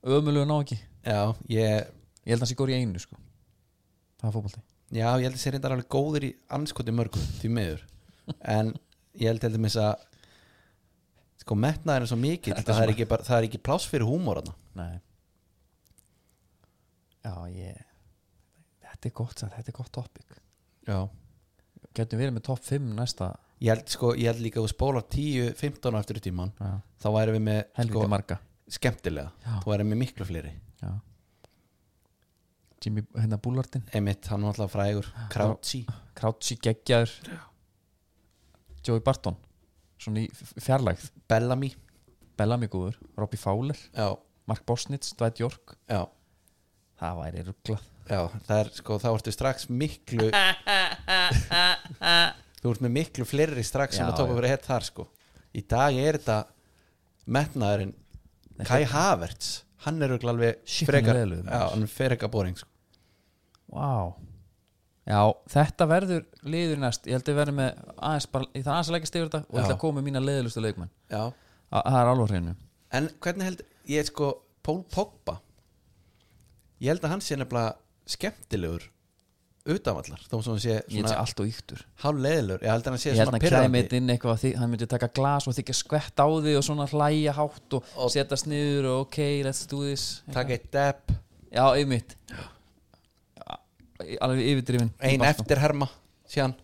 umölu 0.02 0.44
ná 0.48 0.58
ekki 0.62 0.78
já, 1.06 1.34
ég 1.52 1.92
Ég 2.22 2.36
held 2.36 2.44
að 2.44 2.46
hann 2.46 2.52
sé 2.52 2.58
gór 2.60 2.70
í 2.70 2.78
einu 2.78 3.00
sko. 3.02 3.18
Það 4.22 4.28
er 4.28 4.34
fótbolti. 4.36 4.60
Já, 4.94 5.08
ég 5.18 5.24
held 5.26 5.34
að 5.34 5.42
sé 5.42 5.54
reyndar 5.56 5.74
alveg 5.74 5.88
góður 5.90 6.26
í 6.28 6.30
anskoti 6.54 6.94
mörgum 6.94 7.24
því 7.40 7.50
miður. 7.56 7.86
En 8.56 8.76
ég 9.18 9.32
held 9.32 9.42
til 9.42 9.50
dæmis 9.56 9.78
að 9.82 10.04
sko 11.42 11.58
metnaður 11.58 12.06
er 12.06 12.12
svo 12.12 12.18
mikill 12.22 12.56
Þetta 12.58 12.76
það, 12.76 12.84
er 12.86 12.94
ekki 12.94 13.08
bara, 13.10 13.26
það 13.28 13.38
er 13.40 13.48
ekki 13.50 13.62
pláss 13.66 13.88
fyrir 13.90 14.08
húmor 14.10 14.42
þarna. 14.42 14.54
Nei. 14.82 15.00
Já, 17.22 17.34
ég 17.54 17.88
Þetta 18.92 19.10
er 19.10 19.14
gott, 19.18 19.40
þetta 19.42 19.72
er 19.72 19.76
gott 19.78 19.92
topic. 19.96 20.34
Já. 20.86 20.98
Getum 21.98 22.20
verið 22.22 22.36
með 22.36 22.44
topp 22.46 22.66
5 22.68 22.92
næsta. 22.98 23.30
Ég 23.62 23.72
held, 23.74 23.88
sko, 23.90 24.12
ég 24.18 24.30
held 24.30 24.42
líka 24.44 24.60
að 24.60 24.68
þú 24.68 24.72
spólar 24.74 25.06
10-15 25.14 25.98
á 25.98 26.00
eftir 26.02 26.20
í 26.20 26.24
tíman 26.26 26.52
Já, 26.58 26.72
þá 27.02 27.08
væri 27.16 27.34
við 27.36 27.44
með 27.46 27.60
sko, 27.88 28.04
marga. 28.10 28.38
skemmtilega. 28.78 29.32
Já. 29.46 29.54
þú 29.64 29.72
væri 29.74 29.88
með 29.90 30.00
miklu 30.02 30.28
fleiri. 30.30 30.54
Já. 30.82 30.92
Jimmy, 32.82 33.04
hérna 33.14 33.38
Bullardin 33.38 33.84
Emitt, 33.94 34.30
hann 34.34 34.46
var 34.46 34.56
alltaf 34.56 34.74
frægur. 34.74 35.10
Krautsí 35.34 35.84
Crouchy. 36.18 36.58
Geggjaður. 36.62 37.14
Joey 38.86 39.04
Barton 39.06 39.38
Svona 40.02 40.24
í 40.26 40.32
fjarlægð. 40.66 41.12
Bellamy. 41.30 41.70
Bellamy 42.40 42.68
góður, 42.72 42.98
Robbie 43.20 43.40
Fowler. 43.40 43.78
Já, 43.94 44.08
Mark 44.50 44.64
Bosnitz, 44.66 45.12
Dwight 45.20 45.40
York. 45.44 45.76
Já, 45.92 46.08
Það 47.02 47.18
væri 47.18 47.44
rugglað 47.48 47.86
já 48.12 48.20
það 48.46 48.60
er 48.60 48.70
sko, 48.76 48.98
þá 49.02 49.08
ertu 49.12 49.32
strax 49.34 49.68
miklu 49.72 50.28
þú 52.62 52.74
ert 52.74 52.84
með 52.86 52.94
miklu 52.98 53.26
fleiri 53.26 53.64
strax 53.66 53.98
sem 53.98 54.10
að 54.10 54.20
tóka 54.20 54.36
fyrir 54.38 54.54
hett 54.54 54.68
þar 54.68 54.86
sko. 54.86 55.08
Í 55.58 55.64
dag 55.70 55.98
er 55.98 56.20
þetta 56.20 56.38
metnaðurinn 57.32 57.96
Kai 58.68 58.84
Havertz. 58.86 59.64
Hann 59.88 59.98
er 60.04 60.14
örugglega 60.14 60.36
alveg 60.36 60.60
Shit, 60.70 60.92
hann 60.92 61.88
er 61.88 61.90
frekar 61.90 62.30
boring 62.30 62.60
sko. 62.60 62.70
Vá 63.74 64.14
Já, 65.10 65.22
þetta 65.50 65.88
verður 65.90 66.26
liður 66.46 66.78
næst. 66.84 67.08
Ég 67.10 67.18
held 67.18 67.30
að 67.32 67.40
verður 67.42 67.56
með 67.58 67.80
aðeins 67.98 68.28
bara, 68.32 68.46
Ég 68.54 68.64
þarf 68.66 68.74
aðeins 68.76 68.90
að 68.92 68.96
leggja 68.98 69.10
stigur 69.10 69.30
þetta 69.32 69.40
og 69.50 69.56
ég 69.58 69.64
ætla 69.66 69.76
að 69.76 69.82
koma 69.82 69.98
með 70.02 70.06
mína 70.10 70.22
leiðilustu 70.22 70.62
leikmenn. 70.62 70.92
Já. 71.10 71.24
A- 71.72 71.86
Það 71.90 72.00
er 72.04 72.12
alveg 72.12 72.30
hreinu. 72.36 72.56
En 72.92 73.10
hvernig 73.24 73.44
held 73.50 73.62
ég 73.90 74.06
sko 74.12 74.32
Pól 74.62 74.84
Pogba 74.94 75.40
ég 76.82 76.92
held 76.92 77.02
að 77.06 77.10
hann 77.16 77.22
sé 77.26 77.38
nefnilega 77.40 77.76
skemmtilegur 78.12 78.84
utanvallar 79.72 80.22
þó 80.26 80.36
sem 80.42 80.52
hann 80.54 80.62
sé 80.62 80.72
Ég 80.76 80.82
held 80.82 81.06
svona 81.06 81.12
sé 81.14 81.18
allt 81.22 81.42
og 81.44 81.50
yktur 81.52 81.82
hálf 82.04 82.22
leiðilegur 82.26 82.64
ég 82.66 82.72
held 82.74 82.86
að 82.88 82.92
hann 82.96 83.02
sé 83.02 83.10
Ég 83.12 83.18
held 83.22 83.30
svona 83.30 83.38
að 83.38 83.46
hann 83.46 83.66
kæmi 83.72 83.82
pirrandi. 83.82 83.98
inn 84.02 84.14
eitthvað 84.16 84.34
að 84.36 84.42
því, 84.44 84.52
Hann 84.62 84.72
myndi 84.74 84.88
taka 84.94 85.10
glas 85.18 85.48
og 85.48 85.54
þykja 85.58 85.76
skvett 85.82 86.22
á 86.22 86.26
því 86.30 86.56
Og 86.58 86.64
svona 86.66 86.88
hlæja 86.94 87.34
hátt 87.38 87.78
og, 87.78 87.92
Og- 87.98 88.12
setjast 88.14 88.48
niður 88.50 88.90
Og 88.94 89.02
ok, 89.08 89.18
let's 89.46 89.66
do 89.70 89.82
this. 89.86 90.06
Taka 90.34 90.54
eitt 90.58 90.70
depp. 90.74 91.12
Já, 91.52 91.66
yfirmitt 91.78 92.16
Alveg 94.22 94.52
yfirdrifin 94.54 94.92
ein 95.00 95.26
eftir 95.28 95.62
herma 95.62 95.88
síðan 96.30 96.56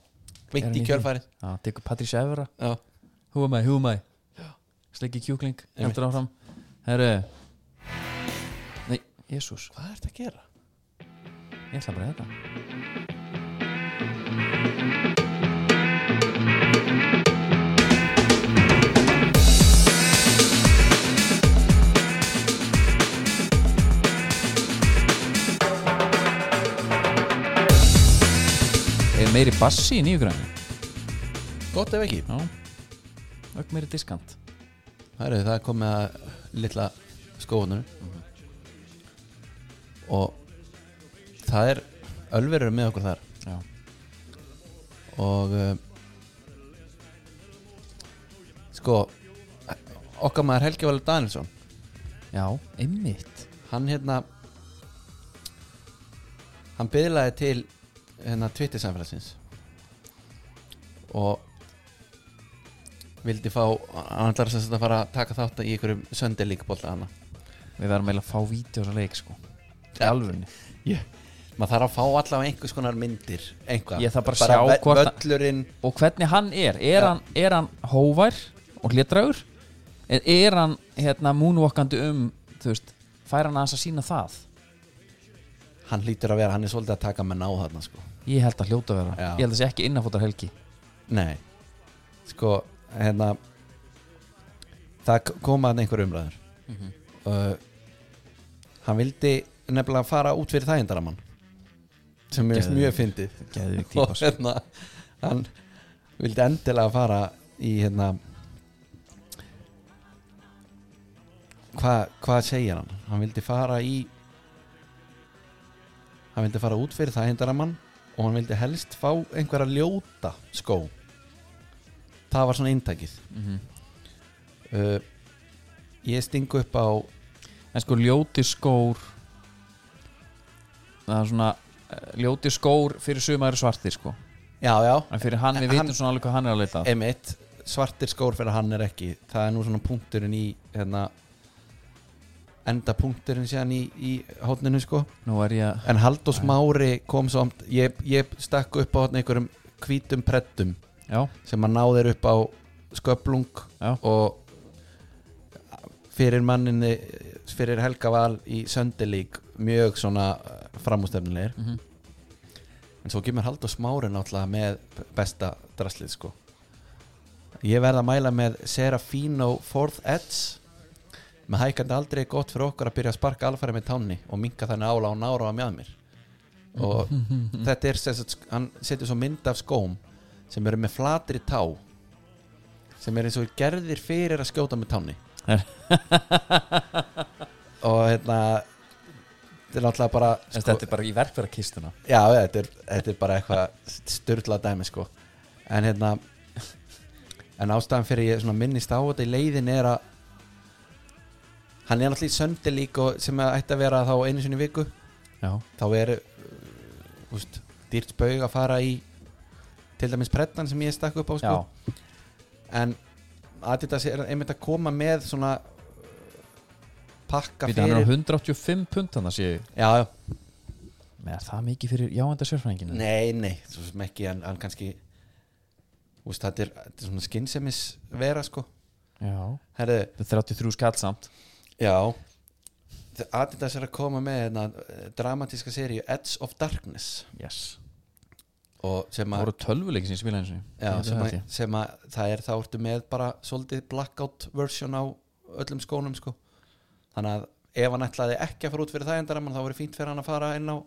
hann 0.54 0.76
í 0.78 0.84
kjölfærið 0.88 1.26
Já, 1.44 1.50
tekur 1.66 1.86
Patricia 1.86 2.24
Evra. 2.24 2.48
I, 2.60 2.76
who 3.36 3.46
am 3.80 3.90
I? 3.92 3.98
Sleggi 4.98 5.22
kjúkling, 5.22 5.60
heldur 5.78 6.08
áfram. 6.08 6.30
Herru. 6.88 7.12
Nei, 8.90 8.98
jésús, 9.30 9.70
hvað 9.76 9.92
er 9.92 10.00
þetta 10.00 10.14
að 10.14 10.22
gera? 10.24 10.48
ég 11.68 11.82
ætla 11.82 11.94
bara 11.94 12.14
þetta 12.14 12.57
meiri 29.38 29.52
bassi 29.54 30.00
í 30.00 30.02
nýjugræni? 30.02 30.46
gott 31.70 31.92
ef 31.94 32.02
ekki. 32.08 32.24
Ögg 33.62 33.74
meiri 33.76 33.86
diskant. 33.92 34.32
Heru, 35.20 35.44
það 35.46 35.52
er 35.54 35.62
komið 35.68 35.92
að 35.92 36.16
litla 36.58 36.86
skóðunum 37.44 37.84
og 40.18 40.34
það 41.46 41.70
er 41.76 41.84
ölverur 42.40 42.74
með 42.74 42.90
okkur 42.90 43.06
þar. 43.12 43.24
Já, 43.46 43.56
og 45.22 45.54
uh, 45.54 45.70
sko 48.82 49.00
okkar 50.18 50.50
maður 50.50 50.70
Helgi 50.72 50.90
Valur 50.90 51.08
Danielsson. 51.14 51.54
Já 52.34 52.46
einmitt. 52.82 53.48
Hann 53.70 53.94
hérna 53.94 54.24
hann 56.82 56.96
byðlaði 56.98 57.42
til 57.46 57.58
hérna 58.28 58.50
Twitter 58.54 58.80
samfélagsins. 58.84 59.34
Og 61.18 61.40
vildi 63.28 63.50
fá 63.52 63.64
hann 64.12 64.32
ætlar 64.34 64.52
sem 64.52 64.62
sagt 64.64 64.76
að 64.78 64.84
fara 64.84 64.98
að 65.04 65.14
taka 65.16 65.36
þátt 65.38 65.62
í 65.64 65.72
einhverjum 65.76 66.04
söndelíkbólta 66.16 66.92
hana 66.94 67.08
Við 67.78 67.92
verðum 67.92 68.08
eiginlega 68.10 68.24
að 68.24 68.30
fá 68.32 68.40
vídeo 68.50 68.84
á 68.90 68.94
leik 68.98 69.16
sko. 69.20 69.36
Í 70.00 70.04
alvörunni. 70.08 70.48
Yeah. 70.88 71.02
maður 71.60 71.72
þarf 71.74 71.84
að 71.84 71.96
fá 71.98 72.04
allavega 72.06 72.48
einhvers 72.48 72.72
konar 72.78 72.96
myndir 72.96 73.42
einhvað 73.68 74.04
Ég 74.06 74.14
þarf 74.14 74.26
bara 74.30 74.38
að 74.38 74.52
sjá 74.54 74.78
hvort 74.86 75.00
að- 75.02 75.10
völlurinn. 75.26 75.58
Og 75.84 75.96
hvernig 76.00 76.30
hann 76.32 76.48
er. 76.54 76.78
Er, 76.80 77.02
Já. 77.02 77.08
hann, 77.10 77.22
er 77.36 77.56
hann 77.58 77.68
hóvær 77.92 78.38
og 78.80 78.94
hlétrægur 78.96 79.42
er, 80.08 80.56
hann 80.56 80.78
hérna 80.96 81.34
moonwalkandi 81.36 82.00
um 82.08 82.22
þú 82.62 82.72
veist, 82.72 82.94
fær 83.28 83.50
hann 83.50 83.58
aðeins 83.60 83.76
að 83.76 83.82
sína 83.84 84.06
það 84.08 84.38
hann 85.90 86.02
hlýtur 86.04 86.34
að 86.34 86.40
vera, 86.42 86.52
hann 86.56 86.64
er 86.68 86.72
svolítið 86.72 86.96
að 86.98 87.04
taka 87.06 87.24
með 87.24 87.38
ná 87.42 87.48
þarna 87.62 87.82
sko. 87.86 88.02
Ég 88.28 88.42
held 88.44 88.62
að 88.64 88.72
hljóta 88.72 88.94
að 88.94 88.98
vera, 89.02 89.14
Já. 89.18 89.30
ég 89.38 89.44
held 89.46 89.54
að 89.54 89.60
sé 89.62 89.68
ekki 89.70 89.86
innafótar 89.88 90.22
helgi. 90.26 90.50
Nei. 91.10 91.38
Sko, 92.28 92.58
hérna 92.98 93.38
Það 95.08 95.22
k- 95.24 95.38
koma 95.42 95.70
að 95.72 95.80
einhver 95.86 96.02
umræður. 96.04 96.34
Uh, 97.28 97.54
Hann 98.88 98.98
vildi 99.00 99.32
nefnilega 99.72 100.04
fara 100.08 100.34
út 100.36 100.52
fyrir 100.52 100.68
þægindaramann 100.68 101.16
sem 102.32 102.52
er 102.52 102.68
mjög 102.76 102.94
fyndið. 102.98 103.38
Og 104.04 104.12
hérna 104.20 104.54
hann 105.22 105.46
vildi 106.20 106.44
endilega 106.44 106.92
fara 106.92 107.22
í 107.64 107.72
hérna 107.86 108.10
hvað 111.78 112.08
hva 112.26 112.38
segir 112.46 112.76
hann? 112.80 112.92
Hann 113.10 113.22
vildi 113.24 113.44
fara 113.46 113.80
í 113.84 113.96
hann 116.38 116.46
vildi 116.46 116.62
fara 116.62 116.78
út 116.78 116.94
fyrir 116.94 117.12
þægindaramann 117.16 117.74
og 118.18 118.24
hann 118.28 118.38
vildi 118.38 118.56
helst 118.58 118.94
fá 118.98 119.10
einhverja 119.34 119.68
ljóta 119.74 120.32
skó. 120.56 120.84
Það 122.32 122.46
var 122.50 122.58
svona 122.60 122.72
eintækið 122.76 123.14
Mhm. 123.34 123.60
uh, 124.74 125.00
ég 126.08 126.24
stingu 126.24 126.60
upp 126.62 126.76
á 126.78 126.88
en 127.74 127.82
sko 127.84 127.96
ljóti 128.00 128.44
skór 128.46 128.98
það 131.08 131.20
er 131.22 131.28
svona 131.32 131.50
eh, 131.90 132.08
ljóti 132.24 132.52
skór 132.52 132.98
fyrir 133.00 133.22
sumar 133.24 133.54
eru 133.54 133.60
svartir 133.62 133.92
sko. 133.96 134.14
Já 134.62 134.74
já, 134.84 134.96
en 135.14 135.20
fyrir 135.22 135.38
hann, 135.40 135.56
við 135.62 135.70
vitum 135.76 135.94
svona 135.94 136.10
alveg 136.14 136.24
hvað 136.26 136.34
hann 136.38 136.48
er 136.50 136.56
að 136.56 136.62
leita 136.64 136.82
emitt 136.90 137.36
svartir 137.68 138.10
skór 138.12 138.36
fyrir 138.36 138.52
hann 138.56 138.74
er 138.74 138.84
ekki. 138.88 139.12
Það 139.30 139.48
er 139.48 139.52
nú 139.56 139.64
svona 139.68 139.80
punkturinn 139.84 140.34
í 140.34 140.46
hérna, 140.74 141.08
enda 142.68 142.94
punkturinn 142.98 143.48
síðan 143.48 143.72
í, 143.72 143.82
í 143.98 144.12
hótninu 144.44 144.80
sko. 144.84 145.06
Ég 145.26 145.86
en 145.88 145.98
Halldór 146.04 146.36
Smári 146.36 147.00
kom 147.08 147.30
svo 147.32 147.46
ég, 147.72 147.96
ég 148.04 148.28
stakk 148.38 148.76
upp 148.82 148.92
á 148.96 149.00
þarna 149.08 149.22
einhverjum 149.22 149.50
hvítum 149.86 150.24
prettum 150.26 150.76
já, 151.08 151.22
sem 151.48 151.64
að 151.64 151.76
náðir 151.78 152.10
upp 152.12 152.26
á 152.28 152.36
sköplung 152.98 153.46
Já. 153.80 153.94
og 154.02 154.38
fyrir 156.18 156.42
manninni 156.42 156.96
fyrir 157.58 157.80
Helga 157.82 158.10
Val 158.14 158.38
í 158.46 158.64
Söndelík 158.70 159.38
mjög 159.58 159.98
svona 159.98 160.38
framústefnilegir 160.84 161.54
Mhm. 161.58 161.80
en 163.06 163.10
svo 163.12 163.22
kemur 163.22 163.44
Halldór 163.44 163.70
Smári 163.70 164.10
náttúrulega 164.10 164.48
með 164.50 164.78
besta 165.16 165.56
draslið 165.78 166.10
sko. 166.10 166.34
Ég 167.64 167.80
verð 167.82 168.00
að 168.02 168.06
mæla 168.06 168.32
með 168.32 168.58
Serafino 168.68 169.58
Fourth 169.64 170.02
Edge 170.04 170.60
með 171.48 171.64
hækandi 171.64 171.96
aldrei 171.96 172.24
er 172.24 172.32
gott 172.32 172.52
fyrir 172.52 172.68
okkur 172.68 172.90
að 172.90 172.98
byrja 172.98 173.14
að 173.14 173.20
sparka 173.20 173.48
alfæri 173.48 173.76
með 173.78 173.88
tánni 173.88 174.20
og 174.28 174.42
minka 174.42 174.68
þannig 174.68 174.92
ála 174.92 175.14
og 175.14 175.20
nára 175.22 175.52
á 175.52 175.54
mjög 175.56 175.76
mér 175.78 175.94
og 176.84 177.12
þetta 177.66 177.90
er 177.90 178.00
hann 178.52 178.70
setur 178.82 179.10
svo 179.10 179.18
mynd 179.18 179.48
af 179.50 179.58
skóm 179.60 179.96
sem 180.52 180.68
eru 180.68 180.80
með 180.80 180.96
flatri 180.98 181.42
tá 181.44 181.62
sem 183.02 183.18
er 183.18 183.30
eins 183.30 183.38
og 183.40 183.52
gerðir 183.58 184.00
fyrir 184.02 184.42
að 184.42 184.50
skjóta 184.50 184.78
með 184.80 184.90
tánni. 184.92 185.16
Og 187.88 188.00
hérna 188.10 188.38
þetta 189.68 189.78
er 189.78 189.86
náttúrulega 189.86 190.12
bara 190.12 190.32
sko, 190.42 190.64
þetta 190.66 190.88
er 190.88 190.92
bara 190.92 191.06
í 191.06 191.14
verkverðarkistuna 191.16 191.92
já, 192.08 192.22
þetta 192.34 192.64
er, 192.64 192.70
þetta 192.90 193.14
er 193.14 193.20
bara 193.22 193.38
eitthvað 193.38 193.94
styrla 194.18 194.58
dæmi 194.64 194.88
sko. 194.88 195.06
En 195.70 195.88
hérna 195.88 196.10
en 197.62 197.74
ástæðan 197.78 198.08
fyrir 198.10 198.34
ég 198.34 198.46
minnist 198.52 198.92
á 198.92 199.00
þetta 199.00 199.24
í 199.24 199.32
leiðin 199.32 199.72
er 199.72 199.92
að 199.94 200.14
hann 201.88 202.02
er 202.02 202.12
náttúrulega 202.12 202.32
í 202.32 202.36
söndi 202.36 202.74
lík 202.74 203.00
og 203.02 203.22
sem 203.24 203.40
ætti 203.44 203.76
að 203.76 203.84
vera 203.86 204.04
þá 204.08 204.16
einu 204.28 204.44
sinni 204.44 204.60
viku. 204.60 204.86
Já, 205.42 205.52
þá 205.80 205.86
er 206.00 206.14
uh, 206.18 207.36
úst, 207.38 207.60
dýrt 207.92 208.14
spaug 208.16 208.44
að 208.44 208.54
fara 208.54 208.80
í 208.84 208.98
til 209.98 210.10
dæmis 210.12 210.32
prettan 210.34 210.70
sem 210.70 210.82
ég 210.86 210.96
stakk 210.96 211.18
upp 211.22 211.34
á 211.34 211.36
sko. 211.42 211.94
en 212.78 212.96
Adidas 213.68 214.06
er 214.06 214.22
einmitt 214.28 214.52
að 214.54 214.60
koma 214.62 214.92
með 214.94 215.26
svona 215.30 215.56
uh, 215.58 215.64
pakka 217.30 217.70
hann 217.72 217.74
á 217.74 217.98
fyrir 217.98 218.12
185 218.12 218.86
pund 218.94 219.14
þannig 219.16 219.32
að 219.32 219.38
sé 219.38 219.48
já, 219.58 219.90
já, 220.02 220.06
með 221.26 221.48
það 221.48 221.66
mikið 221.72 221.94
fyrir 221.94 222.16
jáenda 222.20 222.48
sérfræðinginu 222.50 223.00
nei, 223.00 223.34
nei 223.34 223.56
svo 223.66 223.86
sem 223.88 224.06
ekki, 224.06 224.28
en, 224.32 224.44
en 224.46 224.62
kannski 224.62 224.92
úst, 226.28 226.44
þetta, 226.44 226.68
er, 226.68 226.74
þetta 226.84 227.04
er 227.04 227.10
svona 227.10 227.26
skinsemis 227.26 227.82
vera 228.12 228.44
sko. 228.46 228.66
Já, 229.18 229.38
Herðu, 229.80 230.02
þetta 230.20 230.28
er 230.28 230.50
33 230.52 230.76
skall 230.76 230.98
samt 231.00 231.30
já. 231.82 231.98
Adidas 233.34 233.76
er 233.78 233.88
að 233.88 233.94
koma 233.98 234.22
með 234.22 234.40
hérna, 234.44 234.64
dramatíska 235.18 235.74
seríu 235.74 236.04
Edge 236.06 236.38
of 236.46 236.54
Darkness. 236.62 237.26
Yes. 237.42 237.78
og 238.86 239.08
sem 239.14 239.26
það 239.26 239.40
að 239.40 239.42
voru 239.42 239.54
tölvuleiki 239.64 240.10
sem 240.10 240.20
spila 240.20 240.40
eins 240.42 240.52
og 240.54 240.84
Já, 240.84 240.92
sem, 241.50 241.78
að, 241.80 241.94
það 242.14 242.34
er 242.34 242.44
þá 242.46 242.52
ertu 242.56 242.82
með 242.82 243.00
bara 243.10 243.30
svolítið 243.46 243.82
blackout 243.90 244.48
version 244.54 244.94
á 244.94 245.04
öllum 245.64 245.82
skónum 245.82 246.16
sko. 246.18 246.36
Þannig 247.16 247.40
að 247.40 247.48
ef 247.84 247.96
hann 247.96 248.06
ætlaði 248.06 248.38
ekki 248.46 248.68
að 248.68 248.76
fara 248.76 248.86
út 248.86 248.94
fyrir 248.94 249.10
það 249.10 249.22
endaramann 249.24 249.58
þá 249.58 249.62
voru 249.64 249.78
fínt 249.78 249.98
fyrir 249.98 250.14
hann 250.14 250.22
að 250.22 250.30
fara 250.30 250.54
inn 250.60 250.70
á 250.70 250.78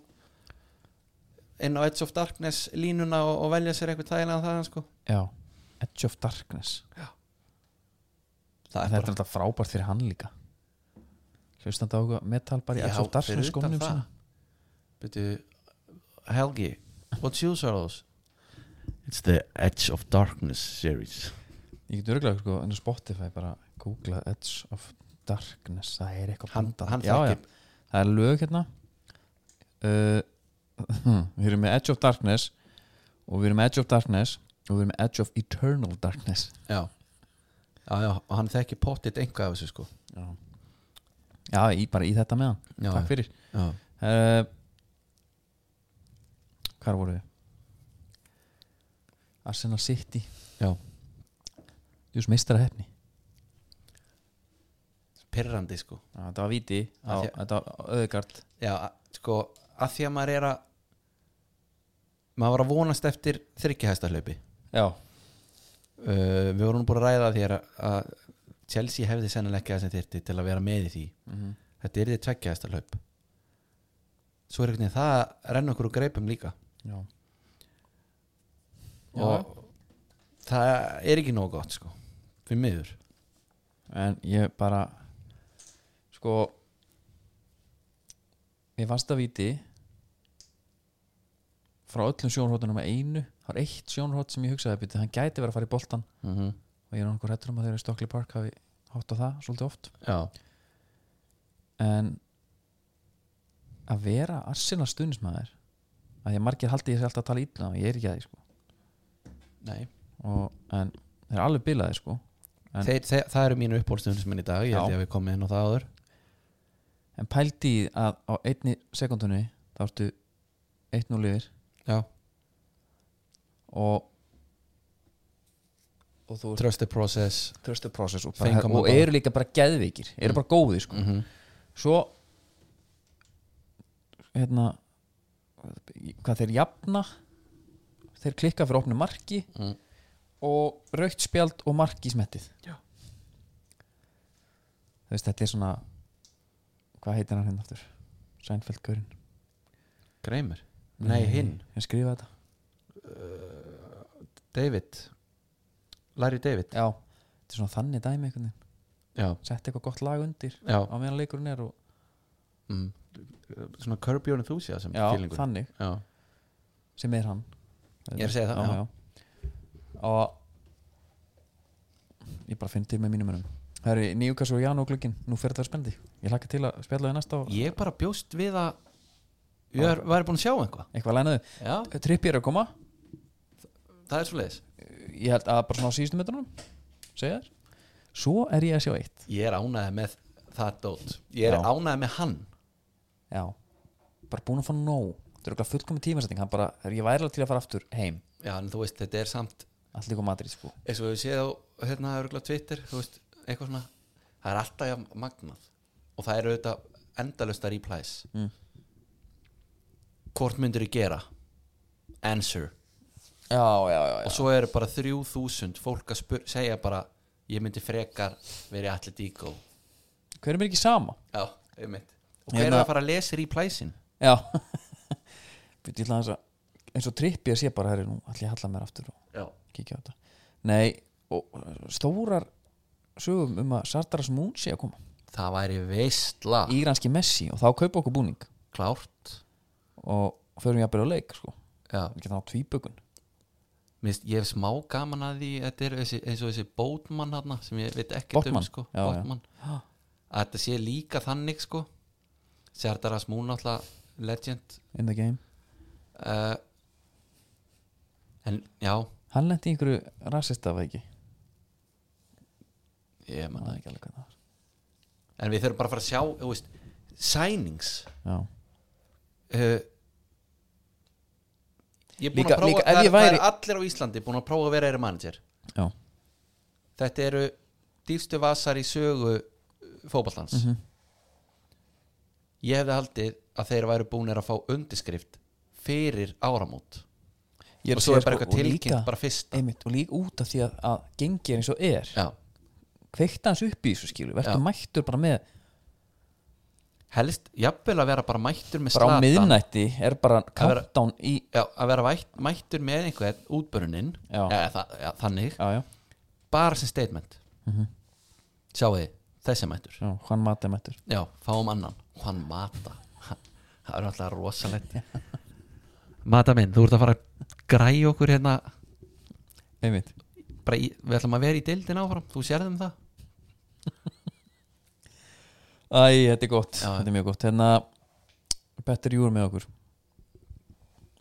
inn 1.66 1.76
á 1.76 1.82
Edge 1.82 2.06
of 2.06 2.14
Darkness 2.16 2.70
línuna 2.72 3.24
og, 3.26 3.34
og 3.44 3.54
velja 3.56 3.74
sér 3.76 3.92
eitthvað 3.92 4.14
þægilega 4.14 4.44
það 4.46 4.62
sko. 4.70 4.84
Já, 5.10 5.20
Edge 5.82 6.08
of 6.08 6.18
Darkness. 6.22 6.76
Það 8.70 8.84
þetta 8.84 9.00
er 9.02 9.10
alltaf 9.16 9.34
frábært 9.34 9.74
fyrir 9.74 9.90
hann 9.90 10.06
líka 10.06 10.30
hlustandi 11.64 11.96
á 11.96 12.02
metal 12.22 12.60
bara 12.66 12.78
í 12.80 12.82
Darkness 12.88 13.26
fyrir 13.30 13.44
utan 13.44 13.50
skónum 13.50 13.82
Byrju, 15.00 15.38
Helgi, 16.30 16.70
what 17.20 17.34
shoes 17.34 17.64
are 17.64 17.72
those? 17.72 18.02
It's 19.06 19.22
the 19.26 19.40
Edge 19.56 19.90
of 19.90 20.04
Darkness 20.10 20.60
series. 20.80 21.30
Ég 21.90 22.02
get 22.04 22.08
örgulega 22.14 22.38
sko, 22.38 22.58
en 22.62 22.70
á 22.70 22.76
Spotify 22.78 23.30
bara 23.34 23.54
googla 23.82 24.20
Edge 24.30 24.66
of 24.70 24.92
Darkness. 25.26 25.96
Það 25.98 26.18
er 26.20 26.34
eitthvað 26.34 26.52
þekkir- 27.30 27.48
það 27.90 28.00
er 28.04 28.12
lög 28.18 28.44
hérna. 28.44 28.62
Uh, 29.80 30.20
við 31.40 31.48
erum 31.50 31.64
með 31.64 31.74
Edge 31.78 31.92
of 31.94 31.98
Darkness 32.04 32.50
og 33.26 33.40
við 33.40 33.50
erum 33.50 33.60
með 33.62 33.70
Edge 33.70 33.80
of 33.82 33.88
Darkness 33.90 34.36
og 34.68 34.74
við 34.76 34.82
erum 34.84 34.92
með 34.92 35.02
Edge 35.06 35.24
of 35.24 35.32
Eternal 35.40 35.96
Darkness. 36.04 36.46
Já, 36.68 36.82
já, 37.88 37.96
já 38.04 38.12
og 38.20 38.36
hann 38.38 38.52
þekki 38.52 38.78
pottit 38.80 39.18
einhvað 39.18 39.50
af 39.50 39.56
þessu 39.58 39.70
sko. 39.72 39.88
Já, 40.14 40.28
já 41.50 41.62
í, 41.74 41.86
bara 41.90 42.04
í 42.06 42.14
þetta 42.16 42.36
með 42.38 42.46
hann. 42.52 42.60
Já, 42.86 42.92
takk 42.94 43.08
fyrir. 43.10 43.30
uh, 43.54 44.44
hvar 46.80 46.96
voru 46.96 47.16
við 47.16 47.26
Arsenal 49.50 49.78
City. 49.82 50.22
Já. 50.60 50.70
Jús 52.14 52.26
meistara 52.28 52.58
hefni 52.64 52.84
Pirrandi 55.30 55.76
sko. 55.78 56.00
Já, 56.16 56.24
þetta 56.26 56.42
var 56.42 56.50
víti 56.50 56.78
á, 57.06 57.10
Af 57.14 57.20
því- 57.22 57.34
þetta 57.38 57.54
var 57.54 57.92
öðugart 57.96 58.40
Já, 58.60 58.72
a- 58.74 58.92
sko, 59.14 59.36
að 59.78 59.92
því 59.94 60.06
að 60.08 60.12
maður 60.16 60.32
er 60.36 60.42
að 60.48 60.58
maður 62.40 62.50
var 62.56 62.64
að 62.64 62.68
vonast 62.74 63.04
eftir 63.04 63.38
þryggjahæsta 63.60 64.08
hlaupi. 64.10 64.34
Já, 64.74 64.84
uh, 64.86 66.50
við 66.50 66.64
vorum 66.64 66.82
nú 66.82 66.86
búin 66.88 66.98
að 67.00 67.06
ræða 67.06 67.30
því 67.36 67.44
að, 67.46 67.54
að 67.78 68.12
Chelsea 68.70 69.08
hefði 69.08 69.30
sennilega 69.32 69.62
ekki 69.64 69.74
að 69.74 69.84
sem 69.84 69.94
þyrti 69.94 70.22
til 70.26 70.36
að 70.36 70.48
vera 70.50 70.64
með 70.64 70.88
í 70.88 70.90
því. 70.94 71.06
Mhm. 71.26 71.54
þetta 71.80 72.00
er 72.00 72.10
því 72.10 72.18
tveggjahæsta 72.26 72.68
hlaup. 72.70 72.98
Svo 74.50 74.64
er 74.64 74.72
veginn 74.74 74.92
það 74.92 75.16
renna 75.56 75.72
okkur 75.72 75.88
úr 75.88 75.96
greipum 75.96 76.28
líka. 76.28 76.52
Já. 76.84 77.04
og 79.14 79.66
það 80.46 80.68
er 81.02 81.18
ekki 81.18 81.32
nóg 81.34 81.50
gott 81.50 81.72
sko. 81.72 81.90
Fyrir 82.46 82.60
miður. 82.60 82.94
En 83.92 84.16
ég 84.22 84.52
bara 84.56 84.84
sko 86.14 86.52
ég 88.78 88.88
fannst 88.88 89.10
að 89.10 89.20
víti 89.24 89.48
frá 91.90 92.06
öllum 92.06 92.32
sjónhóttunum 92.32 92.78
að 92.80 92.90
einu 92.90 93.22
það 93.24 93.50
var 93.50 93.60
eitt 93.64 93.94
sjónhótt 93.94 94.34
sem 94.34 94.44
ég 94.46 94.54
hugsaði 94.54 94.86
að 94.86 94.98
hann 95.00 95.12
gæti 95.12 95.42
verið 95.42 95.50
að 95.50 95.56
fara 95.58 95.68
í 95.68 95.72
boltan 95.74 96.04
mm 96.22 96.34
-hmm. 96.36 96.52
Og 96.90 96.98
ég 96.98 97.04
er 97.04 97.08
nokkuð 97.08 97.32
hættur 97.34 97.52
um 97.52 97.60
að 97.62 97.68
þeir 97.68 97.78
í 97.78 97.82
Stockley 97.84 98.10
Park 98.10 98.34
hafi 98.34 98.50
hátt 98.94 99.14
á 99.14 99.16
það 99.20 99.44
svolítið 99.46 99.66
oft. 99.68 99.90
Já, 100.06 100.18
en 101.80 102.10
að 103.90 104.02
vera 104.06 104.40
Arsenal 104.50 104.88
stuðnismæður 104.90 105.52
að 106.26 106.34
að 106.36 106.42
margir 106.44 106.70
haldi 106.72 106.92
ég 106.94 107.00
sér 107.00 107.08
alltaf 107.08 107.22
að 107.24 107.28
tala 107.30 107.44
ítla 107.44 107.70
og 107.70 107.78
ég 107.80 107.88
er 107.90 107.98
ekki 107.98 108.10
að 108.10 108.18
því 108.18 108.26
sko. 108.26 108.42
Nei. 109.70 109.80
Og, 110.20 110.50
en 110.76 110.90
þeir 110.92 111.38
eru 111.38 111.44
alveg 111.46 111.64
bilaði 111.64 111.96
sko. 111.96 112.18
En- 112.70 112.86
þeir, 112.86 113.00
þeir, 113.08 113.24
það 113.32 113.46
eru 113.48 113.58
mínu 113.62 113.80
uppbólstunnismenn 113.80 114.42
í 114.42 114.46
dag 114.46 114.66
ég 114.68 114.76
held 114.76 114.92
ég 114.92 114.98
að 115.00 115.04
við 115.04 115.10
komum 115.14 115.32
inn 115.32 115.46
á 115.46 115.48
það 115.50 115.64
áður. 115.70 115.86
En 117.20 117.28
pældi 117.30 117.72
í 117.80 117.88
að 117.98 118.20
á 118.30 118.34
einni 118.46 118.76
sekundunni 118.96 119.40
þá 119.76 119.82
ertu 119.86 120.10
1-0 120.96 121.30
yfir. 121.32 121.48
Já, 121.88 121.98
og 123.80 124.06
og 126.30 126.38
þú 126.38 126.52
ert 126.54 126.60
trust 126.62 126.80
the 126.82 126.86
process 126.86 127.38
process 127.90 128.26
og, 128.28 128.34
og 128.70 128.88
eru 128.88 129.12
líka 129.16 129.32
bara 129.34 129.48
geðvikir 129.56 130.12
eru 130.16 130.36
bara 130.36 130.50
góðir 130.54 130.84
sko. 130.86 130.96
Mm 130.96 131.22
svo 131.80 132.00
hérna 134.34 134.64
hvað 136.24 136.40
þeir 136.42 136.50
jafna 136.56 137.02
þeir 138.20 138.34
klikka 138.42 138.66
fyrir 138.66 138.80
opnu 138.82 138.96
marki 138.98 139.42
Mm. 139.58 139.74
og 140.42 140.96
raukt 140.96 141.20
spjald 141.24 141.62
og 141.66 141.74
marki 141.76 142.10
smettið. 142.12 142.46
Veist 145.10 145.26
þetta 145.26 145.44
er 145.44 145.50
svona 145.52 145.70
hvað 147.00 147.16
heitir 147.18 147.36
hann 147.38 147.46
hérna 147.48 147.64
aftur? 147.64 147.80
Seinfeld 148.44 148.82
Gaurin 148.82 149.06
Greimer 150.24 150.60
Nei, 150.98 151.22
hinn. 151.26 151.62
ég 151.76 151.82
skrifa 151.86 152.14
þetta. 152.14 152.28
David 154.54 155.00
Larry 156.20 156.42
David. 156.42 156.76
Já 156.76 156.90
þetta 157.50 157.58
er 157.58 157.58
svona 157.58 157.74
þannig 157.74 158.02
dæmi 158.04 158.50
sett 159.44 159.66
eitthvað 159.66 159.82
gott 159.84 160.00
lag 160.06 160.22
undir 160.22 160.54
já. 160.54 160.78
á 160.86 160.94
meðan 160.94 161.18
leikurinn 161.18 161.50
er 161.50 161.60
og 161.66 161.72
mm. 162.70 162.90
Svona 163.82 163.96
Curb 163.98 164.28
Your 164.30 164.38
Enthusiasm 164.38 164.94
já 164.94 165.08
feelingur. 165.10 165.36
þannig. 165.36 165.66
Já, 165.80 165.98
sem 167.02 167.14
er 167.18 167.26
hann. 167.26 167.40
Ég 168.12 168.22
er 168.22 168.28
að 168.28 168.36
segja 168.36 168.52
það, 168.52 168.70
já. 168.70 168.84
og 170.06 170.36
ég 172.46 172.60
bara 172.60 172.70
finn 172.70 172.86
til 172.86 173.00
með 173.02 173.16
mínum 173.16 173.32
önum 173.34 173.48
það 173.80 173.92
eru 173.96 174.06
nýjúkas 174.20 174.52
og 174.54 174.62
Ján 174.62 174.78
og 174.78 174.86
glöggin 174.88 175.16
nú 175.26 175.36
fer 175.40 175.50
þetta 175.50 175.66
spendi, 175.66 175.96
ég 176.22 176.30
hlakka 176.30 176.48
til 176.52 176.62
að 176.68 176.78
spjalla 176.86 177.10
þau 177.10 177.16
næsta 177.18 177.40
og 177.40 177.52
Ég 177.56 177.74
bara 177.76 177.92
bjóst 177.96 178.38
við 178.38 178.54
að 178.60 178.70
Ég 179.74 179.86
er, 179.86 180.00
væri 180.02 180.26
búin 180.26 180.38
að 180.38 180.42
sjá 180.42 180.54
eitthvað. 180.54 180.86
Eitthvað 180.94 181.16
lænaðu, 181.18 181.40
Já, 181.62 181.76
trippið 181.94 182.30
er 182.32 182.38
að 182.40 182.46
koma. 182.46 182.64
Það 184.10 184.18
er 184.18 184.26
svo 184.26 184.38
leiðis 184.40 184.56
ég 185.20 185.30
held 185.34 185.48
að 185.50 185.62
bara 185.68 185.78
svona 185.80 185.92
á 185.92 185.96
síðustu 185.98 186.18
metrunum 186.20 186.46
segja 187.18 187.38
þér, 187.40 187.48
svo 188.22 188.46
er 188.50 188.66
ég 188.66 188.76
að 188.78 188.84
sjá 188.86 188.92
eitt. 188.96 189.24
Ég 189.30 189.46
er 189.50 189.56
ánæði 189.58 189.94
með 190.00 190.14
það 190.56 190.78
dót. 190.84 191.16
Ég 191.36 191.50
er 191.50 191.58
Já. 191.58 191.62
ánæði 191.70 192.00
með 192.04 192.14
hann. 192.18 192.36
Já, 193.30 193.42
bara 194.32 194.46
búin 194.46 194.62
að 194.62 194.68
fá 194.70 194.74
nóg. 194.76 195.10
Þetta 195.40 195.50
er 195.50 195.56
okkur 195.56 195.68
fullkomi 195.70 196.02
tímasetting 196.04 196.40
hann 196.42 196.50
bara, 196.52 196.70
ég 196.84 197.04
væri 197.06 197.22
alveg 197.24 197.32
til 197.36 197.44
að 197.44 197.50
fara 197.52 197.62
aftur 197.62 197.84
heim. 197.96 198.20
Já, 198.44 198.54
en 198.58 198.70
þú 198.72 198.82
veist, 198.82 198.98
þetta 199.00 199.20
er 199.20 199.30
samt 199.30 199.66
allir 199.96 200.16
kom 200.18 200.24
Madrid 200.28 200.50
sko. 200.52 200.70
eins 200.86 201.00
og 201.02 201.10
við 201.10 201.20
séð 201.24 201.40
á 201.42 201.46
hérna 201.88 202.16
örgulega 202.20 202.46
Twitter 202.46 202.82
þú 202.90 203.00
veist, 203.00 203.20
eitthvað 203.46 203.70
svona 203.70 203.82
það 204.42 204.50
er 204.52 204.60
alltaf 204.60 204.90
jafn 204.90 205.06
magnað. 205.14 205.68
Og 206.16 206.24
það 206.26 206.38
er 206.38 206.48
auðvitað 206.50 206.84
endalust 207.24 207.64
að 207.64 207.72
replies. 207.74 208.12
Mm. 208.34 208.50
hvort 210.36 210.58
myndir 210.62 210.84
þú 210.86 210.90
gera? 210.94 211.20
Answer 212.22 212.70
og 213.50 214.30
svo 214.32 214.50
eru 214.54 214.68
bara 214.72 214.86
3000 214.86 215.78
fólk 215.82 216.12
að 216.14 216.20
segja 216.48 216.76
bara 216.82 217.00
ég 217.50 217.62
myndi 217.64 217.82
frekar 217.82 218.36
verið 218.70 218.92
Atletico. 218.92 219.52
Hver 220.40 220.54
er 220.54 220.60
mér 220.60 220.70
ekki 220.70 220.78
sama? 220.80 221.16
Já, 221.34 221.48
einmitt. 221.78 222.14
Og 222.46 222.54
hver 222.54 222.62
Hérna- 222.64 222.78
er 222.78 222.84
að 222.84 222.86
fara 222.92 223.02
að 223.02 223.08
lesa 223.10 223.36
repliesin 223.40 223.90
já. 224.22 224.36
Býtu, 225.82 225.96
ég 225.96 226.06
ætla 226.06 226.20
aðeins 226.20 226.32
að 226.34 226.94
eins 226.94 227.06
og 227.10 227.14
trippið 227.18 227.54
að 227.54 227.60
sé 227.60 227.70
bara 227.74 227.92
allir 227.94 228.08
ég 228.42 228.50
halla 228.52 228.70
mér 228.72 228.86
aftur 228.86 229.10
og 229.10 229.36
já, 229.36 229.44
kíkja 229.76 229.96
á 229.96 230.00
þetta. 230.00 230.14
Nei, 230.70 230.86
og 231.30 231.60
stórar 231.92 232.46
sögum 233.20 233.58
um 233.62 233.76
að 233.78 233.86
Sardaras 233.90 234.30
Moon 234.34 234.52
sé 234.58 234.72
að 234.74 234.80
koma. 234.84 234.98
Það 235.30 235.52
væri 235.54 235.78
veistla. 235.86 236.64
Íranski 236.74 237.10
Messi 237.12 237.46
og 237.54 237.60
þá 237.60 237.68
kaupa 237.78 238.00
okkur 238.02 238.14
búning. 238.16 238.48
Klárt. 238.74 239.36
Og 240.02 240.34
förum 240.62 240.80
ég 240.82 240.88
að 240.88 240.92
byrja 240.94 241.06
á 241.06 241.12
leik 241.14 241.34
sko. 241.36 241.54
já, 241.90 242.02
við 242.14 242.22
getum 242.22 242.38
á 242.38 242.48
tvíbökun 242.50 242.98
Mist, 244.00 244.24
ég 244.24 244.40
hef 244.40 244.48
smá 244.48 244.70
gaman 244.88 245.26
að 245.26 245.42
því 245.42 245.50
þetta 245.66 245.86
er 245.86 245.94
þessi, 246.00 246.18
eins 246.24 246.42
og 246.42 246.52
þessi 246.52 246.66
bótmann 246.80 247.34
hana, 247.36 247.58
sem 247.64 247.80
ég 247.82 247.96
veit 247.98 248.14
Botman, 248.32 248.62
um 248.62 248.64
sko, 248.64 248.86
já, 248.94 249.00
já. 249.02 249.08
Botman. 249.18 249.42
að 250.30 250.44
þetta 250.44 250.60
sé 250.62 250.78
líka 250.80 251.20
þannig 251.24 251.60
sko. 251.60 251.84
Serdar 252.80 253.18
Asmún 253.18 253.50
legend. 254.20 254.80
In 254.98 255.06
the 255.06 255.14
game. 255.14 255.38
Uh, 256.16 256.56
en 258.44 258.62
já. 258.80 258.94
Hann 259.34 259.48
lendi 259.48 259.74
einhverju 259.74 260.00
rasista 260.32 260.72
var 260.74 260.88
ekki? 260.88 261.02
Ég 263.30 263.52
man 263.52 263.62
það 263.62 263.68
það 263.68 263.72
er 263.72 263.78
ekki 263.78 263.90
alveg 263.90 264.02
hvað 264.04 264.14
það 264.14 264.24
var. 264.24 264.36
En 265.40 265.52
við 265.52 265.62
þurfum 265.64 265.78
bara 265.78 265.90
að 265.90 265.94
fara 265.94 266.04
að 266.04 266.08
sjá 266.08 266.48
veist, 266.48 266.72
signings. 267.30 267.92
Já. 268.24 268.36
uh, 269.60 269.78
ég 272.20 272.26
er 272.30 272.34
búin 272.36 272.44
Líka- 272.44 272.56
að 272.56 272.60
prófa 272.60 272.82
það, 272.82 272.90
er- 272.90 273.10
það 273.10 273.14
væri- 273.16 273.38
er 273.38 273.46
allir 273.48 273.76
á 273.76 273.82
Íslandi 273.88 274.20
búin 274.26 274.36
að 274.40 274.46
prófa 274.46 274.66
að 274.68 274.70
vera 274.76 274.86
eiri 274.90 274.98
manager. 274.98 275.38
Já. 275.76 275.90
þetta 277.00 277.18
eru 277.26 277.50
dýrstu 278.06 278.38
vasar 278.40 278.76
í 278.76 278.82
sögu 278.84 279.40
fótballtans 280.08 280.52
Mhm. 280.64 280.76
ég 282.68 282.76
hefði 282.82 282.96
haldið 282.98 283.34
að 283.60 283.70
þeir 283.70 283.86
væru 283.90 284.08
búinir 284.10 284.36
að 284.40 284.48
fá 284.48 284.56
undirskrift 284.74 285.38
fyrir 285.84 286.34
áramót. 286.42 287.04
Og 287.90 288.02
svo 288.04 288.16
er 288.18 288.20
bara 288.26 288.36
sko, 288.36 288.44
eitthvað 288.44 288.58
tilkynnt 288.60 289.06
bara 289.06 289.16
fyrst 289.16 289.54
og 289.54 289.92
líka 289.94 290.12
út 290.12 290.40
af 290.44 290.48
því 290.50 290.60
að, 290.66 290.74
að 290.84 290.98
gengi 291.16 291.52
er 291.54 291.56
eins 291.56 291.70
og 291.72 291.80
er. 291.80 292.04
Já. 292.14 292.26
kveikta 293.10 293.50
hans 293.50 293.62
upp 293.62 293.82
í 293.82 293.90
þessu 293.96 294.06
skilu, 294.12 294.34
verður 294.36 294.60
mættur 294.62 295.02
bara 295.02 295.18
með 295.18 295.40
helst, 297.14 297.48
jafnvel 297.58 297.98
að 298.02 298.10
vera 298.12 298.24
bara 298.26 298.40
mættur 298.42 298.82
með 298.82 298.94
bara 298.96 299.06
á 299.06 299.08
slatan 299.10 299.24
miðnætti 299.24 299.84
er 300.06 300.16
bara 300.22 300.42
countdown 300.56 301.12
í 301.26 301.32
já, 301.42 301.64
að 301.66 301.90
vera 301.90 302.04
vætt, 302.06 302.28
mættur 302.46 302.84
með 302.86 303.08
einhvern 303.08 303.40
útböruninn. 303.58 304.12
Já. 304.28 304.42
ja, 304.52 304.60
þa 304.74 304.84
ja, 305.00 305.10
þannig, 305.22 305.56
já, 305.56 305.78
já, 305.78 306.18
bara 306.54 306.78
sem 306.78 306.90
statement. 306.90 307.38
Mhm. 307.66 307.88
sjáu 308.76 308.94
þið, 308.94 309.16
þessi 309.48 309.70
mættur. 309.70 309.98
Hann 310.28 310.46
mati 310.46 310.70
mættur. 310.70 310.98
Já, 311.10 311.24
fáum 311.46 311.72
annan, 311.72 311.98
hann 312.24 312.44
mata. 312.48 312.94
Það 313.86 313.96
er 313.98 314.08
alltaf 314.12 314.32
rosalegt. 314.36 314.96
Mata 316.30 316.54
minn, 316.54 316.70
þú 316.70 316.86
ert 316.86 316.94
að 316.94 317.02
fara 317.02 317.16
að 317.16 317.54
græja 317.70 318.10
okkur 318.12 318.30
hérna. 318.30 318.58
Einmitt. 319.82 320.12
Bara 320.62 320.78
í, 320.78 320.92
við 321.02 321.16
ætlum 321.18 321.34
að 321.38 321.46
vera 321.48 321.58
í 321.58 321.64
deildin 321.66 321.98
áfram. 321.98 322.26
Þú 322.30 322.42
sérðum 322.46 322.76
um 322.76 322.82
það 322.84 322.98
Æ, 325.90 326.30
þetta 326.30 326.46
er 326.46 326.50
gott, 326.52 326.76
Já. 326.78 326.90
þetta 327.00 327.10
er 327.10 327.14
mjög 327.16 327.24
gott. 327.26 327.44
Hérna, 327.48 327.68
Better 328.86 329.14
Júr 329.16 329.32
með 329.34 329.48
okkur. 329.48 329.64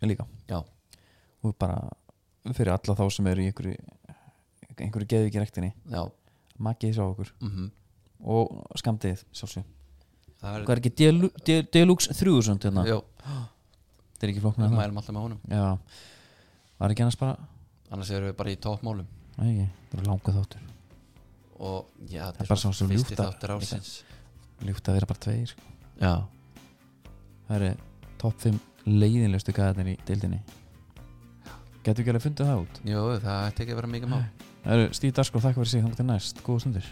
Ég 0.03 0.11
líka. 0.11 0.25
Já, 0.49 0.59
Og 1.43 1.55
bara 1.57 1.79
fyrir 2.53 2.73
alla 2.73 2.95
þá 2.99 3.05
sem 3.15 3.27
eru 3.31 3.41
í 3.41 3.47
einhverju 3.49 3.77
einhverju 4.79 5.07
geðviki 5.11 5.39
rektinni 5.41 5.69
já, 5.91 6.01
Maggi 6.59 6.89
sá 6.95 7.01
okkur. 7.03 7.31
Mhm. 7.41 7.69
Og 8.23 8.51
skamdið 8.79 9.23
sjálfsög 9.33 9.63
það 10.41 10.63
Hvað 10.65 10.69
er 10.75 10.79
ekki 10.81 10.91
Delu- 10.95 11.31
De- 11.45 11.63
Deluxe 11.73 12.13
3000 12.13 12.59
hérna? 12.63 12.85
já, 12.87 13.01
Þetta 14.13 14.23
er 14.27 14.29
ekki 14.33 14.41
flóknar 14.43 14.67
við 14.69 14.75
það 14.75 14.81
mælum 14.83 14.97
alltaf 14.99 15.15
með 15.15 15.21
honum. 15.21 15.39
Já, 15.49 15.77
var 16.79 16.89
ekki 16.91 17.01
annars 17.05 17.15
bara 17.19 17.37
annars 17.91 18.09
erum 18.11 18.29
við 18.29 18.35
bara 18.37 18.49
í 18.49 18.55
toppmálum. 18.57 19.05
Æ, 19.39 19.43
ekki, 19.47 19.69
það 19.91 19.99
er 19.99 20.07
langa 20.07 20.33
þáttur. 20.39 20.61
Og 21.59 21.85
já, 22.07 22.31
Það 22.31 22.41
er 22.41 22.47
bara 22.47 22.59
svo- 22.59 22.73
svo 22.73 22.87
fyrsti 22.87 23.15
ljúft 23.15 23.19
að- 23.19 23.33
þáttur 23.33 23.55
ásins 23.57 24.03
Ljúft 24.67 24.89
að 24.89 24.99
vera 24.99 25.09
bara 25.09 25.23
tveir. 25.25 25.53
Sko. 25.53 25.61
já, 26.01 26.13
Það 27.49 27.65
er 27.69 27.83
topp 28.21 28.41
5 28.43 28.59
leiðinlegustu 28.85 29.53
gæðarnir 29.55 29.93
í 29.93 29.97
deildinni. 30.05 30.39
Getur 31.83 32.03
ekki 32.03 32.11
alveg 32.13 32.25
fundið 32.27 32.49
það 32.49 32.63
út? 32.63 32.81
Jú, 32.85 33.03
það 33.23 33.45
ætti 33.47 33.63
ekki 33.63 33.73
að 33.73 33.79
vera 33.79 33.91
mikið 33.95 34.11
mál. 34.11 34.23
Það 34.63 34.73
eru 34.75 34.89
Stíð 34.99 35.13
Darsko, 35.17 35.41
þakka 35.45 35.61
fyrir 35.61 35.71
sig, 35.71 35.85
þannig 35.85 35.99
til 36.01 36.09
næst. 36.09 36.43
Góða 36.45 36.63
stundir 36.65 36.89